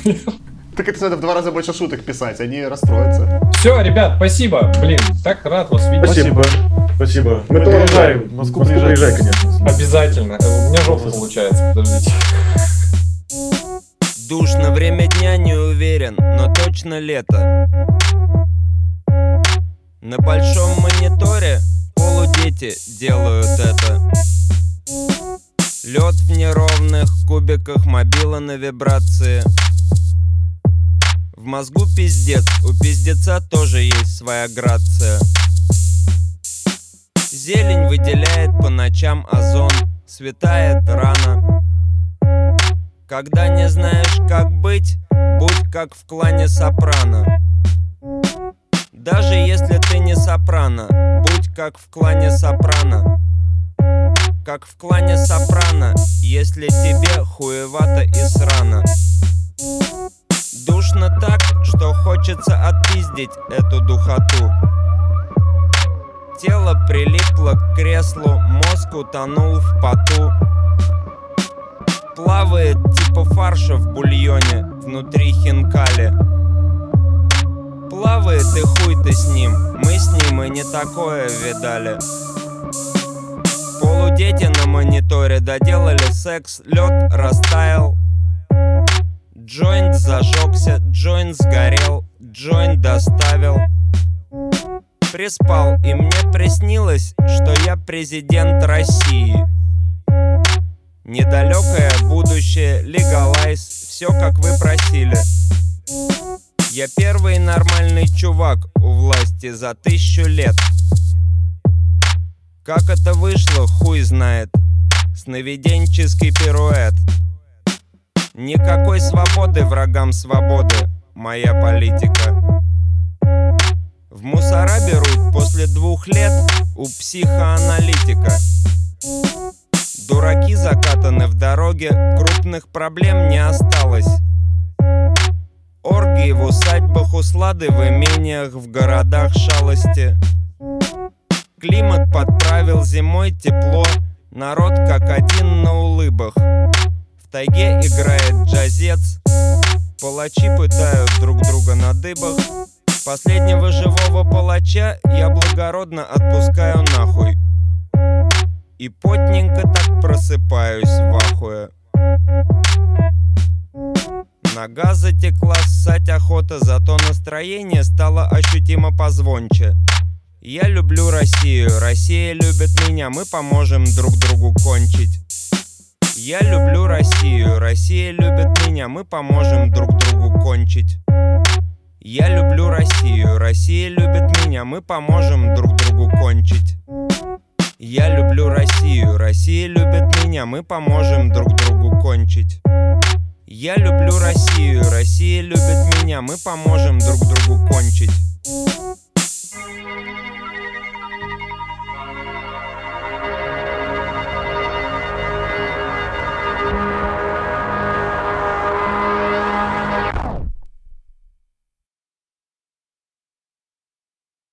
[0.74, 3.42] Так это надо в два раза больше шуток писать, они расстроятся.
[3.59, 4.72] Все, ребят, спасибо.
[4.80, 6.06] Блин, так рад вас видеть.
[6.10, 6.42] Спасибо.
[6.96, 7.44] Спасибо.
[7.50, 8.14] Мы Мы тоже.
[8.30, 9.50] В Москву приезжай, конечно.
[9.66, 10.38] Обязательно.
[10.40, 12.10] У меня жопа получается, подождите.
[14.28, 17.66] Душно, время дня не уверен, но точно лето.
[20.02, 21.60] На большом мониторе
[21.94, 24.12] полудети делают это.
[25.84, 29.42] Лед в неровных кубиках, мобила на вибрации.
[31.34, 35.18] В мозгу пиздец, у пиздеца тоже есть своя грация.
[37.30, 39.70] Зелень выделяет по ночам озон,
[40.06, 41.61] светает рано.
[43.12, 44.97] Когда не знаешь, как быть,
[45.39, 47.40] будь как в клане Сопрано.
[48.90, 53.20] Даже если ты не Сопрано, будь как в клане Сопрано.
[54.47, 58.82] Как в клане Сопрано, если тебе хуевато и срано.
[60.66, 64.51] Душно так, что хочется отпиздить эту духоту.
[66.40, 70.32] Тело прилипло к креслу, мозг утонул в поту.
[72.24, 76.12] Плавает типа фарша в бульоне внутри хинкали.
[77.90, 79.53] Плавает и хуй ты с ним,
[79.85, 81.99] мы с ним и не такое видали.
[83.81, 87.97] Полудети на мониторе доделали секс, лед растаял.
[89.36, 93.59] Джойнт зажегся, джойнт сгорел, джойнт доставил.
[95.12, 99.52] Приспал, и мне приснилось, что я президент России.
[101.12, 105.14] Недалекое будущее, легалайз, все как вы просили.
[106.70, 110.55] Я первый нормальный чувак у власти за тысячу лет.
[112.64, 114.48] Как это вышло, хуй знает.
[115.14, 116.94] Сновиденческий пируэт.
[118.32, 120.76] Никакой свободы врагам свободы,
[121.14, 122.62] моя политика.
[124.09, 126.32] В мусора берут после двух лет
[126.74, 128.32] у психоаналитика.
[130.09, 134.09] Дураки закатаны в дороге, крупных проблем не осталось.
[135.83, 140.16] Оргии в усадьбах, услады в имениях, в городах шалости.
[141.61, 143.85] Климат подправил зимой тепло,
[144.31, 146.35] народ как один на улыбах.
[146.37, 149.20] В тайге играет джазец,
[150.01, 152.37] палачи пытают друг друга на дыбах.
[153.05, 157.37] Последнего живого палача я благородно отпускаю нахуй.
[158.82, 161.68] И потненько так просыпаюсь в ахуе.
[164.56, 169.76] Нога затекла, ссать охота, зато настроение стало ощутимо позвонче.
[170.40, 175.20] Я люблю Россию, Россия любит меня, мы поможем друг другу кончить.
[176.16, 180.98] Я люблю Россию, Россия любит меня, мы поможем друг другу кончить.
[182.00, 186.76] Я люблю Россию, Россия любит меня, мы поможем друг другу кончить.
[187.84, 192.60] Я люблю Россию, Россия любит меня, мы поможем друг другу кончить.
[193.44, 198.12] Я люблю Россию, Россия любит меня, мы поможем друг другу кончить.